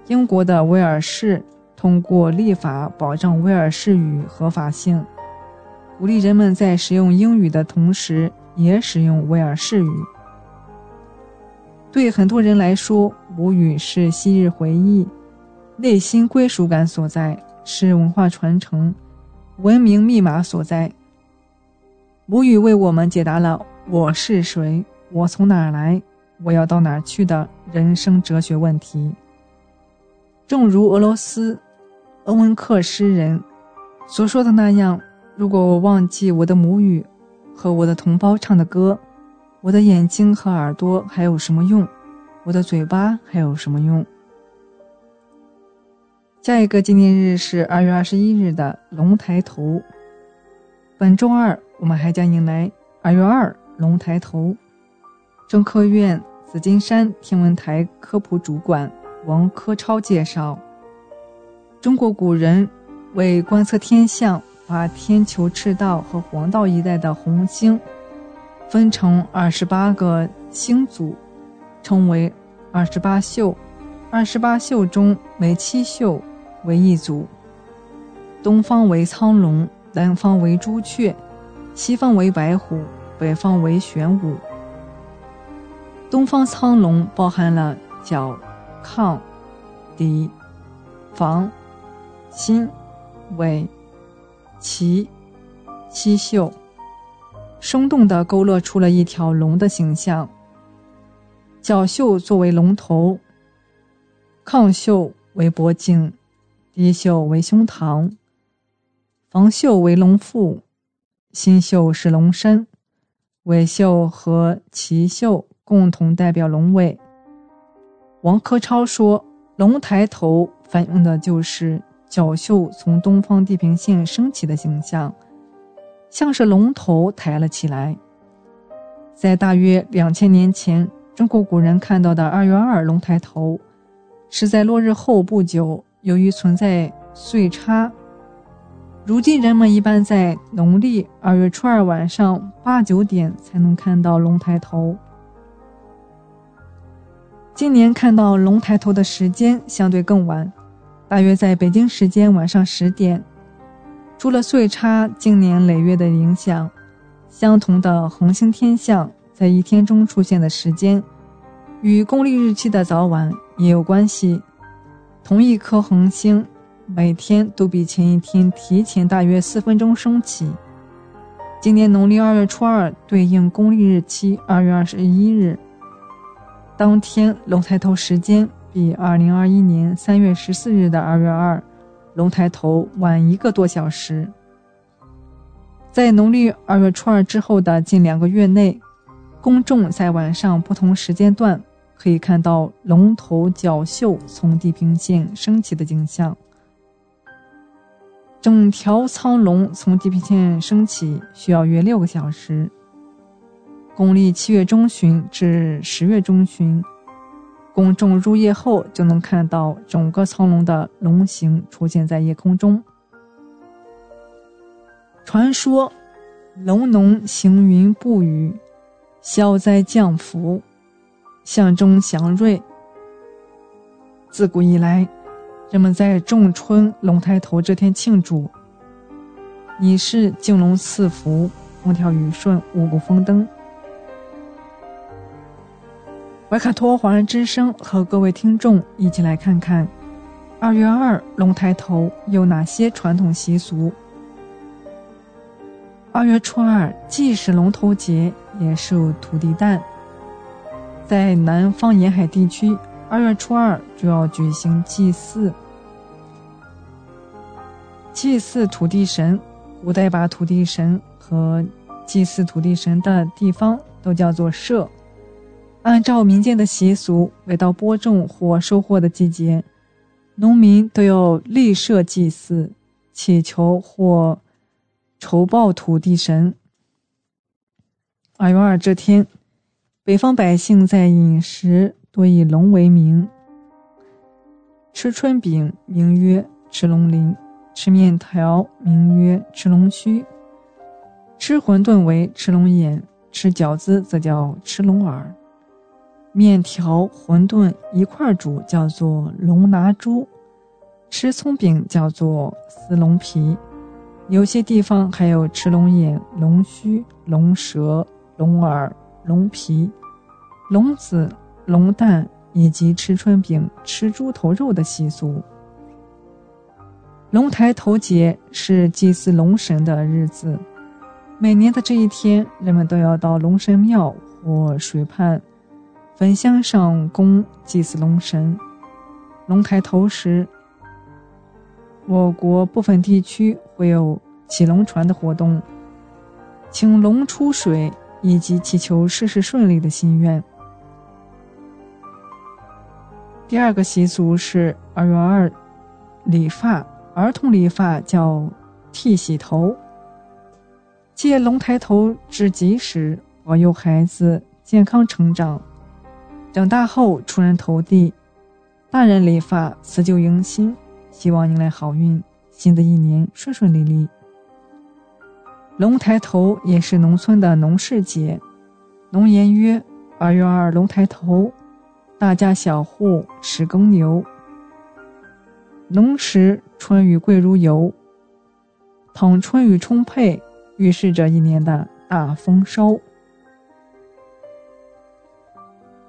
[0.06, 1.44] 英国的威尔士
[1.76, 5.04] 通过立法保障威尔士语合法性，
[6.00, 9.90] 鼓励人们在使用英语的同时也使用威尔士语。
[11.92, 15.06] 对很多人来说，母语是昔日回忆、
[15.76, 18.96] 内心归属感所在，是文化传承、
[19.58, 20.90] 文明密码所在。
[22.26, 23.62] 母语为我们解答了
[23.92, 24.82] “我是谁，
[25.12, 26.02] 我从哪儿来，
[26.44, 29.14] 我要到哪儿去”的人生哲学问题。
[30.48, 31.60] 正如俄罗斯
[32.24, 33.44] 鄂温克诗人
[34.08, 34.98] 所说的那样
[35.40, 37.06] ：“如果我忘记我的母语
[37.56, 39.00] 和我的同胞唱的歌。”
[39.62, 41.86] 我的眼睛和耳朵还有什么用？
[42.46, 44.06] 我的嘴巴还有什么用？
[46.42, 49.82] 下一个纪念日是二月二十一日的龙抬头。
[50.98, 52.72] 本周二，我们还将迎来
[53.02, 54.56] 二月二龙抬头。
[55.50, 58.90] 中科院紫金山天文台科普主管
[59.26, 60.58] 王科超介绍，
[61.82, 62.70] 中国古人
[63.14, 67.80] 为观测天象，把天球赤道和黄道一带的红星
[68.70, 71.16] 分成二十八个星组，
[71.82, 72.32] 称为
[72.72, 73.58] 二十八宿。
[74.12, 76.22] 二十八宿中，每七宿
[76.66, 77.26] 为一组。
[78.44, 81.16] 东方为苍龙，南方为朱雀，
[81.74, 82.80] 西方为白虎，
[83.18, 84.36] 北方为玄武。
[86.12, 88.38] 东方苍龙包含了角、
[88.84, 89.18] 亢、
[89.98, 90.30] 狄、
[91.16, 91.50] 房、
[92.30, 92.70] 心、
[93.38, 93.68] 尾、
[94.60, 95.08] 鳍、
[95.90, 96.52] 七宿，
[97.60, 100.30] 生动地勾勒出了一条龙的形象。
[101.62, 103.20] 角宿作为龙头。
[104.46, 106.12] 亢袖为脖颈，
[106.74, 108.12] 低袖为胸膛，
[109.30, 110.62] 房袖为龙腹，
[111.32, 112.66] 心袖是龙身，
[113.44, 116.98] 尾袖和鳍袖共同代表龙尾。
[118.22, 119.24] 王科超说
[119.56, 121.80] ：“龙抬头反映的就是
[122.10, 125.14] 角袖从东方地平线升起的形象，
[126.10, 127.96] 像是龙头抬了起来。”
[129.16, 133.60] 在大约两千年前，中国古人看到的二月二龙抬头。
[134.32, 137.92] 是在落日后不久，由于存在岁差，
[139.04, 144.96] 如今人们一般在农历二月初二晚上八九点才能看到龙抬头。
[147.56, 150.54] 今年看到龙抬头的时间相对更晚，
[151.10, 153.22] 大约在北京时间晚上十点。
[154.20, 156.70] 除了岁差经年累月的影响，
[157.28, 161.02] 相同的恒星天象在一天中出现的时间，
[161.82, 163.32] 与公历日期的早晚。
[163.58, 164.42] 也有关系，
[165.22, 166.46] 同一颗恒星
[166.86, 170.50] 每天都比前一天提前大约四分钟升起。
[171.60, 175.60] 今年农历二月初二对应公历日期二月二十一日，
[176.78, 181.62] 当天龙抬头时间比二零二一年三月十四日的二月二
[182.14, 184.28] 龙抬头晚一个多小时。
[185.92, 188.80] 在农历二月初二之后的近两个月内，
[189.42, 191.62] 公众在晚上不同时间段。
[192.02, 196.34] 可以看到龙头角宿从地平线升起的景象。
[198.40, 202.72] 整条苍龙从地平线升起需要约六个小时。
[203.98, 206.82] 公历七月中旬至十月中旬，
[207.74, 212.84] 公众入夜后就能看到整个苍龙的龙形出现在夜空中。
[215.26, 215.92] 传说，
[216.56, 218.54] 龙农行云布雨，
[219.22, 220.62] 消灾降福。
[221.46, 222.62] 象征祥瑞。
[224.30, 225.08] 自古以来，
[225.72, 228.48] 人们在仲春龙抬头这天庆祝，
[229.80, 231.50] 以示敬龙赐福、
[231.84, 233.48] 风调雨顺、五谷丰登。
[236.50, 239.88] 维卡托华人之声和各位听众一起来看看，
[240.60, 243.94] 二月二龙抬头有哪些传统习俗。
[246.12, 249.80] 二月初二既是龙头节，也是土地诞。
[251.06, 252.76] 在南方沿海地区，
[253.10, 255.54] 二月初二主要举行祭祀，
[258.12, 259.40] 祭祀土地神。
[259.84, 261.64] 古代把土地神和
[262.08, 264.90] 祭祀土地神的地方都叫做社。
[265.90, 269.64] 按照民间的习俗，每到播种或收获的季节，
[270.36, 272.72] 农民都要立社祭祀，
[273.12, 274.40] 祈求或
[275.18, 276.54] 酬报土地神。
[278.38, 279.26] 二月二这天。
[280.04, 283.28] 北方百姓在饮食多以龙为名，
[284.94, 287.36] 吃春饼名曰吃龙鳞，
[287.74, 290.24] 吃面条名曰吃龙须，
[291.40, 293.02] 吃馄饨为吃龙眼，
[293.32, 295.36] 吃饺子则叫吃龙耳。
[296.40, 300.26] 面条、馄饨一块煮叫做龙拿猪，
[301.10, 303.58] 吃葱饼叫做撕龙皮。
[304.30, 308.08] 有些地方还有吃龙眼、龙须、龙舌、
[308.38, 308.90] 龙耳、
[309.26, 309.92] 龙皮。
[310.70, 311.30] 龙子、
[311.66, 315.44] 龙蛋以及吃春饼、吃猪头肉的习俗。
[317.32, 320.58] 龙抬头节是祭祀龙神的日子，
[321.38, 325.42] 每年的这一天，人们都要到龙神庙或水畔
[326.20, 328.60] 焚香上供祭祀龙神。
[329.48, 330.46] 龙抬头时，
[332.08, 335.62] 我国部分地区会有起龙船的活动，
[336.70, 337.90] 请龙出水，
[338.22, 340.44] 以及祈求事事顺利的心愿。
[343.48, 345.50] 第二个习俗是二月二，
[346.26, 346.86] 理发。
[347.14, 348.46] 儿童理发叫
[348.92, 349.74] 剃洗头。
[351.16, 355.62] 借龙抬头之吉时，保佑孩子健康成长，
[356.52, 358.14] 长大后出人头地。
[358.90, 360.76] 大人理发，辞旧迎新，
[361.12, 364.08] 希望迎来好运，新的一年顺顺利利。
[365.78, 368.40] 龙抬头也是农村的农事节，
[369.12, 369.82] 农言曰
[370.18, 371.54] ：“二月二龙抬头，
[372.18, 374.24] 大家小户始耕牛。
[375.88, 377.94] 农时春雨贵如油，
[379.14, 380.42] 倘春雨充沛。”
[380.80, 383.02] 预示着一年的大丰收。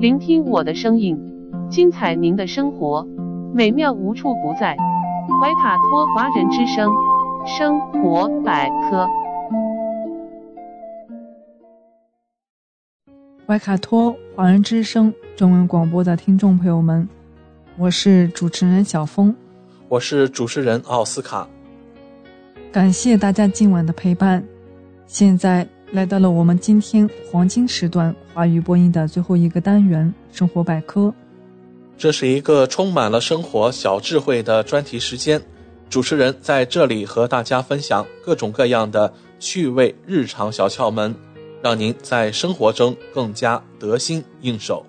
[0.00, 1.16] 聆听我的声音，
[1.70, 3.06] 精彩您的生活，
[3.54, 4.76] 美妙无处不在。
[5.40, 6.92] 怀卡托华人之声，
[7.46, 9.08] 生活百科。
[13.46, 17.08] 怀卡托华人之声中文广播的听众朋友们，
[17.78, 19.32] 我是主持人小峰，
[19.88, 21.46] 我是主持人奥斯卡。
[22.72, 24.44] 感谢大家今晚的陪伴，
[25.06, 25.64] 现在
[25.94, 31.14] 来到了我们今天黄金时段华语播音的最后一个单元——生活百科。
[31.96, 35.40] 这是一个充满了生活小智慧的专题时间，
[35.88, 41.14] 主持人在这里和大家分享各种各样的趣味日常小窍门，
[41.62, 44.84] 让您在生活中更加得心应手。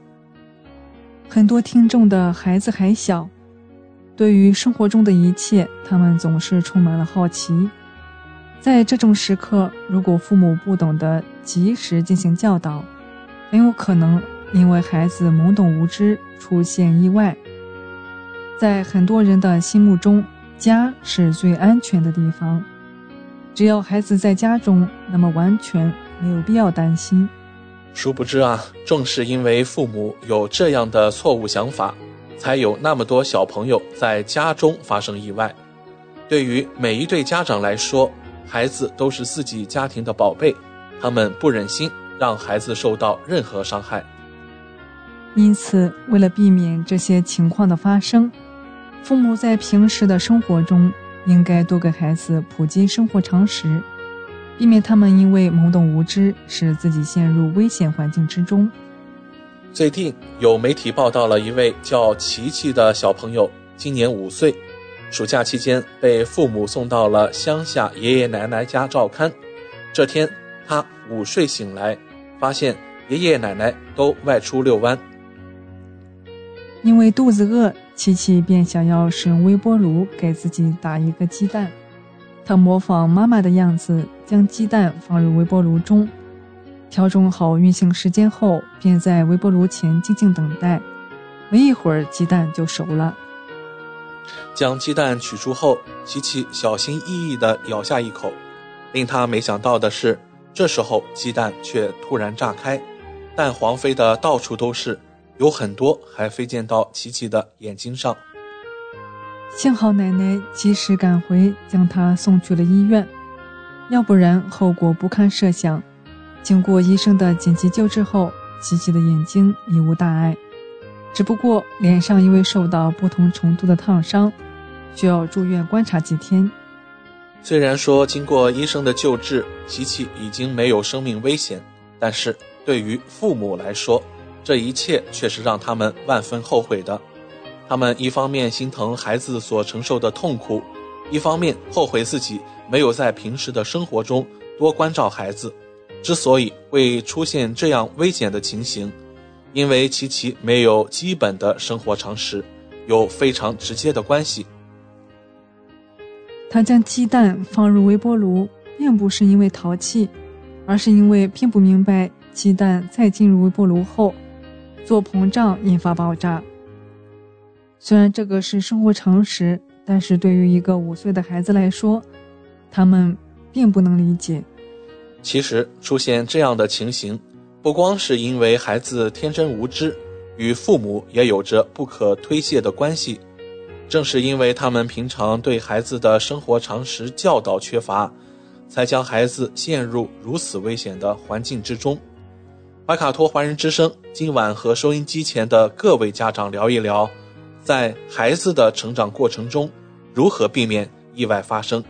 [1.30, 3.30] 很多听众的孩子还小。
[4.16, 7.54] 对于生活中的一切，他们总是充满了好奇。
[8.66, 12.84] 在这种时刻，如果父母不懂得及时进行教导，
[13.52, 14.20] 很有可能
[14.54, 17.38] 因为孩子懵懂无知出现意外。
[18.60, 20.24] 在很多人的心目中，
[20.58, 22.60] 家是最安全的地方。
[23.54, 27.30] 只要孩子在家中，那么完全没有必要担心。
[27.94, 31.94] 殊不知啊，正是因为父母有这样的错误想法。
[32.40, 35.54] 才有那么多小朋友在家中发生意外。
[36.28, 38.12] 对于每一对家长来说，
[38.48, 40.56] 孩子都是自己家庭的宝贝，
[41.02, 41.90] 他们不忍心
[42.20, 44.06] 让孩子受到任何伤害。
[45.36, 48.32] 因此，为了避免这些情况的发生，
[49.04, 50.92] 父母在平时的生活中
[51.26, 53.82] 应该多给孩子普及生活常识，
[54.58, 58.72] 避免他们因为懵懂无知使自己陷入危险环境之中。
[59.74, 64.56] 最近有媒体报道了一位叫琪琪的小朋友，今年五岁，
[65.12, 69.32] 暑假期间被父母送到了乡下爷爷奶奶家照看。
[69.94, 70.30] 这天，
[70.68, 71.98] 他午睡醒来，
[72.40, 72.76] 发现
[73.08, 74.98] 爷爷奶奶都外出遛弯。
[76.84, 81.72] 因为肚子饿，琪琪便想要使用微波炉给自己打一个鸡蛋。
[82.44, 86.08] 他模仿妈妈的样子，将鸡蛋放入微波炉中。
[86.90, 90.80] 调整好运行时间后，便在微波炉前静静等待。
[91.50, 93.18] 没一会儿，鸡蛋就熟了。
[94.54, 98.32] 将鸡蛋取出后，琪琪小心翼翼地咬下一口。
[98.94, 100.18] 令他没想到的是，
[100.54, 102.82] 这时候鸡蛋却突然炸开，
[103.36, 105.00] 蛋黄飞得到处都是，
[105.38, 108.16] 有很多还飞溅到琪琪的眼睛上。
[109.58, 113.08] 幸好奶奶及时赶回，将他送去了医院，
[113.90, 115.82] 要不然后果不堪设想。
[116.42, 118.32] 经过医生的紧急救治后，
[118.62, 120.38] 琪琪的眼睛已无大碍，
[121.16, 124.32] 只不过脸上因为受到不同程度的烫伤，
[124.96, 126.52] 需要住院观察几天。
[127.42, 131.64] 虽然说经过医生的救治，琪琪已经没有生命危险，
[132.00, 132.36] 但是
[132.66, 134.04] 对于父母来说，
[134.44, 137.00] 这一切却是让他们万分后悔的。
[137.70, 140.62] 他们一方面心疼孩子所承受的痛苦，
[141.10, 144.28] 一方面后悔自己没有在平时的生活中
[144.60, 145.54] 多关照孩子。
[146.04, 148.92] 之所以会出现这样危险的情形，
[149.56, 152.44] 因为琪琪没有基本的生活常识，
[152.88, 154.46] 有非常直接的关系。
[156.50, 160.10] 他将鸡蛋放入微波炉，并不是因为淘气，
[160.66, 164.14] 而是因为并不明白鸡蛋再进入微波炉后，
[164.84, 166.44] 做膨胀引发爆炸。
[167.80, 172.04] 虽然这个是生活常识，但是对于一个五岁的孩子来说，
[172.70, 173.18] 他们
[173.54, 174.44] 并不能理解。
[175.22, 177.18] 其实出现这样的情形，
[177.66, 179.98] 不光是因为孩子天真无知，
[180.38, 183.20] 与父母也有着不可推卸的关系。
[183.90, 188.14] 正是因为他们平常对孩子的生活常识教导缺乏，
[188.70, 191.98] 才将孩子陷入如此危险的环境之中。
[192.86, 197.10] 怀卡托华人之声今晚和收音机前的各位家长聊一聊，
[197.64, 199.68] 在孩子的成长过程中，
[200.14, 201.84] 如何避免意外发生。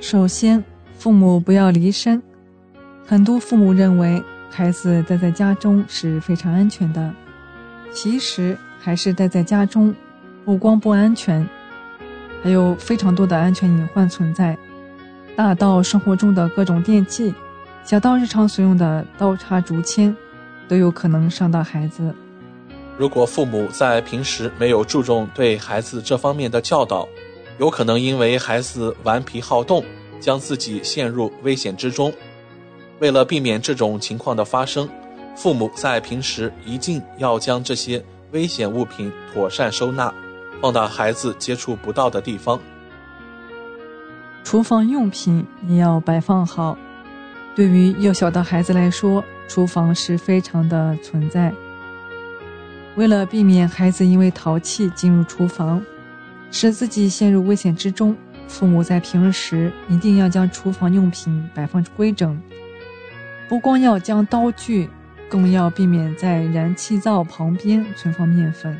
[0.00, 0.64] 首先，
[0.98, 2.20] 父母不要离身。
[3.06, 7.14] 很多父母认为孩子待在家中是非常安全的，
[7.92, 9.94] 其实还是待在家中，
[10.44, 11.46] 不光不安全，
[12.42, 14.56] 还有非常多的安全隐患存在，
[15.36, 17.32] 大到生活中的各种电器。
[17.84, 20.14] 小到日常所用的刀叉竹签，
[20.66, 22.14] 都有可能伤到孩子。
[22.98, 27.08] 如果父母在平时没有注重对孩子这方面的教导，
[27.58, 29.84] 有可能因为孩子顽皮好动，
[30.20, 32.12] 将自己陷入危险之中。
[33.00, 34.88] 为了避免这种情况的发生，
[35.36, 40.12] 父母在平时一定要将这些危险物品妥善收纳，
[40.60, 42.60] 放到孩子接触不到的地方。
[44.42, 46.76] 厨房用品也要摆放好。
[47.54, 51.52] 对于幼小的孩子来说，厨房是非常的存在。
[52.96, 55.80] 为了避免孩子因为淘气进入厨房，
[56.50, 58.16] 使自己陷入危险之中，
[58.48, 62.40] 父母在平时一定要将厨房用品摆放规整。
[63.48, 64.88] 不光要将刀具，
[65.28, 68.78] 更要避免在燃气灶旁边存放面粉。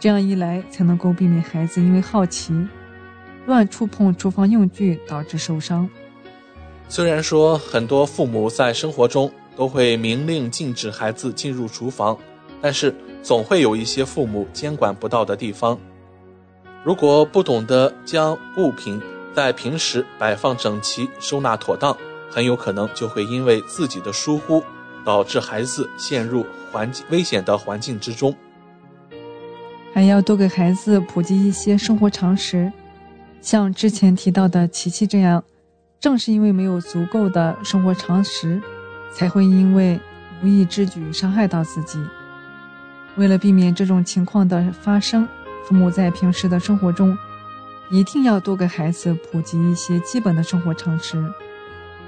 [0.00, 2.52] 这样一来，才能够避免孩子因为好奇
[3.46, 5.88] 乱触碰厨房用具导致受伤。
[6.88, 12.18] 虽然说很多父母在生活中都会明令禁止孩子进入厨房，
[12.60, 15.78] 但是总会有一些父母监管不到的地方。
[16.84, 19.00] 如果不懂得将物品
[19.32, 21.96] 在平时摆放整齐、收纳妥当，
[22.30, 24.62] 很有可能就会因为自己的疏忽，
[25.04, 28.34] 导致孩子陷入环境危险的环境之中。
[29.94, 32.70] 还要多给孩子普及一些生活常识，
[33.40, 35.42] 像之前提到的琪琪这样。
[35.98, 38.60] 正是因为没有足够的生活常识，
[39.14, 39.98] 才会因为
[40.42, 41.98] 无意之举伤害到自己。
[43.16, 45.26] 为了避免这种情况的发生，
[45.64, 47.16] 父母在平时的生活中
[47.90, 51.16] 一定要多给孩子普及一些基本的生活常识，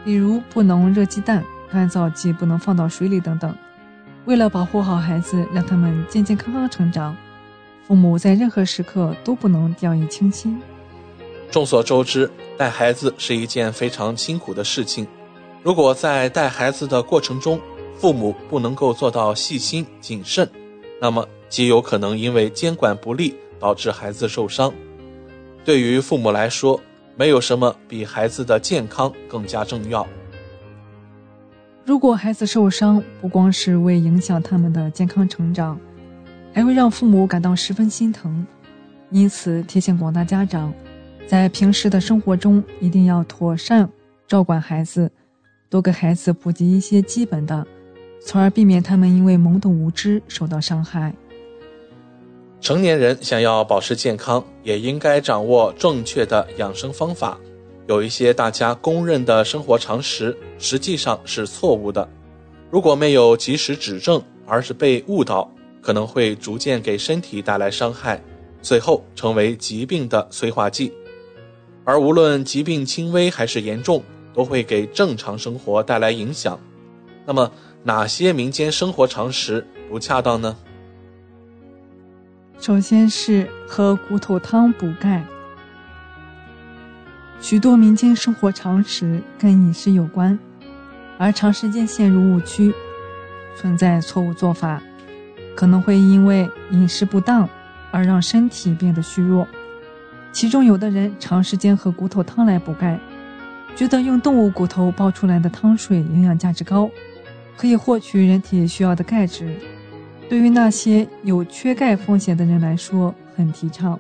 [0.09, 3.55] 比如不能热鸡蛋、干燥剂不能放到水里等等。
[4.25, 7.15] 为了保护好孩子，让他们健健康康成长，
[7.87, 10.59] 父母在任何时刻都不能掉以轻心。
[11.51, 15.07] 众所周知，带孩子是一件非常辛苦的事情。
[15.63, 17.61] 如果在带孩子的过程中，
[17.99, 20.49] 父母不能够做到细心谨慎，
[21.03, 24.73] 那么极有可能因为监管不力导致孩子受伤。
[25.67, 26.81] 对于父母来说，
[27.19, 30.07] 没有什么比孩子的健康更加重要。
[31.85, 35.77] 如果孩子受伤，不光是为影响他们的健康成长，
[36.55, 38.47] 还会让父母感到十分心疼。
[39.11, 40.73] 因此，提醒广大家长。
[41.27, 43.91] 在平时的生活中，一定要妥善
[44.29, 45.11] 照管孩子，
[45.69, 47.67] 多给孩子普及一些基本的，
[48.25, 51.13] 从而避免他们因为懵懂无知受到伤害。
[52.61, 57.39] 成年人想要保持健康，也应该掌握正确的养生方法。
[57.87, 62.07] 有一些大家公认的生活常识，实际上是错误的。
[62.71, 68.23] 如果没有及时指正，而是被误导，可能会逐渐给身体带来伤害，
[68.61, 70.93] 最后成为疾病的催化剂。
[71.85, 74.03] 而无论疾病轻微还是严重，
[74.35, 76.61] 都会给正常生活带来影响。
[77.25, 77.51] 那么，
[77.85, 80.55] 哪些民间生活常识不恰当呢？
[82.61, 85.25] 首先是喝骨头汤补钙。
[87.41, 90.37] 许多民间生活常识跟饮食有关，
[91.17, 92.75] 而长时间陷入误区，
[93.57, 94.83] 存在错误做法，
[95.55, 97.49] 可能会因为饮食不当
[97.93, 99.47] 而让身体变得虚弱。
[100.33, 102.99] 其中有的人长时间喝骨头汤来补钙，
[103.77, 106.91] 觉得用动物骨头煲出来的汤水营养价值高，
[107.57, 109.57] 可以获取人体需要的钙质。
[110.29, 113.99] 对于那些有缺钙风险的人来说，很提倡。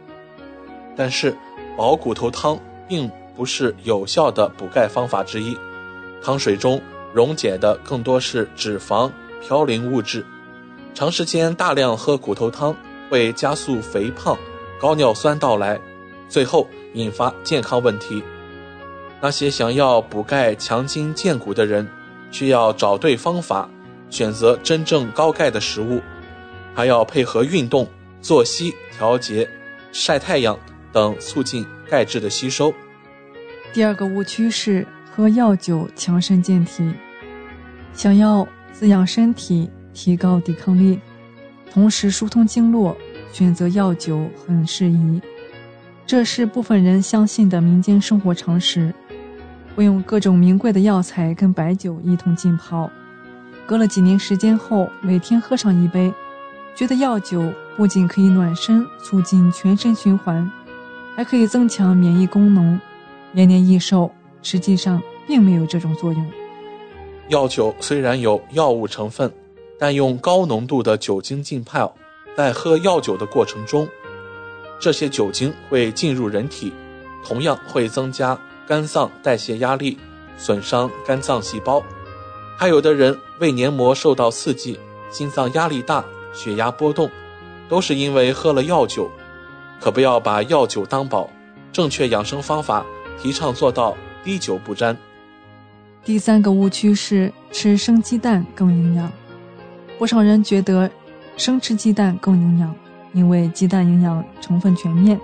[0.94, 1.34] 但是，
[1.78, 5.56] 熬骨头汤并不是有效的补钙方法之一，
[6.22, 6.80] 汤水中
[7.14, 9.10] 溶解的更多是脂肪、
[9.42, 10.24] 嘌呤物质。
[10.92, 12.74] 长时间大量喝骨头汤
[13.08, 14.36] 会加速肥胖、
[14.80, 15.80] 高尿酸到来。
[16.28, 18.22] 最后引发健康问题。
[19.20, 21.88] 那些想要补钙、强筋健骨的人，
[22.30, 23.70] 需要找对方法，
[24.10, 26.02] 选择真正高钙的食物，
[26.78, 27.88] 还要配合运动、
[28.22, 29.50] 作息调节、
[29.90, 30.56] 晒太阳
[30.92, 32.72] 等，促进钙质的吸收。
[33.72, 36.88] 第二个误区是喝药酒强身健体。
[37.92, 41.00] 想要滋养身体、提高抵抗力，
[41.68, 42.96] 同时疏通经络，
[43.32, 45.20] 选择药酒很适宜。
[46.06, 48.94] 这是部分人相信的民间生活常识。
[49.74, 52.88] 会用各种名贵的药材跟白酒一同浸泡，
[53.66, 56.14] 隔了几年时间后，每天喝上一杯，
[56.78, 57.42] 觉得药酒
[57.76, 60.48] 不仅可以暖身、促进全身循环，
[61.16, 62.80] 还可以增强免疫功能，
[63.32, 64.08] 延年益寿。
[64.42, 66.24] 实际上并没有这种作用。
[67.30, 69.28] 药酒虽然有药物成分，
[69.76, 71.92] 但用高浓度的酒精浸泡，
[72.36, 73.88] 在喝药酒的过程中，
[74.78, 76.72] 这些酒精会进入人体，
[77.24, 78.38] 同样会增加。
[78.68, 79.98] 肝脏代谢压力，
[80.36, 81.82] 损伤肝脏细胞；
[82.56, 84.78] 还有的人胃黏膜受到刺激，
[85.10, 87.10] 心脏压力大，血压波动，
[87.68, 89.10] 都是因为喝了药酒。
[89.80, 91.30] 可不要把药酒当宝，
[91.72, 92.84] 正确养生方法
[93.20, 94.96] 提倡做到滴酒不沾。
[96.04, 99.12] 第三个误区是吃生鸡蛋更营养，
[99.98, 100.90] 不少人觉得
[101.36, 102.74] 生吃鸡蛋更营养，
[103.12, 105.20] 因为鸡蛋营养成分全面。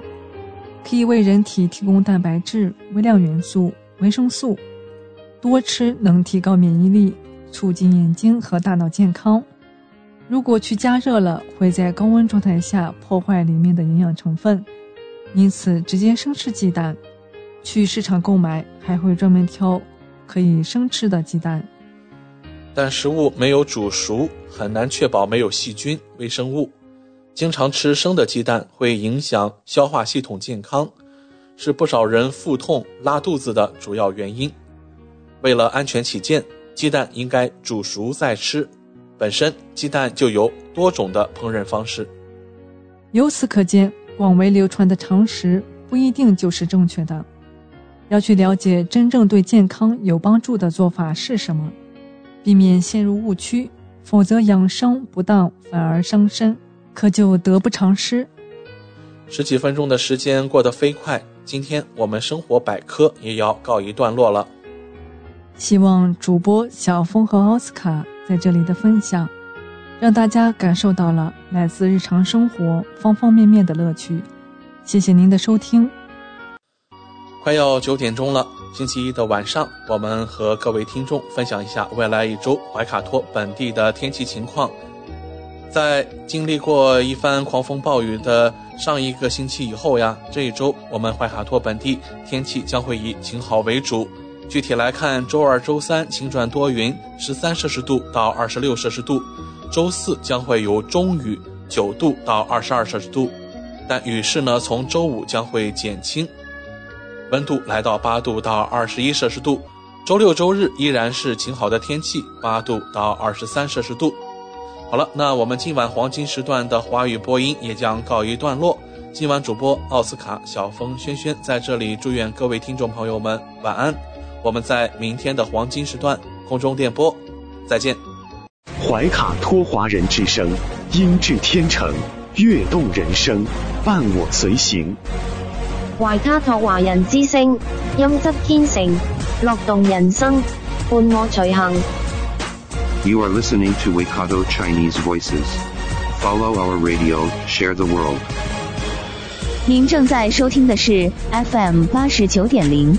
[0.88, 4.58] 可以为人体提供蛋白质、微量元素、维生素，
[5.40, 7.14] 多吃能提高免疫力，
[7.50, 9.42] 促进眼睛和大脑健康。
[10.26, 14.64] 如果去加热了，会在高温状态下破坏里面的营养成分，
[15.34, 16.96] 因此直接生吃鸡蛋。
[17.62, 19.80] 去市场购买还会专门挑
[20.26, 21.66] 可以生吃的鸡蛋。
[22.74, 26.70] 但食物没有煮熟，很难确保没有细菌、微生物。
[27.34, 30.90] 经常吃生的鸡蛋会影响消化系统健康，
[31.56, 34.50] 是不少人腹痛、拉肚子的主要原因。
[35.42, 36.42] 为了安全起见，
[36.74, 38.68] 鸡蛋应该煮熟再吃。
[39.18, 42.08] 本身鸡蛋就有多种的烹饪方式。
[43.12, 47.24] 由此可见，广为流传的常识不一定就是正确的。
[48.08, 51.70] 要去了解真正对健康有帮助的做法是什么，
[52.42, 53.70] 避免陷入误区，
[54.02, 56.56] 否则养生不当反而伤身。
[56.92, 58.24] 可就得不偿失。
[59.26, 64.46] 十几分钟的时间过得飞快，今天我们生活百科也要告一段落了。
[65.56, 69.28] 希望主播小峰和奥斯卡在这里的分享，
[70.00, 74.22] 让大家感受到了来自日常生活方方面面的乐趣。
[74.84, 75.88] 谢谢您的收听。
[77.42, 84.70] 快要九点钟了，星期一的晚上，我们和各位听众分享一下未来一周怀卡托本地的天气情况。
[85.70, 94.08] 在经历过一番狂风暴雨的上一个星期以后呀，这一周我们怀卡托本地天气将会以晴好为主。
[94.48, 99.18] 具体来看，周二、周三晴转多云，十三摄氏度到二十六摄氏度；
[99.70, 103.30] 周四将会有中雨，九度到二十二摄氏度。
[103.88, 106.26] 但雨势呢，从周五将会减轻，
[107.30, 109.60] 温度来到八度到二十一摄氏度。
[110.06, 114.14] 周六、周日依然是晴好的天气，八度到二十三摄氏度。
[114.90, 118.78] 好了，那我们今晚黄金时段的华语播音也将告一段落。
[119.12, 123.94] 今晚主播奥斯卡、小峰、轩轩在这里祝愿各位听众朋友们晚安。
[124.44, 127.16] 我们在明天的黄金时段空中电波
[127.66, 127.96] 再见。
[128.78, 130.50] 怀卡托华人之声，
[130.92, 131.90] 音质天成，
[132.36, 133.46] 悦动人生，
[133.86, 134.94] 伴我随行。
[135.98, 137.58] 怀卡托华人之声，
[137.96, 138.94] 音质天成，
[139.40, 140.34] 乐动人生，
[140.90, 141.72] 伴我随行。
[143.06, 145.46] You are listening to Waikato Chinese Voices.
[146.20, 148.18] Follow our radio, share the world.
[149.66, 151.10] 您正在收听的是
[151.50, 152.98] FM 八十九点零